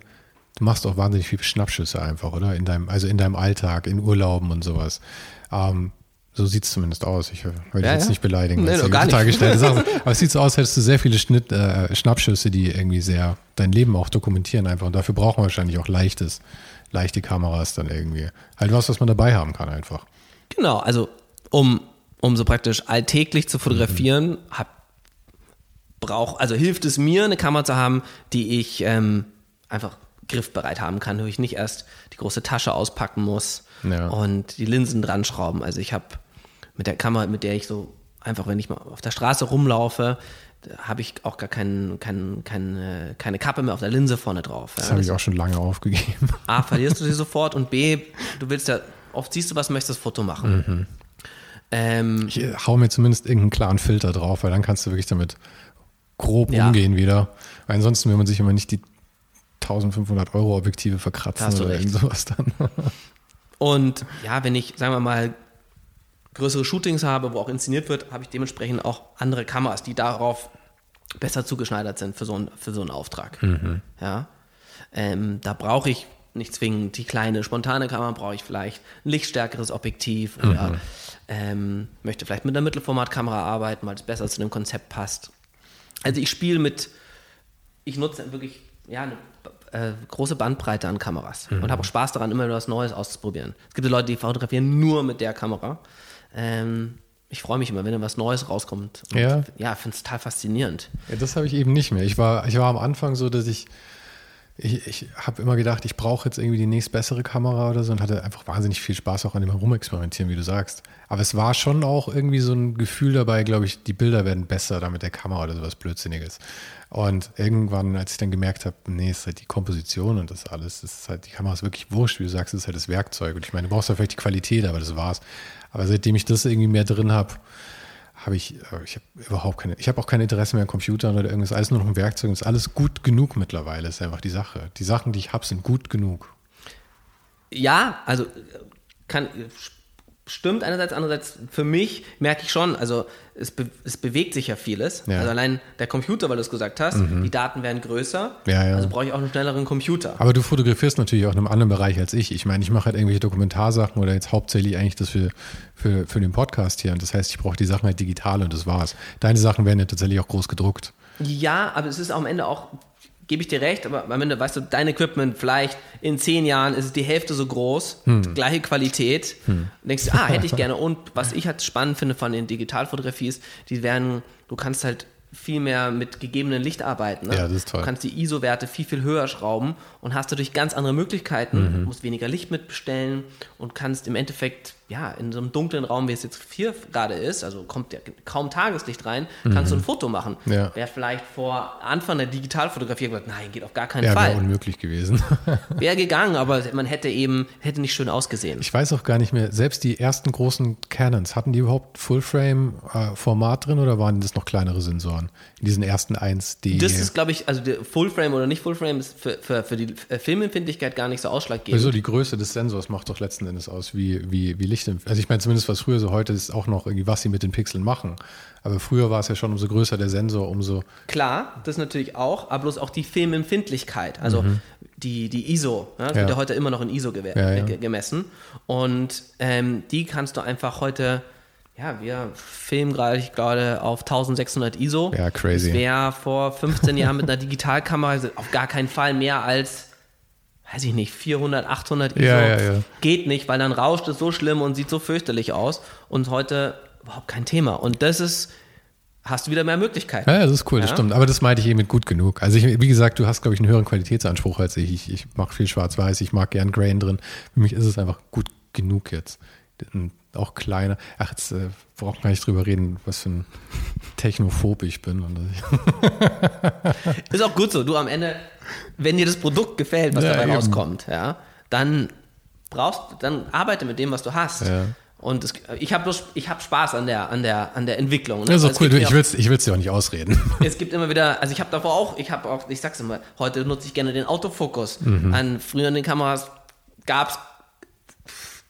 du 0.59 0.65
machst 0.65 0.87
auch 0.87 0.97
wahnsinnig 0.97 1.27
viele 1.29 1.43
Schnappschüsse 1.43 2.01
einfach, 2.03 2.33
oder? 2.33 2.55
In 2.55 2.65
deinem, 2.65 2.89
also 2.89 3.07
in 3.09 3.17
deinem 3.17 3.35
Alltag, 3.37 3.87
in 3.87 3.99
Urlauben 4.01 4.51
und 4.51 4.63
sowas. 4.63 5.01
Ähm, 5.53 5.93
so 6.37 6.47
sieht 6.47 6.65
es 6.65 6.71
zumindest 6.71 7.05
aus. 7.05 7.31
Ich 7.33 7.45
will 7.45 7.53
dich 7.75 7.83
Ja, 7.85 7.93
jetzt 7.95 8.05
ja. 8.05 8.09
nicht 8.11 8.21
beleidigen. 8.21 8.63
Nee, 8.63 8.69
weil 8.69 8.75
es 8.75 8.81
doch 8.83 8.89
ja 8.89 8.93
gar 8.93 9.05
total 9.07 9.25
nicht. 9.25 9.33
gestellte 9.33 9.59
Sachen. 9.59 9.79
Aber 10.01 10.11
es 10.13 10.19
sieht 10.19 10.31
so 10.31 10.41
aus, 10.41 10.57
hättest 10.57 10.77
du 10.77 10.81
sehr 10.83 10.99
viele 10.99 11.19
Schnitt, 11.19 11.51
äh, 11.51 11.95
Schnappschüsse, 11.95 12.51
die 12.51 12.71
irgendwie 12.71 13.01
sehr 13.01 13.37
dein 13.57 13.73
Leben 13.73 13.97
auch 13.97 14.09
dokumentieren 14.09 14.67
einfach. 14.67 14.87
Und 14.87 14.95
dafür 14.95 15.15
braucht 15.15 15.39
man 15.39 15.45
wahrscheinlich 15.45 15.79
auch 15.79 15.89
leichtes, 15.89 16.41
leichte 16.93 17.23
Kameras 17.23 17.75
dann 17.75 17.89
irgendwie. 17.89 18.29
Halt 18.59 18.73
was, 18.73 18.89
was 18.89 19.01
man 19.01 19.07
dabei 19.07 19.35
haben 19.35 19.53
kann 19.55 19.69
einfach. 19.69 20.05
Genau, 20.55 20.77
also 20.79 21.09
um, 21.51 21.81
um 22.21 22.37
so 22.37 22.45
praktisch 22.45 22.83
alltäglich 22.87 23.49
zu 23.49 23.59
fotografieren, 23.59 24.39
hab, 24.51 24.69
brauch, 26.01 26.39
also 26.39 26.55
hilft 26.55 26.85
es 26.85 26.99
mir, 26.99 27.25
eine 27.25 27.37
Kamera 27.37 27.65
zu 27.65 27.77
haben, 27.77 28.03
die 28.33 28.61
ich 28.61 28.83
ähm, 28.83 29.25
einfach 29.69 29.97
griffbereit 30.29 30.81
haben 30.81 31.01
kann, 31.01 31.21
wo 31.21 31.25
ich 31.25 31.39
nicht 31.39 31.55
erst 31.55 31.85
die 32.13 32.17
große 32.17 32.43
Tasche 32.43 32.73
auspacken 32.75 33.23
muss 33.23 33.63
Ja. 33.89 34.09
und 34.09 34.59
die 34.59 34.65
Linsen 34.67 35.01
dran 35.03 35.25
schrauben. 35.25 35.63
Also 35.63 35.81
ich 35.81 35.93
habe 35.93 36.05
mit 36.77 36.87
der 36.87 36.97
Kamera, 36.97 37.27
mit 37.27 37.43
der 37.43 37.55
ich 37.55 37.67
so 37.67 37.93
einfach, 38.21 38.47
wenn 38.47 38.59
ich 38.59 38.69
mal 38.69 38.77
auf 38.77 39.01
der 39.01 39.11
Straße 39.11 39.45
rumlaufe, 39.45 40.19
habe 40.79 41.01
ich 41.01 41.15
auch 41.23 41.37
gar 41.37 41.49
kein, 41.49 41.99
kein, 42.01 42.43
keine, 42.45 43.15
keine 43.19 43.39
Kappe 43.39 43.63
mehr 43.63 43.75
auf 43.75 43.81
der 43.81 43.91
Linse 43.91 44.17
vorne 44.17 44.43
drauf. 44.43 44.73
Das 44.77 44.87
ja. 44.87 44.91
habe 44.93 45.01
ich 45.01 45.11
auch 45.11 45.21
schon 45.21 45.35
lange 45.35 45.59
aufgegeben. 45.59 46.29
A, 46.47 46.63
verlierst 46.63 47.01
du 47.01 47.05
sie 47.05 47.13
sofort 47.13 47.55
und 47.55 47.71
B, 47.71 47.99
du 48.41 48.51
willst 48.51 48.67
ja, 48.69 48.81
oft 49.13 49.33
siehst 49.33 49.51
du 49.51 49.55
was, 49.55 49.71
möchtest 49.71 49.91
das 49.91 49.97
Foto 49.99 50.23
machen. 50.25 50.87
Ähm, 51.71 52.27
Ich 52.29 52.41
äh, 52.43 52.55
hau 52.55 52.77
mir 52.77 52.89
zumindest 52.89 53.27
irgendeinen 53.27 53.51
klaren 53.51 53.79
Filter 53.79 54.13
drauf, 54.13 54.43
weil 54.45 54.51
dann 54.51 54.63
kannst 54.63 54.87
du 54.87 54.91
wirklich 54.91 55.07
damit 55.07 55.37
grob 56.19 56.53
Ja. 56.53 56.67
umgehen 56.67 56.97
wieder. 56.97 57.29
Weil 57.67 57.77
ansonsten 57.77 58.09
will 58.11 58.17
man 58.17 58.27
sich 58.27 58.41
immer 58.41 58.53
nicht 58.53 58.71
die 58.71 58.81
1500 59.63 60.35
Euro 60.35 60.57
Objektive 60.57 60.99
verkratzen 60.99 61.61
oder 61.61 61.75
irgend 61.75 61.93
sowas 61.93 62.25
dann. 62.25 62.53
und 63.59 64.05
ja, 64.25 64.43
wenn 64.45 64.55
ich, 64.55 64.75
sagen 64.77 64.93
wir 64.93 65.01
mal, 65.01 65.35
größere 66.37 66.65
Shootings 66.65 67.03
habe, 67.03 67.33
wo 67.33 67.41
auch 67.41 67.49
inszeniert 67.49 67.89
wird, 67.89 68.11
habe 68.11 68.25
ich 68.25 68.29
dementsprechend 68.29 68.85
auch 68.85 69.03
andere 69.17 69.45
Kameras, 69.45 69.83
die 69.83 69.95
darauf 69.95 70.51
besser 71.21 71.45
zugeschneidert 71.45 71.99
sind 71.99 72.17
für 72.17 72.25
so 72.25 72.35
einen, 72.35 72.51
für 72.57 72.73
so 72.73 72.81
einen 72.81 72.91
Auftrag. 72.91 73.39
Ja. 74.01 74.29
Ähm, 74.93 75.41
da 75.43 75.53
brauche 75.53 75.91
ich 75.91 76.07
nicht 76.35 76.55
zwingend 76.55 76.97
die 76.99 77.05
kleine 77.05 77.43
spontane 77.43 77.89
Kamera, 77.89 78.11
brauche 78.13 78.35
ich 78.35 78.45
vielleicht 78.45 78.83
ein 79.05 79.11
lichtstärkeres 79.11 79.71
Objektiv 79.71 80.39
oder 80.39 80.79
ähm, 81.29 81.89
möchte 82.03 82.27
vielleicht 82.27 82.45
mit 82.45 82.55
einer 82.55 82.63
Mittelformatkamera 82.63 83.43
arbeiten, 83.43 83.87
weil 83.87 83.95
es 83.95 84.03
besser 84.03 84.29
zu 84.29 84.41
dem 84.41 84.51
Konzept 84.51 84.89
passt. 84.91 85.31
Also 86.03 86.21
ich 86.21 86.29
spiele 86.29 86.59
mit, 86.59 86.91
ich 87.85 87.97
nutze 87.97 88.31
wirklich 88.33 88.61
ja, 88.87 89.05
eine 89.05 89.17
äh, 89.73 89.95
große 90.09 90.37
Bandbreite 90.37 90.89
an 90.89 90.99
Kameras 90.99 91.49
und 91.51 91.71
habe 91.71 91.81
auch 91.81 91.85
Spaß 91.85 92.13
daran, 92.13 92.31
immer 92.31 92.45
wieder 92.45 92.55
was 92.55 92.69
Neues 92.69 92.93
auszuprobieren. 92.93 93.55
Es 93.69 93.75
gibt 93.75 93.89
Leute, 93.89 94.07
die 94.07 94.17
fotografieren 94.17 94.79
nur 94.79 95.03
mit 95.03 95.21
der 95.21 95.33
Kamera. 95.33 95.79
Ähm, 96.37 96.99
ich 97.29 97.43
freue 97.43 97.59
mich 97.59 97.71
immer, 97.71 97.85
wenn 97.85 97.93
da 97.93 98.01
was 98.01 98.17
Neues 98.17 98.49
rauskommt. 98.49 99.03
Und, 99.11 99.19
Ja. 99.21 99.43
Ja, 99.57 99.75
finde 99.75 99.97
es 99.97 100.03
total 100.03 100.21
faszinierend. 100.21 100.91
Ja, 101.09 101.17
das 101.17 101.35
habe 101.35 101.47
ich 101.47 101.55
eben 101.55 101.73
nicht 101.73 101.91
mehr. 101.91 102.05
Ich 102.05 102.19
war, 102.19 102.47
ich 102.47 102.57
war 102.57 102.69
am 102.69 102.79
Anfang 102.79 103.17
so, 103.17 103.29
dass 103.29 103.49
ich, 103.49 103.67
ich, 104.59 104.87
ich 104.87 105.07
habe 105.17 105.43
immer 105.43 105.57
gedacht, 105.57 105.85
ich 105.85 105.97
brauche 105.97 106.29
jetzt 106.29 106.39
irgendwie 106.39 106.59
die 106.59 106.67
nächstbessere 106.67 107.23
Kamera 107.23 107.71
oder 107.71 107.83
so 107.83 107.93
und 107.93 108.01
hatte 108.01 108.23
einfach 108.23 108.47
wahnsinnig 108.47 108.81
viel 108.81 108.95
Spaß 108.95 109.27
auch 109.27 109.35
an 109.35 109.43
dem 109.43 109.51
Rumexperimentieren, 109.51 110.31
wie 110.31 110.37
du 110.37 110.43
sagst. 110.43 110.83
Aber 111.09 111.21
es 111.21 111.35
war 111.35 111.53
schon 111.53 111.83
auch 111.83 112.09
irgendwie 112.09 112.39
so 112.39 112.53
ein 112.53 112.77
Gefühl 112.79 113.13
dabei, 113.13 113.43
glaube 113.43 113.67
ich, 113.67 113.83
die 113.83 113.93
Bilder 113.93 114.25
werden 114.25 114.47
besser 114.47 114.79
da 114.79 114.89
mit 114.89 115.03
der 115.03 115.11
Kamera 115.11 115.43
oder 115.43 115.55
sowas 115.55 115.75
Blödsinniges. 115.75 116.39
Und 116.89 117.31
irgendwann, 117.37 117.97
als 117.97 118.13
ich 118.13 118.19
dann 118.19 118.31
gemerkt 118.31 118.65
habe, 118.65 118.77
nee, 118.87 119.11
es 119.11 119.21
ist 119.21 119.27
halt 119.27 119.41
die 119.41 119.47
Komposition 119.47 120.19
und 120.19 120.31
das 120.31 120.47
alles, 120.47 120.85
es 120.85 121.01
ist 121.01 121.09
halt, 121.09 121.27
die 121.27 121.31
Kamera 121.31 121.53
ist 121.53 121.65
wirklich 121.65 121.91
wurscht, 121.91 122.21
wie 122.21 122.25
du 122.25 122.31
sagst, 122.31 122.55
es 122.55 122.63
ist 122.63 122.67
halt 122.67 122.77
das 122.77 122.89
Werkzeug. 122.89 123.35
Und 123.35 123.45
ich 123.45 123.53
meine, 123.53 123.69
du 123.69 123.75
brauchst 123.75 123.89
ja 123.89 123.97
vielleicht 123.97 124.13
die 124.13 124.17
Qualität, 124.17 124.65
aber 124.65 124.79
das 124.79 124.95
war's. 124.95 125.21
Aber 125.71 125.87
seitdem 125.87 126.15
ich 126.15 126.25
das 126.25 126.45
irgendwie 126.45 126.69
mehr 126.69 126.85
drin 126.85 127.13
habe, 127.13 127.35
habe 128.15 128.37
ich, 128.37 128.55
äh, 128.73 128.83
ich 128.85 128.97
habe 128.97 129.05
überhaupt 129.15 129.59
keine, 129.59 129.75
ich 129.75 129.89
habe 129.89 130.01
auch 130.01 130.07
kein 130.07 130.21
Interesse 130.21 130.57
mehr 130.57 130.63
an 130.63 130.69
Computern 130.69 131.17
oder 131.17 131.29
irgendwas, 131.29 131.53
alles 131.53 131.71
nur 131.71 131.81
noch 131.81 131.87
ein 131.87 131.97
Werkzeug 131.97 132.31
ist 132.33 132.43
alles 132.43 132.75
gut 132.75 133.03
genug 133.05 133.37
mittlerweile, 133.37 133.89
ist 133.89 134.03
einfach 134.03 134.21
die 134.21 134.31
Sache. 134.31 134.71
Die 134.77 134.85
Sachen, 134.85 135.13
die 135.13 135.19
ich 135.19 135.33
habe, 135.33 135.45
sind 135.45 135.63
gut 135.63 135.91
genug. 135.91 136.35
Ja, 137.53 138.01
also 138.07 138.27
kann, 139.09 139.29
stimmt 140.27 140.65
einerseits, 140.65 140.93
andererseits 140.93 141.39
für 141.51 141.63
mich 141.63 142.05
merke 142.19 142.43
ich 142.43 142.51
schon, 142.51 142.75
also 142.75 143.07
es, 143.35 143.51
be, 143.51 143.69
es 143.85 143.97
bewegt 143.97 144.35
sich 144.35 144.49
ja 144.49 144.57
vieles. 144.57 145.05
Ja. 145.07 145.19
Also 145.19 145.31
allein 145.31 145.61
der 145.79 145.87
Computer, 145.87 146.29
weil 146.29 146.37
du 146.37 146.41
es 146.41 146.51
gesagt 146.51 146.81
hast, 146.81 146.99
die 146.99 147.31
Daten 147.31 147.63
werden 147.63 147.81
größer. 147.81 148.37
Ja, 148.47 148.67
ja. 148.67 148.77
Also 148.77 148.89
brauche 148.89 149.05
ich 149.05 149.13
auch 149.13 149.19
einen 149.19 149.31
schnelleren 149.31 149.65
Computer. 149.65 150.17
Aber 150.19 150.33
du 150.33 150.43
fotografierst 150.43 150.99
natürlich 150.99 151.27
auch 151.27 151.33
in 151.33 151.39
einem 151.39 151.47
anderen 151.47 151.69
Bereich 151.69 151.99
als 151.99 152.13
ich. 152.13 152.33
Ich 152.33 152.45
meine, 152.45 152.65
ich 152.65 152.71
mache 152.71 152.87
halt 152.87 152.97
irgendwelche 152.97 153.21
Dokumentarsachen 153.21 154.03
oder 154.03 154.15
jetzt 154.15 154.33
hauptsächlich 154.33 154.77
eigentlich 154.77 154.97
das 154.97 155.11
für, 155.11 155.29
für, 155.75 156.07
für 156.07 156.21
den 156.21 156.33
Podcast 156.33 156.81
hier. 156.81 156.93
Und 156.93 157.03
das 157.03 157.15
heißt, 157.15 157.31
ich 157.31 157.39
brauche 157.39 157.57
die 157.57 157.67
Sachen 157.67 157.85
halt 157.85 158.01
digital 158.01 158.43
und 158.43 158.53
das 158.53 158.67
war's. 158.67 158.97
Deine 159.21 159.39
Sachen 159.39 159.65
werden 159.65 159.79
ja 159.79 159.85
tatsächlich 159.85 160.19
auch 160.19 160.29
groß 160.29 160.49
gedruckt. 160.49 160.93
Ja, 161.21 161.73
aber 161.75 161.89
es 161.89 161.99
ist 161.99 162.11
am 162.11 162.27
Ende 162.27 162.47
auch, 162.47 162.69
gebe 163.29 163.43
ich 163.43 163.49
dir 163.49 163.61
recht, 163.61 163.87
aber 163.87 164.09
am 164.09 164.23
Ende, 164.23 164.39
weißt 164.39 164.57
du, 164.57 164.61
dein 164.61 164.89
Equipment, 164.89 165.37
vielleicht 165.37 165.77
in 166.01 166.19
zehn 166.19 166.47
Jahren 166.47 166.75
ist 166.75 166.85
es 166.85 166.93
die 166.93 167.03
Hälfte 167.03 167.35
so 167.35 167.45
groß, 167.47 168.03
gleiche 168.35 168.61
Qualität. 168.61 169.37
Und 169.47 169.69
denkst 169.83 170.05
du, 170.07 170.13
ah, 170.13 170.27
hätte 170.27 170.47
ich 170.47 170.55
gerne. 170.57 170.77
Und 170.77 170.99
was 171.15 171.33
ich 171.33 171.47
halt 171.47 171.63
spannend 171.63 171.99
finde 171.99 172.15
von 172.15 172.33
den 172.33 172.47
Digitalfotografie 172.47 173.29
ist, 173.29 173.43
die 173.69 173.83
werden, 173.83 174.23
du 174.49 174.57
kannst 174.57 174.85
halt 174.85 175.07
viel 175.33 175.61
mehr 175.61 175.91
mit 175.91 176.21
gegebenem 176.21 176.63
Licht 176.63 176.83
arbeiten. 176.83 177.27
Ne? 177.29 177.35
Ja, 177.37 177.43
das 177.43 177.53
ist 177.53 177.69
toll. 177.69 177.81
Du 177.81 177.85
kannst 177.85 178.05
die 178.05 178.23
ISO-Werte 178.23 178.67
viel, 178.67 178.85
viel 178.85 179.03
höher 179.03 179.27
schrauben 179.29 179.75
und 180.01 180.15
hast 180.15 180.31
dadurch 180.33 180.53
ganz 180.53 180.73
andere 180.73 180.95
Möglichkeiten, 180.95 181.85
musst 181.85 182.05
weniger 182.05 182.29
Licht 182.29 182.51
mitbestellen 182.51 183.25
und 183.59 183.75
kannst 183.75 184.07
im 184.07 184.15
Endeffekt, 184.15 184.76
ja, 184.89 185.11
in 185.11 185.33
so 185.33 185.39
einem 185.39 185.51
dunklen 185.51 185.85
Raum, 185.85 186.07
wie 186.07 186.13
es 186.13 186.23
jetzt 186.23 186.41
hier 186.53 186.73
gerade 186.93 187.15
ist, 187.15 187.43
also 187.43 187.65
kommt 187.65 187.93
ja 187.93 187.99
kaum 188.25 188.51
Tageslicht 188.51 189.05
rein, 189.05 189.27
kannst 189.43 189.73
du 189.73 189.77
ein 189.77 189.83
Foto 189.83 190.09
machen. 190.09 190.37
Ja. 190.47 190.73
Wäre 190.77 190.87
vielleicht 190.87 191.25
vor 191.25 191.83
Anfang 191.83 192.19
der 192.19 192.29
Digitalfotografie 192.29 193.09
gesagt, 193.09 193.27
nein, 193.27 193.51
geht 193.51 193.65
auf 193.65 193.75
gar 193.75 193.89
keinen 193.89 194.05
Ja, 194.05 194.15
wäre 194.15 194.27
Fall. 194.27 194.37
unmöglich 194.37 194.79
gewesen. 194.79 195.21
Wäre 195.71 195.97
gegangen, 195.97 196.37
aber 196.37 196.63
man 196.73 196.87
hätte 196.87 197.09
eben, 197.09 197.49
hätte 197.59 197.81
nicht 197.81 197.95
schön 197.95 198.09
ausgesehen. 198.09 198.61
Ich 198.61 198.73
weiß 198.73 198.93
auch 198.93 199.03
gar 199.03 199.19
nicht 199.19 199.33
mehr, 199.33 199.51
selbst 199.51 199.83
die 199.83 199.99
ersten 199.99 200.31
großen 200.31 200.77
Canons, 200.89 201.35
hatten 201.35 201.53
die 201.53 201.59
überhaupt 201.59 201.99
Full-Frame-Format 201.99 203.67
drin 203.67 203.81
oder 203.81 203.99
waren 203.99 204.21
das 204.21 204.37
noch 204.37 204.45
kleinere 204.45 204.81
Sensoren? 204.81 205.31
In 205.59 205.67
diesen 205.67 205.83
ersten 205.83 206.17
1D. 206.17 206.81
Das 206.81 206.93
ist, 206.93 207.13
glaube 207.13 207.33
ich, 207.33 207.49
also 207.49 207.63
Fullframe 207.83 208.35
oder 208.35 208.47
nicht 208.47 208.63
Fullframe 208.63 209.01
ist 209.01 209.19
für, 209.19 209.39
für, 209.41 209.65
für 209.65 209.77
die 209.77 209.95
äh, 210.09 210.19
Filmempfindlichkeit 210.21 210.95
gar 210.95 211.09
nicht 211.09 211.23
so 211.23 211.29
ausschlaggebend. 211.29 211.81
Wieso 211.81 211.91
die 211.91 212.03
Größe 212.03 212.37
des 212.37 212.53
Sensors 212.53 212.89
macht 212.89 213.09
doch 213.09 213.19
letzten 213.19 213.47
Endes 213.47 213.69
aus, 213.69 213.95
wie, 213.95 214.31
wie, 214.31 214.59
wie 214.61 214.65
Licht. 214.67 214.76
Also 215.07 215.21
ich 215.21 215.29
meine, 215.29 215.41
zumindest 215.41 215.69
was 215.69 215.81
früher 215.81 215.99
so 216.01 216.11
heute 216.11 216.33
ist 216.33 216.51
auch 216.53 216.67
noch 216.67 216.87
irgendwie, 216.87 217.07
was 217.07 217.23
sie 217.23 217.29
mit 217.29 217.43
den 217.43 217.53
Pixeln 217.53 217.83
machen. 217.85 218.17
Aber 218.63 218.81
früher 218.81 219.11
war 219.11 219.21
es 219.21 219.29
ja 219.29 219.35
schon, 219.37 219.53
umso 219.53 219.69
größer 219.69 219.97
der 219.97 220.09
Sensor, 220.09 220.49
umso. 220.49 220.83
Klar, 221.07 221.61
das 221.65 221.77
natürlich 221.79 222.17
auch, 222.17 222.51
aber 222.51 222.63
bloß 222.63 222.79
auch 222.79 222.91
die 222.91 223.05
Filmempfindlichkeit, 223.05 224.21
also 224.21 224.45
die, 224.97 225.29
die 225.29 225.53
ISO, 225.53 225.89
ja, 225.99 226.07
das 226.09 226.17
Ja. 226.17 226.23
wird 226.23 226.31
ja 226.31 226.37
heute 226.37 226.55
immer 226.55 226.71
noch 226.71 226.81
in 226.81 226.91
ISO 226.91 227.13
Ja, 227.13 227.55
ja. 227.55 227.65
ge- 227.65 227.77
gemessen 227.77 228.25
und 228.67 229.23
ähm, 229.39 229.83
die 229.91 230.05
kannst 230.05 230.37
du 230.37 230.41
einfach 230.41 230.81
heute 230.81 231.23
ja, 231.79 232.01
wir 232.01 232.31
filmen 232.35 232.95
gerade, 232.95 233.19
ich 233.19 233.33
glaube, 233.33 233.81
auf 233.83 234.01
1600 234.01 234.77
ISO. 234.81 235.13
Ja, 235.15 235.31
crazy. 235.31 235.75
Wäre 235.75 236.11
vor 236.11 236.53
15 236.53 236.97
Jahren 236.97 237.19
mit 237.19 237.27
einer 237.29 237.37
Digitalkamera 237.37 238.13
also 238.13 238.29
auf 238.37 238.51
gar 238.51 238.67
keinen 238.67 238.89
Fall 238.89 239.13
mehr 239.13 239.45
als, 239.45 239.89
weiß 240.73 240.85
ich 240.85 240.95
nicht, 240.95 241.13
400, 241.13 241.67
800 241.67 242.17
ISO. 242.17 242.25
Ja, 242.25 242.47
ja, 242.47 242.61
ja. 242.61 242.83
Geht 243.01 243.27
nicht, 243.27 243.49
weil 243.49 243.59
dann 243.59 243.73
rauscht 243.73 244.09
es 244.09 244.19
so 244.19 244.33
schlimm 244.33 244.63
und 244.63 244.75
sieht 244.75 244.91
so 244.91 244.99
fürchterlich 244.99 245.53
aus. 245.53 245.81
Und 246.09 246.29
heute 246.29 246.75
überhaupt 247.03 247.29
kein 247.29 247.45
Thema. 247.45 247.75
Und 247.75 248.03
das 248.03 248.21
ist, 248.21 248.51
hast 249.23 249.47
du 249.47 249.53
wieder 249.53 249.63
mehr 249.63 249.77
Möglichkeiten. 249.77 250.29
Ja, 250.29 250.41
das 250.41 250.51
ist 250.51 250.73
cool, 250.73 250.81
das 250.81 250.91
stimmt. 250.91 251.13
Aber 251.13 251.27
das 251.27 251.41
meinte 251.41 251.63
ich 251.63 251.69
eben 251.69 251.77
mit 251.77 251.89
gut 251.89 252.05
genug. 252.05 252.43
Also 252.43 252.59
ich, 252.59 252.81
wie 252.81 252.89
gesagt, 252.89 253.19
du 253.19 253.27
hast, 253.27 253.43
glaube 253.43 253.55
ich, 253.55 253.61
einen 253.61 253.69
höheren 253.69 253.85
Qualitätsanspruch 253.85 254.59
als 254.59 254.77
ich. 254.77 254.93
Ich, 254.93 255.13
ich 255.13 255.27
mache 255.37 255.55
viel 255.55 255.69
Schwarz-Weiß, 255.69 256.21
ich 256.21 256.33
mag 256.33 256.51
gern 256.51 256.73
Grain 256.73 256.99
drin. 256.99 257.19
Für 257.55 257.61
mich 257.61 257.73
ist 257.73 257.85
es 257.85 257.99
einfach 257.99 258.19
gut 258.33 258.49
genug 258.73 259.13
jetzt. 259.13 259.39
Und 259.95 260.11
auch 260.37 260.55
kleiner. 260.55 260.97
Ach, 261.19 261.31
jetzt 261.31 261.53
äh, 261.53 261.69
brauchen 261.97 262.19
wir 262.19 262.23
gar 262.23 262.31
nicht 262.31 262.47
drüber 262.47 262.67
reden, 262.67 262.99
was 263.05 263.21
für 263.21 263.31
ein 263.31 263.47
Technophob 264.17 264.83
ich 264.83 265.03
bin. 265.03 265.23
Ist 267.33 267.43
auch 267.43 267.55
gut 267.55 267.73
so. 267.73 267.83
Du 267.85 267.97
am 267.97 268.09
Ende, 268.09 268.37
wenn 268.97 269.17
dir 269.17 269.27
das 269.27 269.37
Produkt 269.37 269.79
gefällt, 269.79 270.15
was 270.15 270.25
Ja, 270.25 270.31
dabei 270.31 270.45
eben. 270.45 270.53
rauskommt, 270.53 271.07
ja, 271.09 271.37
dann 271.71 272.09
brauchst, 272.71 273.01
dann 273.21 273.47
arbeite 273.53 273.85
mit 273.85 273.99
dem, 273.99 274.11
was 274.11 274.23
du 274.23 274.35
hast. 274.35 274.67
Ja. 274.67 274.87
Und 275.19 275.45
es, 275.45 275.55
ich 275.79 275.93
habe 275.95 276.11
ich 276.35 276.49
hab 276.51 276.63
Spaß 276.63 276.95
an 276.95 277.07
der, 277.07 277.31
an 277.31 277.43
der, 277.43 277.75
an 277.75 277.87
der 277.87 277.99
Entwicklung. 277.99 278.45
ne? 278.45 278.53
ja, 278.53 278.59
so 278.59 278.69
Also 278.69 278.69
es 278.69 278.81
cool. 278.81 278.89
gibt 278.91 278.93
Du, 278.93 278.97
mir 278.99 279.03
ich 279.09 279.13
will 279.13 279.21
es 279.21 279.35
ich 279.35 279.49
will's 279.49 279.65
dir 279.65 279.73
auch 279.73 279.79
nicht 279.79 279.89
ausreden. 279.91 280.41
es 280.65 280.77
gibt 280.77 280.93
immer 280.93 281.09
wieder, 281.09 281.41
also 281.41 281.53
ich 281.53 281.61
habe 281.61 281.71
davor 281.71 281.95
auch, 281.95 282.19
ich 282.19 282.31
habe 282.31 282.49
auch, 282.51 282.69
ich 282.69 282.81
sag's 282.81 283.01
immer, 283.01 283.21
heute 283.39 283.65
nutze 283.65 283.87
ich 283.87 283.95
gerne 283.95 284.13
den 284.13 284.27
Autofokus. 284.27 285.01
Mhm. 285.01 285.33
An 285.33 285.61
früher 285.61 285.89
in 285.89 285.95
den 285.95 286.05
Kameras 286.05 286.51
gab's 287.07 287.35
da 287.37 287.41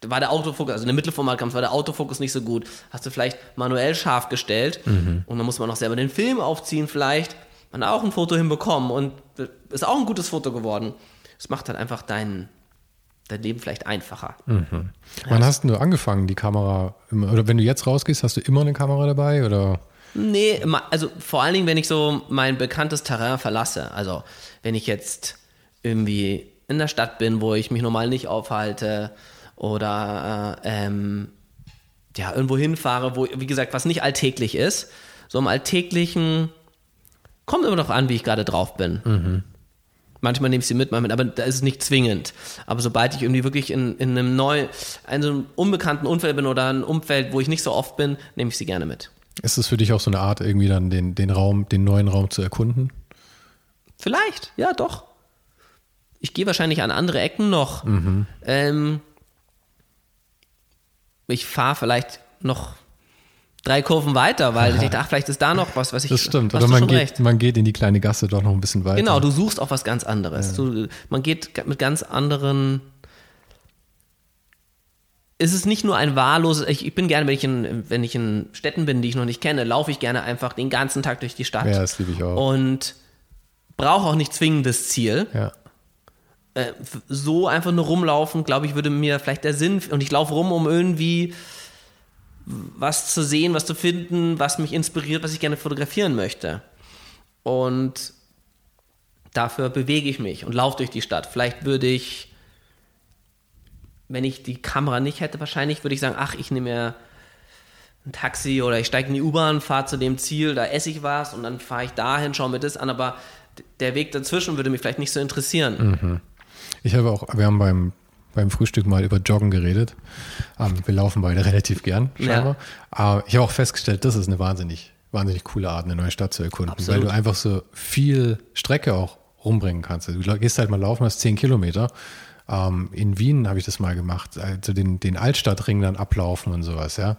war 0.05 0.19
der 0.19 0.31
Autofokus, 0.31 0.73
also 0.73 0.83
in 0.83 0.87
der 0.87 0.95
Mittelformatkamera 0.95 1.55
war 1.55 1.61
der 1.61 1.71
Autofokus 1.71 2.19
nicht 2.19 2.31
so 2.31 2.41
gut. 2.41 2.65
Hast 2.91 3.05
du 3.05 3.09
vielleicht 3.09 3.37
manuell 3.57 3.95
scharf 3.95 4.29
gestellt 4.29 4.79
Mhm. 4.85 5.23
und 5.25 5.37
dann 5.37 5.45
muss 5.45 5.59
man 5.59 5.67
noch 5.67 5.75
selber 5.75 5.95
den 5.95 6.09
Film 6.09 6.39
aufziehen 6.39 6.87
vielleicht. 6.87 7.35
Man 7.71 7.83
hat 7.83 7.91
auch 7.91 8.03
ein 8.03 8.11
Foto 8.11 8.35
hinbekommen 8.35 8.91
und 8.91 9.11
ist 9.69 9.85
auch 9.85 9.97
ein 9.97 10.05
gutes 10.05 10.29
Foto 10.29 10.51
geworden. 10.51 10.93
Es 11.39 11.49
macht 11.49 11.67
halt 11.67 11.77
einfach 11.77 12.01
dein, 12.01 12.47
dein 13.27 13.41
Leben 13.43 13.59
vielleicht 13.59 13.87
einfacher. 13.87 14.35
Wann 14.45 15.43
hast 15.43 15.61
denn 15.63 15.69
du 15.71 15.77
angefangen, 15.79 16.27
die 16.27 16.35
Kamera, 16.35 16.95
oder 17.11 17.47
wenn 17.47 17.57
du 17.57 17.63
jetzt 17.63 17.85
rausgehst, 17.87 18.23
hast 18.23 18.37
du 18.37 18.41
immer 18.41 18.61
eine 18.61 18.73
Kamera 18.73 19.05
dabei? 19.07 19.45
Oder? 19.45 19.79
Nee, 20.13 20.63
also 20.89 21.09
vor 21.19 21.43
allen 21.43 21.53
Dingen, 21.53 21.67
wenn 21.67 21.77
ich 21.77 21.87
so 21.87 22.21
mein 22.29 22.57
bekanntes 22.57 23.03
Terrain 23.03 23.37
verlasse. 23.37 23.91
Also 23.91 24.23
wenn 24.63 24.73
ich 24.75 24.87
jetzt 24.87 25.37
irgendwie 25.83 26.51
in 26.67 26.79
der 26.79 26.87
Stadt 26.87 27.17
bin, 27.19 27.41
wo 27.41 27.53
ich 27.53 27.69
mich 27.71 27.81
normal 27.81 28.07
nicht 28.07 28.27
aufhalte 28.27 29.11
oder 29.57 30.59
äh, 30.63 30.85
ähm, 30.85 31.29
ja, 32.15 32.33
irgendwo 32.33 32.57
hinfahre, 32.57 33.15
wo, 33.15 33.27
wie 33.35 33.47
gesagt, 33.47 33.73
was 33.73 33.85
nicht 33.85 34.01
alltäglich 34.01 34.55
ist. 34.55 34.89
So 35.27 35.39
im 35.39 35.47
Alltäglichen 35.47 36.49
kommt 37.45 37.65
immer 37.65 37.75
noch 37.75 37.89
an, 37.89 38.07
wie 38.07 38.15
ich 38.15 38.23
gerade 38.23 38.45
drauf 38.45 38.77
bin. 38.77 39.43
Manchmal 40.21 40.49
nehme 40.49 40.61
ich 40.61 40.67
sie 40.67 40.73
mit, 40.73 40.91
manchmal, 40.91 41.11
aber 41.11 41.25
da 41.25 41.43
ist 41.43 41.55
es 41.55 41.61
nicht 41.61 41.83
zwingend. 41.83 42.33
Aber 42.65 42.81
sobald 42.81 43.15
ich 43.15 43.21
irgendwie 43.21 43.43
wirklich 43.43 43.71
in, 43.71 43.97
in 43.97 44.11
einem 44.11 44.35
neu, 44.35 44.67
in 45.11 45.21
so 45.21 45.29
einem 45.29 45.45
unbekannten 45.55 46.07
Umfeld 46.07 46.35
bin 46.35 46.45
oder 46.45 46.69
ein 46.69 46.83
Umfeld, 46.83 47.33
wo 47.33 47.39
ich 47.39 47.47
nicht 47.47 47.61
so 47.61 47.71
oft 47.71 47.97
bin, 47.97 48.17
nehme 48.35 48.49
ich 48.49 48.57
sie 48.57 48.65
gerne 48.65 48.85
mit. 48.85 49.11
Ist 49.43 49.57
es 49.57 49.67
für 49.67 49.77
dich 49.77 49.93
auch 49.93 49.99
so 49.99 50.09
eine 50.09 50.19
Art, 50.19 50.41
irgendwie 50.41 50.67
dann 50.67 50.89
den, 50.89 51.13
den 51.13 51.29
Raum, 51.29 51.69
den 51.69 51.83
neuen 51.83 52.07
Raum 52.07 52.31
zu 52.31 52.41
erkunden? 52.41 52.91
Vielleicht, 53.99 54.53
ja, 54.57 54.73
doch. 54.73 55.03
Ich 56.19 56.33
gehe 56.33 56.47
wahrscheinlich 56.47 56.81
an 56.81 56.89
andere 56.89 57.19
Ecken 57.19 57.51
noch. 57.51 57.85
Ähm, 58.45 59.01
ich 61.27 61.45
fahre 61.45 61.75
vielleicht 61.75 62.19
noch 62.41 62.75
drei 63.63 63.81
Kurven 63.81 64.15
weiter, 64.15 64.55
weil 64.55 64.75
ich 64.75 64.81
dachte, 64.81 64.99
ach, 64.99 65.07
vielleicht 65.07 65.29
ist 65.29 65.41
da 65.41 65.53
noch 65.53 65.75
was, 65.75 65.93
was 65.93 66.03
ich. 66.05 66.09
Das 66.09 66.21
stimmt. 66.21 66.53
Oder 66.55 66.67
man 66.67 66.87
geht, 66.87 66.97
recht. 66.97 67.19
man 67.19 67.37
geht 67.37 67.57
in 67.57 67.65
die 67.65 67.73
kleine 67.73 67.99
Gasse 67.99 68.27
doch 68.27 68.41
noch 68.41 68.51
ein 68.51 68.61
bisschen 68.61 68.85
weiter. 68.85 68.97
Genau, 68.97 69.19
du 69.19 69.29
suchst 69.29 69.59
auch 69.59 69.69
was 69.69 69.83
ganz 69.83 70.03
anderes. 70.03 70.53
Du, 70.53 70.87
man 71.09 71.23
geht 71.23 71.65
mit 71.67 71.79
ganz 71.79 72.03
anderen. 72.03 72.81
Es 75.39 75.53
ist 75.53 75.67
nicht 75.67 75.83
nur 75.83 75.95
ein 75.95 76.15
wahlloses. 76.15 76.67
Ich, 76.67 76.83
ich 76.85 76.95
bin 76.95 77.07
gerne, 77.07 77.27
wenn 77.27 77.35
ich, 77.35 77.43
in, 77.43 77.89
wenn 77.89 78.03
ich 78.03 78.15
in 78.15 78.47
Städten 78.53 78.85
bin, 78.87 79.03
die 79.03 79.09
ich 79.09 79.15
noch 79.15 79.25
nicht 79.25 79.39
kenne, 79.39 79.65
laufe 79.65 79.91
ich 79.91 79.99
gerne 79.99 80.23
einfach 80.23 80.53
den 80.53 80.71
ganzen 80.71 81.03
Tag 81.03 81.19
durch 81.19 81.35
die 81.35 81.45
Stadt. 81.45 81.67
Ja, 81.67 81.79
das 81.79 81.99
liebe 81.99 82.11
ich 82.11 82.23
auch. 82.23 82.49
Und 82.51 82.95
brauche 83.75 84.07
auch 84.07 84.15
nicht 84.15 84.33
zwingend 84.33 84.65
das 84.65 84.87
Ziel. 84.87 85.27
Ja. 85.33 85.51
Äh, 86.57 86.73
so 87.07 87.47
einfach 87.47 87.71
nur 87.71 87.85
rumlaufen, 87.85 88.43
glaube 88.43 88.65
ich, 88.65 88.73
würde 88.73 88.89
mir 88.89 89.19
vielleicht 89.19 89.43
der 89.43 89.53
Sinn, 89.53 89.79
und 89.91 90.01
ich 90.01 90.09
laufe 90.09 90.33
rum, 90.33 90.51
um 90.51 90.67
irgendwie 90.67 91.35
was 92.45 93.13
zu 93.13 93.21
sehen, 93.23 93.53
was 93.53 93.65
zu 93.67 93.75
finden, 93.75 94.39
was 94.39 94.57
mich 94.57 94.73
inspiriert, 94.73 95.21
was 95.21 95.33
ich 95.33 95.39
gerne 95.39 95.55
fotografieren 95.55 96.15
möchte. 96.15 96.63
Und 97.43 98.13
dafür 99.33 99.69
bewege 99.69 100.09
ich 100.09 100.17
mich 100.17 100.45
und 100.45 100.55
laufe 100.55 100.77
durch 100.77 100.89
die 100.89 101.03
Stadt. 101.03 101.27
Vielleicht 101.27 101.63
würde 101.63 101.85
ich, 101.85 102.33
wenn 104.07 104.23
ich 104.23 104.41
die 104.41 104.59
Kamera 104.59 104.99
nicht 104.99 105.19
hätte, 105.19 105.39
wahrscheinlich 105.39 105.83
würde 105.83 105.93
ich 105.93 105.99
sagen, 105.99 106.15
ach, 106.17 106.33
ich 106.33 106.49
nehme 106.49 106.69
mir 106.69 106.95
ein 108.05 108.13
Taxi 108.13 108.63
oder 108.63 108.79
ich 108.79 108.87
steige 108.87 109.09
in 109.09 109.13
die 109.13 109.21
U-Bahn, 109.21 109.61
fahre 109.61 109.85
zu 109.85 109.97
dem 109.97 110.17
Ziel, 110.17 110.55
da 110.55 110.65
esse 110.65 110.89
ich 110.89 111.03
was 111.03 111.35
und 111.35 111.43
dann 111.43 111.59
fahre 111.59 111.83
ich 111.83 111.91
dahin, 111.91 112.33
schaue 112.33 112.49
mir 112.49 112.59
das 112.59 112.77
an, 112.77 112.89
aber 112.89 113.17
der 113.79 113.93
Weg 113.93 114.11
dazwischen 114.11 114.55
würde 114.57 114.71
mich 114.71 114.81
vielleicht 114.81 114.97
nicht 114.97 115.11
so 115.11 115.19
interessieren. 115.19 116.21
Ich 116.87 116.95
habe 116.95 117.11
auch, 117.11 117.25
wir 117.35 117.45
haben 117.45 117.59
beim, 117.59 117.91
beim 118.33 118.49
Frühstück 118.49 118.85
mal 118.87 119.03
über 119.03 119.17
Joggen 119.17 119.51
geredet. 119.51 119.95
Ähm, 120.57 120.73
wir 120.85 120.93
laufen 120.93 121.21
beide 121.21 121.45
relativ 121.45 121.83
gern, 121.83 122.11
scheinbar. 122.17 122.55
Aber 122.91 123.23
ich 123.27 123.35
habe 123.35 123.43
auch 123.43 123.51
festgestellt, 123.51 124.05
das 124.05 124.15
ist 124.15 124.27
eine 124.27 124.39
wahnsinnig, 124.39 124.93
wahnsinnig 125.11 125.43
coole 125.43 125.69
Art, 125.69 125.83
eine 125.83 125.97
neue 125.97 126.11
Stadt 126.11 126.33
zu 126.33 126.43
erkunden, 126.43 126.71
Absolut. 126.71 127.01
weil 127.01 127.07
du 127.07 127.13
einfach 127.13 127.35
so 127.35 127.63
viel 127.73 128.37
Strecke 128.53 128.93
auch 128.93 129.17
rumbringen 129.43 129.81
kannst. 129.81 130.07
Also 130.07 130.21
du 130.21 130.39
gehst 130.39 130.57
halt 130.59 130.69
mal 130.69 130.79
laufen, 130.79 131.03
hast 131.03 131.19
10 131.19 131.35
Kilometer. 131.35 131.91
Ähm, 132.47 132.89
in 132.93 133.19
Wien 133.19 133.49
habe 133.49 133.59
ich 133.59 133.65
das 133.65 133.79
mal 133.79 133.95
gemacht, 133.95 134.37
also 134.37 134.71
den, 134.71 135.01
den 135.01 135.17
Altstadtring 135.17 135.81
dann 135.81 135.97
ablaufen 135.97 136.53
und 136.53 136.63
sowas, 136.63 136.95
ja. 136.95 137.17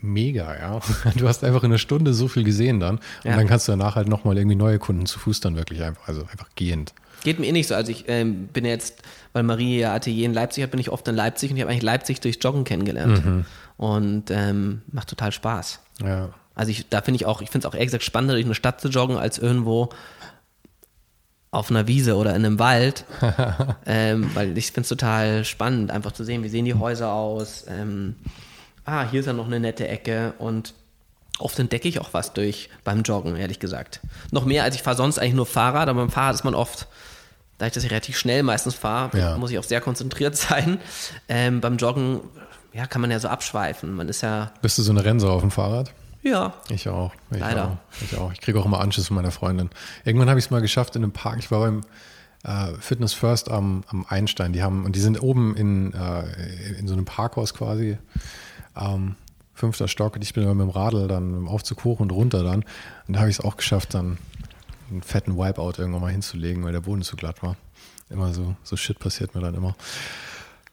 Mega, 0.00 0.56
ja. 0.56 0.80
Du 1.16 1.26
hast 1.28 1.42
einfach 1.44 1.62
in 1.64 1.70
einer 1.70 1.78
Stunde 1.78 2.14
so 2.14 2.28
viel 2.28 2.44
gesehen 2.44 2.78
dann. 2.80 2.96
Und 2.96 3.02
Ja. 3.24 3.36
dann 3.36 3.46
kannst 3.46 3.66
du 3.68 3.72
danach 3.72 3.96
halt 3.96 4.08
nochmal 4.08 4.36
irgendwie 4.38 4.56
neue 4.56 4.78
Kunden 4.78 5.06
zu 5.06 5.18
Fuß 5.18 5.40
dann 5.40 5.56
wirklich 5.56 5.82
einfach, 5.82 6.06
also 6.08 6.22
einfach 6.22 6.48
gehend. 6.54 6.94
Geht 7.24 7.40
mir 7.40 7.46
eh 7.46 7.52
nicht 7.52 7.66
so. 7.66 7.74
Also 7.74 7.90
ich 7.90 8.04
ähm, 8.06 8.46
bin 8.48 8.64
jetzt, 8.64 9.02
weil 9.32 9.42
Marie 9.42 9.78
ihr 9.80 9.90
Atelier 9.90 10.26
in 10.26 10.34
Leipzig 10.34 10.62
hat, 10.62 10.70
bin 10.70 10.78
ich 10.78 10.90
oft 10.90 11.06
in 11.08 11.16
Leipzig 11.16 11.50
und 11.50 11.56
ich 11.56 11.62
habe 11.62 11.70
eigentlich 11.72 11.82
Leipzig 11.82 12.20
durchs 12.20 12.38
Joggen 12.40 12.62
kennengelernt. 12.64 13.44
Und 13.76 14.30
ähm, 14.30 14.82
macht 14.92 15.08
total 15.08 15.32
Spaß. 15.32 15.80
Ja. 16.02 16.30
Also 16.54 16.70
ich, 16.70 16.88
da 16.88 17.00
finde 17.02 17.16
ich 17.16 17.26
auch, 17.26 17.40
ich 17.42 17.50
finde 17.50 17.66
es 17.66 17.70
auch 17.70 17.74
ehrlich 17.74 17.88
gesagt 17.88 18.04
spannender, 18.04 18.34
durch 18.34 18.44
eine 18.44 18.54
Stadt 18.54 18.80
zu 18.80 18.88
joggen, 18.88 19.16
als 19.16 19.38
irgendwo 19.38 19.90
auf 21.50 21.70
einer 21.70 21.86
Wiese 21.88 22.16
oder 22.16 22.30
in 22.36 22.44
einem 22.44 22.58
Wald. 22.58 23.04
ähm, 23.86 24.30
weil 24.34 24.56
ich 24.58 24.66
finde 24.66 24.82
es 24.82 24.88
total 24.88 25.44
spannend, 25.44 25.90
einfach 25.90 26.12
zu 26.12 26.24
sehen, 26.24 26.42
wie 26.44 26.48
sehen 26.48 26.64
die 26.66 26.74
Häuser 26.74 27.12
aus. 27.12 27.64
Ähm, 27.68 28.16
ah, 28.88 29.06
hier 29.10 29.20
ist 29.20 29.26
ja 29.26 29.32
noch 29.32 29.46
eine 29.46 29.60
nette 29.60 29.86
Ecke 29.88 30.34
und 30.38 30.74
oft 31.38 31.58
entdecke 31.58 31.88
ich 31.88 32.00
auch 32.00 32.12
was 32.14 32.32
durch 32.32 32.68
beim 32.84 33.02
Joggen, 33.02 33.36
ehrlich 33.36 33.60
gesagt. 33.60 34.00
Noch 34.30 34.44
mehr 34.44 34.64
als 34.64 34.74
ich 34.74 34.82
fahre 34.82 34.96
sonst 34.96 35.18
eigentlich 35.18 35.34
nur 35.34 35.46
Fahrrad, 35.46 35.88
aber 35.88 36.00
beim 36.00 36.10
Fahrrad 36.10 36.34
ist 36.34 36.44
man 36.44 36.54
oft, 36.54 36.88
da 37.58 37.66
ich 37.66 37.72
das 37.72 37.84
ja 37.84 37.90
relativ 37.90 38.16
schnell 38.18 38.42
meistens 38.42 38.74
fahre, 38.74 39.16
Ja. 39.18 39.36
muss 39.36 39.50
ich 39.50 39.58
auch 39.58 39.64
sehr 39.64 39.80
konzentriert 39.80 40.36
sein. 40.48 40.78
Ähm, 41.28 41.60
beim 41.60 41.76
Joggen, 41.76 42.20
ja, 42.72 42.86
kann 42.86 43.00
man 43.00 43.10
ja 43.10 43.18
so 43.20 43.28
abschweifen. 43.28 43.94
Man 43.94 44.08
ist 44.08 44.22
ja, 44.22 44.52
Bist 44.62 44.78
du 44.78 44.82
so 44.82 44.90
eine 44.92 45.04
Rennsau 45.04 45.30
auf 45.32 45.40
dem 45.42 45.50
Fahrrad? 45.50 45.92
ja, 46.22 46.52
Ich 46.68 46.88
auch. 46.88 47.12
Ich 47.30 47.38
Leider. 47.38 47.64
Auch. 47.64 48.02
Ich 48.04 48.16
auch. 48.18 48.32
Ich 48.32 48.40
kriege 48.40 48.58
auch 48.60 48.66
immer 48.66 48.80
Anschiss 48.80 49.06
von 49.06 49.16
meiner 49.16 49.30
Freundin. 49.30 49.70
Irgendwann 50.04 50.28
habe 50.28 50.38
ich 50.38 50.46
es 50.46 50.50
mal 50.50 50.60
geschafft 50.60 50.96
in 50.96 51.02
einem 51.02 51.12
Park. 51.12 51.38
Ich 51.38 51.50
war 51.50 51.60
beim 51.60 51.80
äh, 52.44 52.74
Fitness 52.80 53.12
First 53.14 53.50
am, 53.50 53.84
am 53.88 54.04
Einstein. 54.08 54.52
Die 54.52 54.62
haben, 54.62 54.84
und 54.84 54.94
die 54.96 55.00
sind 55.00 55.22
oben 55.22 55.56
in, 55.56 55.94
äh, 55.94 56.24
in 56.78 56.86
so 56.88 56.94
einem 56.94 57.04
Parkhaus 57.04 57.54
quasi. 57.54 57.96
Ähm, 58.78 59.16
fünfter 59.54 59.88
Stock. 59.88 60.14
Und 60.16 60.22
ich 60.22 60.32
bin 60.34 60.44
immer 60.44 60.54
mit 60.54 60.66
dem 60.66 60.70
Radl 60.70 61.08
dann 61.08 61.32
dem 61.32 61.48
Aufzug 61.48 61.84
hoch 61.84 62.00
und 62.00 62.12
runter 62.12 62.42
dann. 62.44 62.64
Und 63.06 63.14
da 63.14 63.20
habe 63.20 63.30
ich 63.30 63.38
es 63.38 63.44
auch 63.44 63.56
geschafft, 63.56 63.94
dann 63.94 64.18
einen 64.90 65.02
fetten 65.02 65.36
Wipeout 65.36 65.74
irgendwann 65.78 66.00
mal 66.02 66.12
hinzulegen, 66.12 66.62
weil 66.64 66.72
der 66.72 66.80
Boden 66.80 67.02
zu 67.02 67.16
glatt 67.16 67.42
war. 67.42 67.56
Immer 68.10 68.32
so, 68.32 68.54
so 68.62 68.76
Shit 68.76 68.98
passiert 68.98 69.34
mir 69.34 69.40
dann 69.42 69.54
immer. 69.54 69.74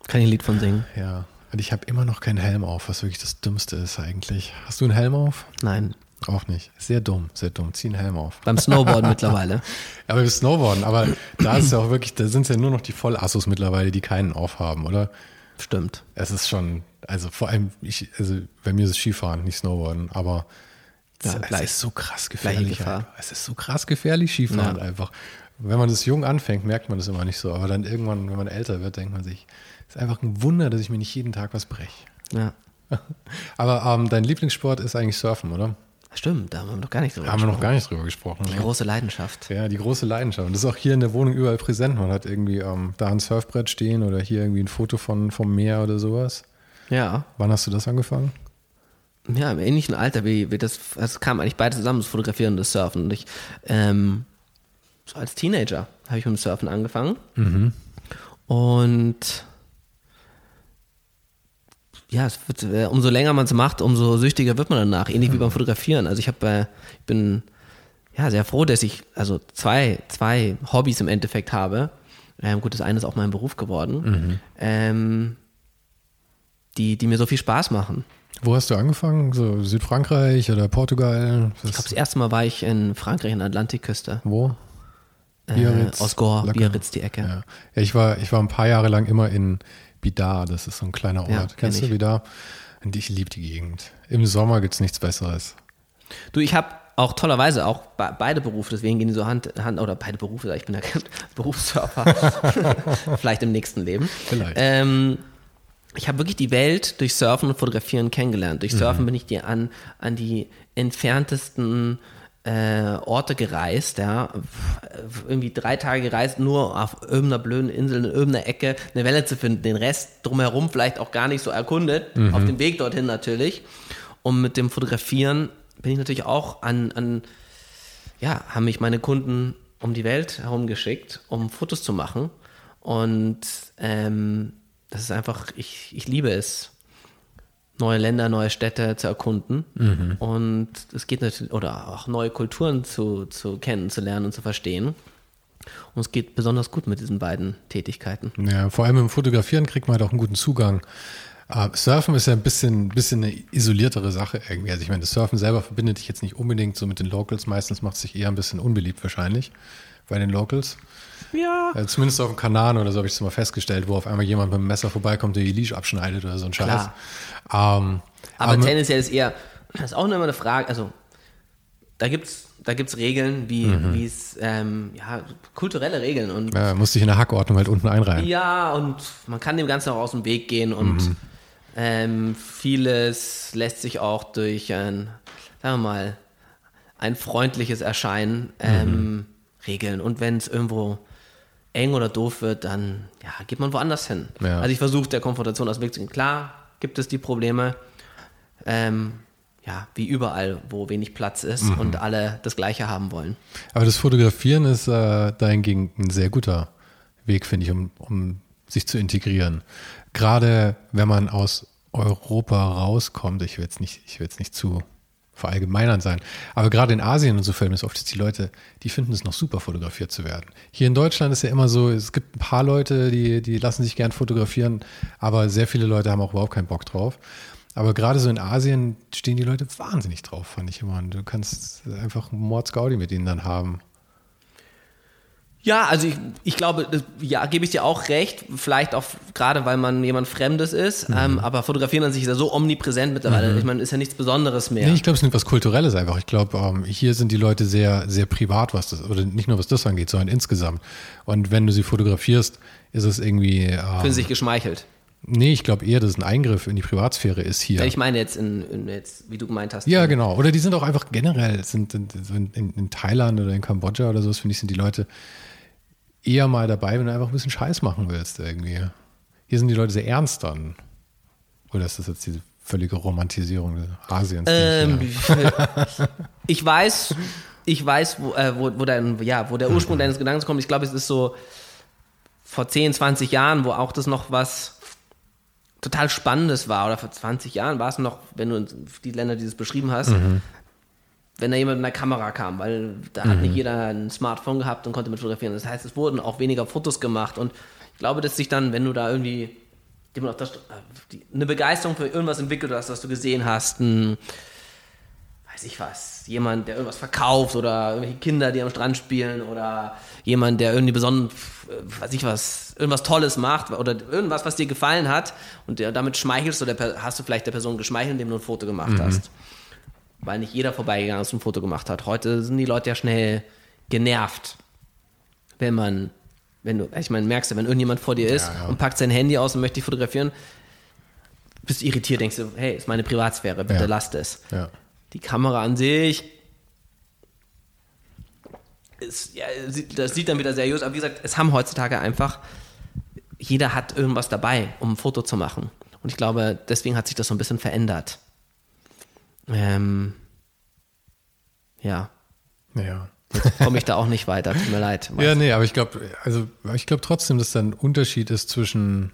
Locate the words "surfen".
35.18-35.51, 52.72-53.03, 56.38-56.68, 107.16-107.49, 108.74-109.01, 151.73-152.15, 155.11-155.38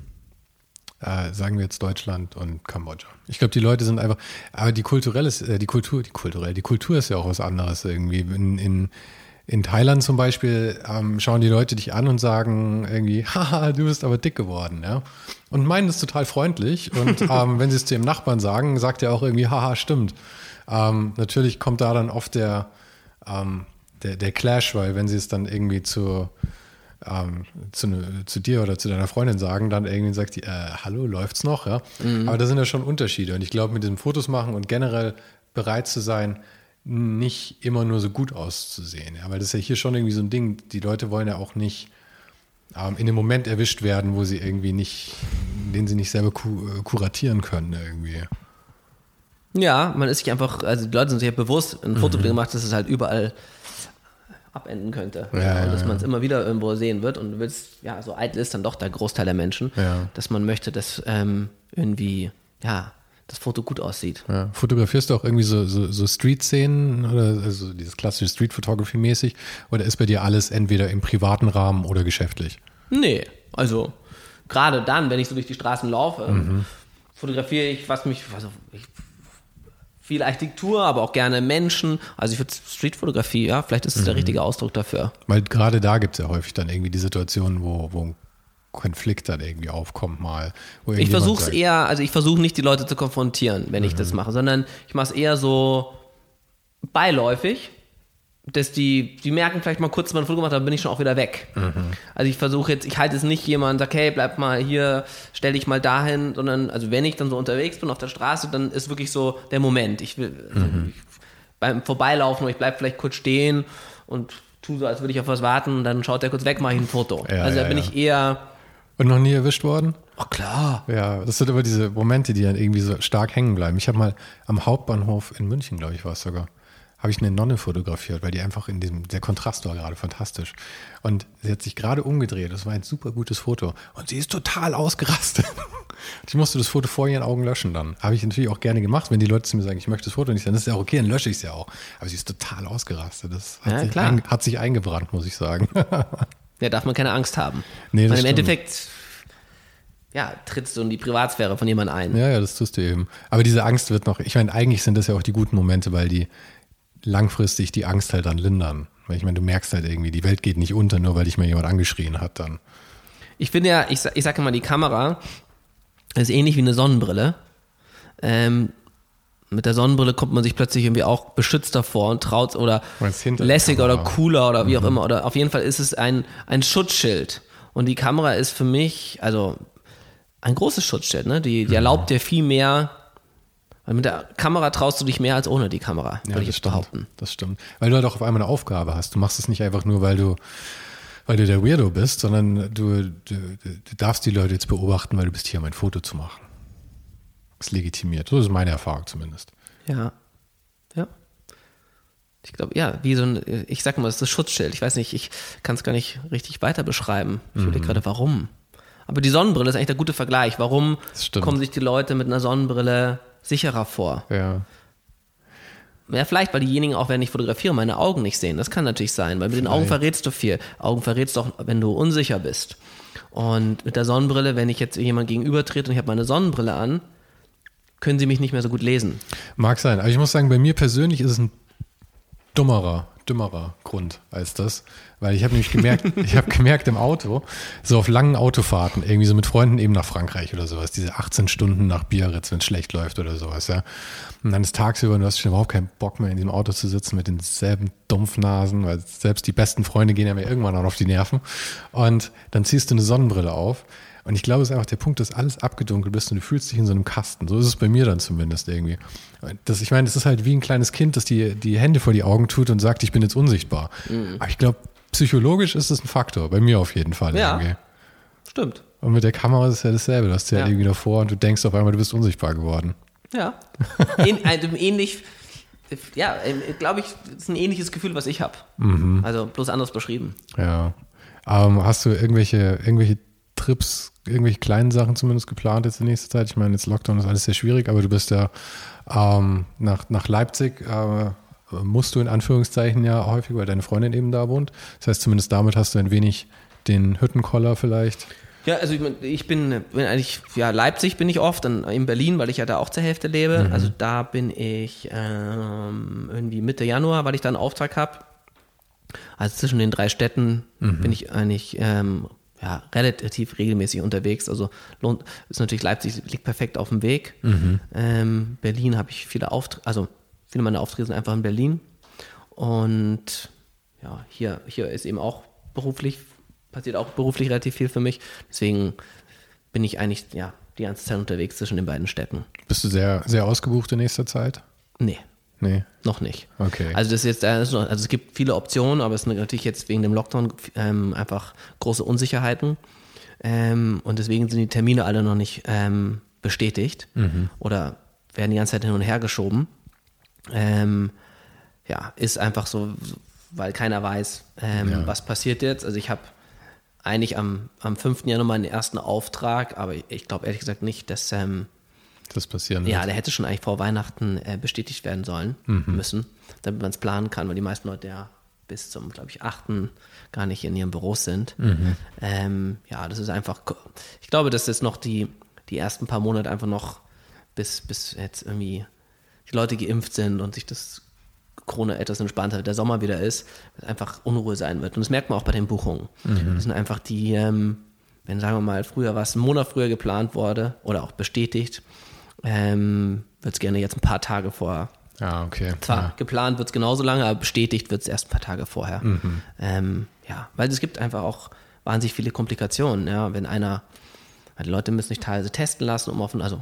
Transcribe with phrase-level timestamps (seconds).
[0.99, 3.07] äh, sagen wir jetzt Deutschland und Kambodscha.
[3.27, 4.17] Ich glaube, die Leute sind einfach,
[4.53, 7.83] aber die kulturelle, äh, die Kultur, die kulturell, die Kultur ist ja auch was anderes
[7.85, 8.19] irgendwie.
[8.21, 8.89] In, in,
[9.51, 13.83] in Thailand zum Beispiel ähm, schauen die Leute dich an und sagen irgendwie, haha, du
[13.83, 15.03] bist aber dick geworden, ja.
[15.49, 16.95] Und meinen das total freundlich.
[16.95, 20.13] Und ähm, wenn sie es zu ihrem Nachbarn sagen, sagt er auch irgendwie, haha, stimmt.
[20.69, 22.67] Ähm, natürlich kommt da dann oft der,
[23.27, 23.65] ähm,
[24.03, 26.29] der, der Clash, weil wenn sie es dann irgendwie zu,
[27.05, 27.43] ähm,
[27.73, 31.05] zu, ne, zu dir oder zu deiner Freundin sagen, dann irgendwie sagt die, äh, hallo,
[31.07, 31.81] läuft's noch, ja?
[32.25, 33.35] Aber da sind ja schon Unterschiede.
[33.35, 35.13] Und ich glaube, mit diesem Fotos machen und generell
[35.53, 36.39] bereit zu sein,
[36.83, 39.15] nicht immer nur so gut auszusehen.
[39.15, 39.29] Ja?
[39.29, 41.55] Weil das ist ja hier schon irgendwie so ein Ding, die Leute wollen ja auch
[41.55, 41.89] nicht
[42.75, 45.13] ähm, in dem Moment erwischt werden, wo sie irgendwie nicht,
[45.73, 48.23] den sie nicht selber ku äh, kuratieren können irgendwie.
[49.53, 52.27] Ja, man ist sich einfach, also die Leute sind sich ja bewusst, ein Foto wird
[52.27, 53.33] gemacht, dass es halt überall
[54.53, 55.27] abenden könnte.
[55.31, 55.41] Mhm.
[55.41, 58.01] Ja, und ja, dass man es immer wieder irgendwo sehen wird und du willst, ja,
[58.01, 59.71] so eitel ist dann doch der Großteil der Menschen,
[60.13, 62.31] dass man möchte, dass ähm, irgendwie,
[62.63, 62.93] ja,
[63.31, 64.23] das Foto gut aussieht.
[64.27, 64.49] Ja.
[64.53, 69.35] Fotografierst du auch irgendwie so, so, so Street-Szenen oder also dieses klassische Street-Photography-mäßig?
[69.71, 72.59] Oder ist bei dir alles entweder im privaten Rahmen oder geschäftlich?
[72.89, 73.93] Nee, also
[74.47, 76.65] gerade dann, wenn ich so durch die Straßen laufe, Mhm.
[77.13, 78.83] fotografiere ich, was mich, also ich,
[80.01, 81.99] viel Architektur, aber auch gerne Menschen.
[82.17, 84.05] Also ich würde Streetfotografie, ja, vielleicht ist es Mhm.
[84.05, 85.13] der richtige Ausdruck dafür.
[85.27, 88.15] Weil gerade da gibt es ja häufig dann irgendwie die Situation, wo, wo ein
[88.71, 90.53] Konflikt dann irgendwie aufkommt mal.
[90.97, 93.97] Ich versuche es eher, also ich versuche nicht die Leute zu konfrontieren, wenn ich Mhm.
[93.97, 95.93] das mache, sondern ich mache es eher so
[96.93, 97.69] beiläufig,
[98.47, 100.81] dass die, die merken vielleicht mal kurz, man ein Foto gemacht hat, dann bin ich
[100.81, 101.47] schon auch wieder weg.
[101.55, 101.73] Mhm.
[102.15, 105.53] Also ich versuche jetzt, ich halte es nicht jemand, sag, hey, bleib mal hier, stell
[105.53, 108.71] dich mal dahin, sondern, also wenn ich dann so unterwegs bin auf der Straße, dann
[108.71, 110.01] ist wirklich so der Moment.
[110.01, 110.93] Ich will, also Mhm.
[110.95, 111.01] ich,
[111.59, 113.63] beim Vorbeilaufen, ich bleib vielleicht kurz stehen
[114.07, 116.59] und tu so, als würde ich auf was warten, und dann schaut der kurz weg,
[116.61, 117.25] mache ich ein Foto.
[117.29, 117.83] Ja, also da ja, bin ja.
[117.83, 118.37] ich eher,
[119.01, 119.95] Und noch nie erwischt worden?
[120.17, 123.77] oh klar, Ja, das sind immer diese Momente, die dann irgendwie so stark hängen bleiben.
[123.77, 126.45] Ich habe mal am Hauptbahnhof in München, glaube ich, war es sogar,
[126.99, 130.53] habe ich eine Nonne fotografiert, weil die einfach in diesem, der Kontrast war gerade fantastisch.
[131.01, 133.73] Und sie hat sich gerade umgedreht, das war ein super gutes Foto.
[133.95, 135.45] Und sie ist total ausgerastet.
[136.27, 137.95] Ich musste das Foto vor ihren Augen löschen dann.
[137.99, 140.13] Habe ich natürlich auch gerne gemacht, wenn die Leute zu mir sagen, ich möchte das
[140.13, 141.67] Foto nicht, dann ist es ja auch okay, dann lösche ich es ja auch.
[141.99, 143.31] Aber sie ist total ausgerastet.
[143.31, 145.69] Das hat, Ja, sich, ein, hat sich eingebrannt, muss ich sagen.
[146.61, 147.63] Ja, darf man keine Angst haben.
[147.91, 148.39] Nee, das Weil im stimmt.
[148.39, 148.87] Endeffekt,
[150.13, 152.15] ja, trittst du in die Privatsphäre von jemand ein.
[152.15, 153.07] Ja, ja, das tust du eben.
[153.29, 155.91] Aber diese Angst wird noch, ich meine, eigentlich sind das ja auch die guten Momente,
[155.91, 156.27] weil die
[157.03, 158.87] langfristig die Angst halt dann lindern.
[159.07, 161.37] Weil ich meine, du merkst halt irgendwie, die Welt geht nicht unter, nur weil dich
[161.37, 162.59] mal jemand angeschrien hat dann.
[163.37, 165.19] Ich finde ja, ich, ich sage immer, die Kamera
[166.15, 167.35] ist ähnlich wie eine Sonnenbrille.
[168.21, 168.69] Ähm,
[169.51, 172.81] mit der Sonnenbrille kommt man sich plötzlich irgendwie auch beschützt davor und traut oder
[173.37, 174.87] lässiger oder cooler oder wie auch Mhm.
[174.87, 175.03] immer.
[175.03, 177.41] Oder auf jeden Fall ist es ein, ein Schutzschild.
[177.73, 179.57] Und die Kamera ist für mich, also
[180.41, 181.41] ein großes Schutzschild, ne?
[181.41, 181.69] Die, Mhm.
[181.69, 182.91] die erlaubt dir viel mehr.
[183.85, 186.57] Weil mit der Kamera traust du dich mehr als ohne die Kamera, würde ich jetzt
[186.57, 186.73] stimmt.
[186.73, 187.07] behaupten.
[187.17, 187.59] Das stimmt.
[187.79, 189.15] Weil du halt auch auf einmal eine Aufgabe hast.
[189.15, 190.35] Du machst es nicht einfach nur, weil du,
[191.25, 195.25] weil du der Weirdo bist, sondern du, du, du darfst die Leute jetzt beobachten, weil
[195.25, 196.39] du bist hier, um ein Foto zu machen.
[197.61, 198.27] Das legitimiert.
[198.27, 199.51] So ist meine Erfahrung zumindest.
[199.87, 200.11] Ja.
[200.95, 201.07] Ja.
[202.43, 204.73] Ich glaube, ja, wie so ein, ich sag mal, das ist das Schutzschild.
[204.73, 205.29] Ich weiß nicht, ich
[205.61, 207.39] kann es gar nicht richtig weiter beschreiben.
[207.53, 207.67] Ich Mhm.
[207.67, 208.47] überlege gerade, warum.
[209.05, 210.57] Aber die Sonnenbrille ist eigentlich der gute Vergleich.
[210.57, 210.97] Warum
[211.39, 214.25] kommen sich die Leute mit einer Sonnenbrille sicherer vor?
[214.29, 214.61] Ja.
[216.09, 218.57] Ja, vielleicht, weil diejenigen auch, wenn ich fotografiere, meine Augen nicht sehen.
[218.57, 220.59] Das kann natürlich sein, weil mit den Augen verrätst du viel.
[220.79, 222.75] Augen verrätst du auch, wenn du unsicher bist.
[223.29, 226.73] Und mit der Sonnenbrille, wenn ich jetzt jemand gegenüber trete und ich habe meine Sonnenbrille
[226.73, 227.01] an,
[228.01, 229.19] können sie mich nicht mehr so gut lesen.
[229.55, 229.99] Mag sein.
[229.99, 231.51] Aber ich muss sagen, bei mir persönlich ist es ein
[232.53, 234.83] dummerer, dümmerer Grund als das.
[235.19, 237.43] Weil ich habe nämlich gemerkt, ich habe gemerkt im Auto,
[237.83, 241.47] so auf langen Autofahrten, irgendwie so mit Freunden eben nach Frankreich oder sowas, diese 18
[241.47, 243.83] Stunden nach Biarritz, wenn es schlecht läuft oder sowas, ja.
[244.43, 246.73] Und dann ist tagsüber, und du hast schon überhaupt keinen Bock mehr in diesem Auto
[246.73, 250.83] zu sitzen mit denselben Dumpfnasen, weil selbst die besten Freunde gehen ja mir irgendwann auch
[250.83, 251.39] auf die Nerven.
[251.91, 253.85] Und dann ziehst du eine Sonnenbrille auf.
[254.23, 256.71] Und ich glaube, es ist einfach der Punkt, dass alles abgedunkelt bist und du fühlst
[256.71, 257.47] dich in so einem Kasten.
[257.47, 258.97] So ist es bei mir dann zumindest irgendwie.
[259.65, 262.13] Das, ich meine, das ist halt wie ein kleines Kind, das die, die Hände vor
[262.13, 263.89] die Augen tut und sagt, ich bin jetzt unsichtbar.
[264.35, 264.77] Aber ich glaube,
[265.11, 267.35] psychologisch ist es ein Faktor, bei mir auf jeden Fall.
[267.35, 267.57] Ja.
[267.59, 267.75] Irgendwie.
[268.49, 268.83] Stimmt.
[269.01, 270.27] Und mit der Kamera ist es ja dasselbe.
[270.27, 270.67] Du hast ja, Ja.
[270.67, 272.93] irgendwie davor und du denkst auf einmal, du bist unsichtbar geworden.
[273.33, 273.55] Ja.
[274.43, 275.23] Also ähnlich,
[276.15, 276.35] ja,
[276.77, 277.05] glaube ich,
[277.35, 278.53] ist ein ähnliches Gefühl, was ich habe.
[278.77, 279.21] Mhm.
[279.25, 280.35] Also bloß anders beschrieben.
[280.57, 280.93] Ja.
[281.47, 283.17] Ähm, hast du irgendwelche, irgendwelche
[283.55, 286.49] Trips, irgendwelche kleinen Sachen zumindest geplant jetzt in nächster Zeit?
[286.49, 288.49] Ich meine, jetzt Lockdown ist alles sehr schwierig, aber du bist ja
[289.09, 291.31] ähm, nach, nach Leipzig, äh,
[291.83, 294.71] musst du in Anführungszeichen ja häufig, weil deine Freundin eben da wohnt.
[294.99, 296.47] Das heißt, zumindest damit hast du ein wenig
[296.87, 298.27] den Hüttenkoller vielleicht.
[298.65, 302.49] Ja, also ich, bin, bin eigentlich, ja, Leipzig bin ich oft, dann in Berlin, weil
[302.49, 303.69] ich ja da auch zur Hälfte lebe.
[303.71, 308.19] Also da bin ich ähm, irgendwie Mitte Januar, weil ich da einen Auftrag habe.
[309.37, 312.27] Also zwischen den drei Städten bin ich eigentlich ähm,
[312.61, 314.47] ja, relativ regelmäßig unterwegs.
[314.47, 314.69] Also
[315.01, 317.33] lohnt, ist natürlich Leipzig liegt perfekt auf dem Weg.
[317.93, 320.07] Ähm, Berlin habe ich viele Aufträge, also
[320.47, 321.79] viele meiner Aufträge sind einfach in Berlin.
[322.51, 323.49] Und
[324.03, 325.43] ja, hier, hier ist eben auch
[325.73, 326.19] beruflich,
[326.71, 328.19] passiert auch beruflich relativ viel für mich.
[328.49, 328.93] Deswegen
[329.71, 332.45] bin ich eigentlich ja, die ganze Zeit unterwegs zwischen den beiden Städten.
[332.67, 334.61] Bist du sehr, sehr ausgebucht in nächster Zeit?
[334.99, 335.17] Nee,
[335.61, 335.83] Nee.
[336.03, 336.47] noch nicht.
[336.59, 336.91] Okay.
[336.93, 340.01] Also das ist jetzt, also es gibt viele Optionen, aber es sind natürlich jetzt wegen
[340.01, 342.77] dem Lockdown ähm, einfach große Unsicherheiten.
[343.43, 347.07] Ähm, und deswegen sind die Termine alle noch nicht ähm, bestätigt
[347.59, 347.97] oder
[348.33, 349.67] werden die ganze Zeit hin und her geschoben.
[350.51, 351.11] Ähm,
[351.87, 352.93] ja, ist einfach so,
[353.51, 355.07] weil keiner weiß, ähm, Ja.
[355.07, 355.85] was passiert jetzt.
[355.85, 356.21] Also ich habe
[357.03, 358.25] eigentlich am, am 5.
[358.25, 361.65] Januar meinen ersten Auftrag, aber ich glaube ehrlich gesagt nicht, dass ähm,
[362.33, 363.07] das passieren ja, wird.
[363.07, 366.25] der hätte schon eigentlich vor Weihnachten äh, bestätigt werden sollen müssen,
[366.61, 368.29] damit man es planen kann, weil die meisten Leute ja
[368.67, 369.65] bis zum, glaube ich, 8.
[370.31, 371.55] gar nicht in ihren Büros sind.
[372.21, 373.61] Ähm, ja, das ist einfach,
[374.21, 375.27] ich glaube, dass jetzt noch die,
[375.69, 377.01] die ersten paar Monate einfach noch,
[377.53, 378.85] bis, bis jetzt irgendwie
[379.51, 381.01] die Leute geimpft sind und sich das
[381.65, 383.45] Corona etwas entspannter, der Sommer wieder ist,
[383.81, 384.95] einfach Unruhe sein wird.
[384.95, 386.07] Und das merkt man auch bei den Buchungen.
[386.55, 387.77] Das sind einfach die, ähm,
[388.25, 391.81] wenn sagen wir mal, früher was einen Monat früher geplant wurde oder auch bestätigt,
[392.43, 394.89] ähm, wird es gerne jetzt ein paar Tage vorher.
[395.19, 395.73] Ja, okay.
[395.81, 396.13] Zwar Ja.
[396.17, 399.01] geplant wird es genauso lange, aber bestätigt wird es erst ein paar Tage vorher.
[399.59, 401.49] Ähm, ja, weil es gibt einfach auch
[401.83, 403.07] wahnsinnig viele Komplikationen.
[403.07, 403.83] Ja, wenn einer,
[404.63, 406.59] die Leute müssen sich teilweise testen lassen, um offen, also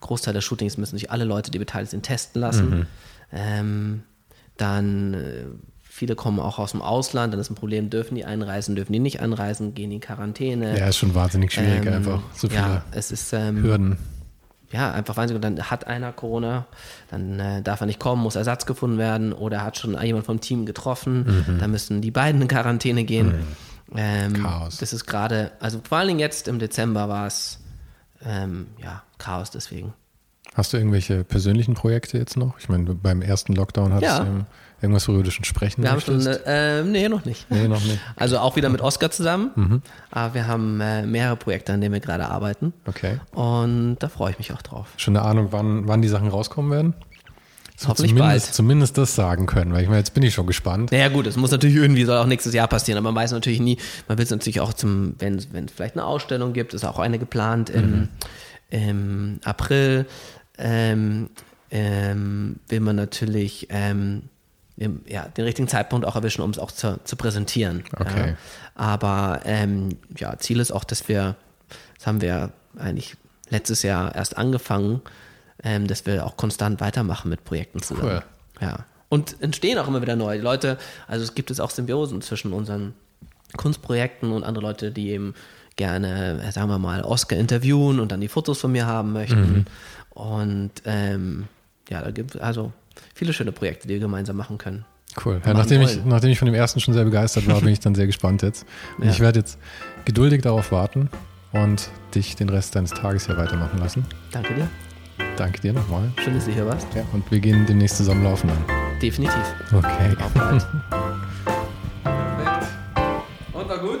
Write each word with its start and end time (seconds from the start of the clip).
Großteil 0.00 0.34
der 0.34 0.40
Shootings 0.40 0.76
müssen 0.78 0.96
sich 0.98 1.10
alle 1.10 1.24
Leute, 1.24 1.50
die 1.50 1.58
beteiligt 1.58 1.90
sind, 1.92 2.02
testen 2.02 2.40
lassen. 2.40 2.86
Ähm, 3.32 4.02
dann 4.56 5.14
äh, 5.14 5.44
viele 5.82 6.14
kommen 6.14 6.38
auch 6.40 6.58
aus 6.58 6.72
dem 6.72 6.82
Ausland, 6.82 7.32
dann 7.32 7.40
ist 7.40 7.50
ein 7.50 7.54
Problem, 7.56 7.90
dürfen 7.90 8.14
die 8.14 8.24
einreisen, 8.24 8.74
dürfen 8.76 8.92
die 8.92 8.98
nicht 8.98 9.20
einreisen, 9.20 9.74
gehen 9.74 9.90
in 9.92 10.00
Quarantäne. 10.00 10.78
ja, 10.78 10.86
ist 10.88 10.98
schon 10.98 11.14
wahnsinnig 11.14 11.52
schwierig 11.52 11.86
Ähm, 11.86 11.92
einfach. 11.94 12.20
So 12.34 12.48
viele 12.48 12.60
ja, 12.60 12.84
es 12.92 13.10
ist 13.12 13.32
ähm, 13.32 13.62
Hürden. 13.62 13.96
Ja, 14.72 14.90
einfach 14.92 15.16
wahnsinnig. 15.16 15.44
Und 15.44 15.56
dann 15.58 15.70
hat 15.70 15.86
einer 15.86 16.12
Corona, 16.12 16.66
dann 17.10 17.38
äh, 17.40 17.62
darf 17.62 17.80
er 17.80 17.86
nicht 17.86 18.00
kommen, 18.00 18.22
muss 18.22 18.36
Ersatz 18.36 18.66
gefunden 18.66 18.98
werden 18.98 19.32
oder 19.32 19.62
hat 19.62 19.78
schon 19.78 20.00
jemand 20.02 20.26
vom 20.26 20.40
Team 20.40 20.66
getroffen, 20.66 21.44
Mhm. 21.46 21.58
dann 21.58 21.70
müssen 21.70 22.00
die 22.00 22.10
beiden 22.10 22.42
in 22.42 22.48
Quarantäne 22.48 23.04
gehen. 23.04 23.34
Ähm, 23.94 24.42
Chaos. 24.42 24.78
Das 24.78 24.92
ist 24.92 25.06
gerade, 25.06 25.52
also 25.60 25.80
vor 25.88 25.98
allen 25.98 26.08
Dingen 26.08 26.20
jetzt 26.20 26.48
im 26.48 26.58
Dezember 26.58 27.08
war 27.08 27.26
es 27.26 27.60
ähm, 28.24 28.66
ja, 28.82 29.02
Chaos 29.18 29.50
deswegen. 29.50 29.92
Hast 30.54 30.72
du 30.72 30.78
irgendwelche 30.78 31.22
persönlichen 31.22 31.74
Projekte 31.74 32.18
jetzt 32.18 32.36
noch? 32.36 32.58
Ich 32.58 32.68
meine, 32.68 32.94
beim 32.94 33.22
ersten 33.22 33.52
Lockdown 33.54 33.92
hattest 33.92 34.18
Ja. 34.18 34.46
Irgendwas, 34.82 35.08
worüber 35.08 35.24
du 35.24 35.30
schon 35.30 35.44
sprechen 35.44 35.82
Wir 35.82 35.90
haben 35.90 36.00
schon, 36.00 36.16
möchtest? 36.16 36.42
äh, 36.46 36.82
nee, 36.84 37.08
noch 37.08 37.24
nicht. 37.24 37.50
Nee, 37.50 37.68
noch 37.68 37.82
nicht. 37.82 37.98
Also 38.16 38.38
auch 38.38 38.56
wieder 38.56 38.68
mit 38.68 38.80
Oscar 38.80 39.10
zusammen. 39.10 39.50
Mhm. 39.54 39.82
Aber 40.10 40.34
wir 40.34 40.46
haben 40.46 40.80
äh, 40.80 41.06
mehrere 41.06 41.36
Projekte, 41.36 41.72
an 41.72 41.80
denen 41.80 41.92
wir 41.94 42.00
gerade 42.00 42.28
arbeiten. 42.28 42.72
Okay. 42.86 43.18
Und 43.32 43.96
da 44.00 44.08
freue 44.08 44.32
ich 44.32 44.38
mich 44.38 44.52
auch 44.52 44.62
drauf. 44.62 44.88
Schon 44.96 45.16
eine 45.16 45.26
Ahnung, 45.26 45.48
wann, 45.50 45.88
wann 45.88 46.02
die 46.02 46.08
Sachen 46.08 46.28
rauskommen 46.28 46.70
werden? 46.70 46.94
So 47.78 47.88
Hoffentlich 47.88 48.12
zumindest, 48.12 48.46
bald. 48.46 48.54
zumindest 48.54 48.96
das 48.98 49.14
sagen 49.14 49.44
können, 49.44 49.74
weil 49.74 49.82
ich 49.82 49.88
meine, 49.88 49.98
jetzt 49.98 50.14
bin 50.14 50.22
ich 50.22 50.32
schon 50.32 50.46
gespannt. 50.46 50.92
Naja 50.92 51.08
gut, 51.08 51.26
es 51.26 51.36
muss 51.36 51.50
natürlich 51.50 51.76
irgendwie, 51.76 52.04
soll 52.04 52.16
auch 52.16 52.24
nächstes 52.26 52.54
Jahr 52.54 52.68
passieren, 52.68 52.96
aber 52.96 53.12
man 53.12 53.22
weiß 53.22 53.32
natürlich 53.32 53.60
nie, 53.60 53.76
man 54.08 54.16
will 54.16 54.24
es 54.24 54.30
natürlich 54.30 54.60
auch 54.60 54.72
zum, 54.72 55.14
wenn 55.18 55.36
es 55.36 55.46
vielleicht 55.74 55.94
eine 55.94 56.06
Ausstellung 56.06 56.54
gibt, 56.54 56.72
ist 56.72 56.84
auch 56.84 56.98
eine 56.98 57.18
geplant 57.18 57.68
im, 57.68 58.08
im 58.70 59.40
April, 59.44 60.06
ähm, 60.56 61.28
ähm, 61.70 62.56
will 62.68 62.80
man 62.80 62.96
natürlich 62.96 63.66
ähm, 63.68 64.22
im, 64.76 65.00
ja, 65.06 65.28
den 65.28 65.44
richtigen 65.44 65.68
Zeitpunkt 65.68 66.06
auch 66.06 66.16
erwischen, 66.16 66.42
um 66.42 66.50
es 66.50 66.58
auch 66.58 66.70
zu, 66.70 66.98
zu 67.04 67.16
präsentieren. 67.16 67.84
Okay. 67.98 68.30
Ja. 68.30 68.36
Aber 68.74 69.40
ähm, 69.44 69.98
ja, 70.16 70.38
Ziel 70.38 70.60
ist 70.60 70.70
auch, 70.70 70.84
dass 70.84 71.08
wir, 71.08 71.36
das 71.96 72.06
haben 72.06 72.20
wir 72.20 72.50
eigentlich 72.78 73.16
letztes 73.48 73.82
Jahr 73.82 74.14
erst 74.14 74.36
angefangen, 74.36 75.00
ähm, 75.62 75.86
dass 75.86 76.04
wir 76.04 76.26
auch 76.26 76.36
konstant 76.36 76.80
weitermachen 76.80 77.30
mit 77.30 77.44
Projekten 77.44 77.80
zusammen. 77.80 78.08
Cool. 78.08 78.22
Ja. 78.60 78.84
Und 79.08 79.40
entstehen 79.40 79.78
auch 79.78 79.88
immer 79.88 80.02
wieder 80.02 80.16
neue 80.16 80.40
Leute. 80.40 80.78
Also 81.06 81.24
es 81.24 81.34
gibt 81.34 81.50
es 81.50 81.60
auch 81.60 81.70
Symbiosen 81.70 82.20
zwischen 82.22 82.52
unseren 82.52 82.94
Kunstprojekten 83.56 84.32
und 84.32 84.44
andere 84.44 84.66
Leute, 84.66 84.90
die 84.90 85.10
eben 85.10 85.34
gerne, 85.76 86.42
äh, 86.42 86.52
sagen 86.52 86.68
wir 86.68 86.78
mal, 86.78 87.02
Oscar 87.02 87.36
interviewen 87.36 88.00
und 88.00 88.12
dann 88.12 88.20
die 88.20 88.28
Fotos 88.28 88.58
von 88.58 88.72
mir 88.72 88.86
haben 88.86 89.12
möchten. 89.12 89.66
Und 90.10 90.72
ähm, 90.84 91.46
ja, 91.88 92.02
da 92.02 92.10
gibt 92.10 92.34
es 92.34 92.40
also 92.40 92.72
viele 93.14 93.32
schöne 93.32 93.52
Projekte, 93.52 93.88
die 93.88 93.94
wir 93.94 94.00
gemeinsam 94.00 94.36
machen 94.36 94.58
können. 94.58 94.84
Cool. 95.24 95.40
Ja, 95.46 95.54
nachdem, 95.54 95.80
ich, 95.82 96.04
nachdem 96.04 96.30
ich 96.30 96.38
von 96.38 96.46
dem 96.46 96.54
ersten 96.54 96.80
schon 96.80 96.92
sehr 96.92 97.04
begeistert 97.04 97.46
war, 97.46 97.60
bin 97.60 97.70
ich 97.70 97.80
dann 97.80 97.94
sehr 97.94 98.06
gespannt 98.06 98.42
jetzt. 98.42 98.66
Und 98.98 99.04
Ja. 99.04 99.10
ich 99.10 99.20
werde 99.20 99.38
jetzt 99.38 99.58
geduldig 100.04 100.42
darauf 100.42 100.72
warten 100.72 101.08
und 101.52 101.88
dich 102.14 102.36
den 102.36 102.48
Rest 102.50 102.74
deines 102.74 102.90
Tages 102.90 103.26
hier 103.26 103.36
weitermachen 103.36 103.78
lassen. 103.78 104.04
Danke 104.32 104.54
dir. 104.54 104.68
Danke 105.36 105.60
dir 105.60 105.72
nochmal. 105.72 106.10
Schön, 106.22 106.34
dass 106.34 106.44
du 106.44 106.52
hier 106.52 106.66
warst. 106.66 106.86
Ja, 106.94 107.02
und 107.12 107.30
wir 107.30 107.40
gehen 107.40 107.64
demnächst 107.66 107.96
zusammen 107.96 108.24
laufen 108.24 108.48
dann. 108.48 108.98
Definitiv. 109.00 109.40
Okay. 109.72 110.14
Auf 110.22 110.32
bald. 110.32 110.66
Und 113.52 113.68
war 113.68 113.78
gut? 113.78 114.00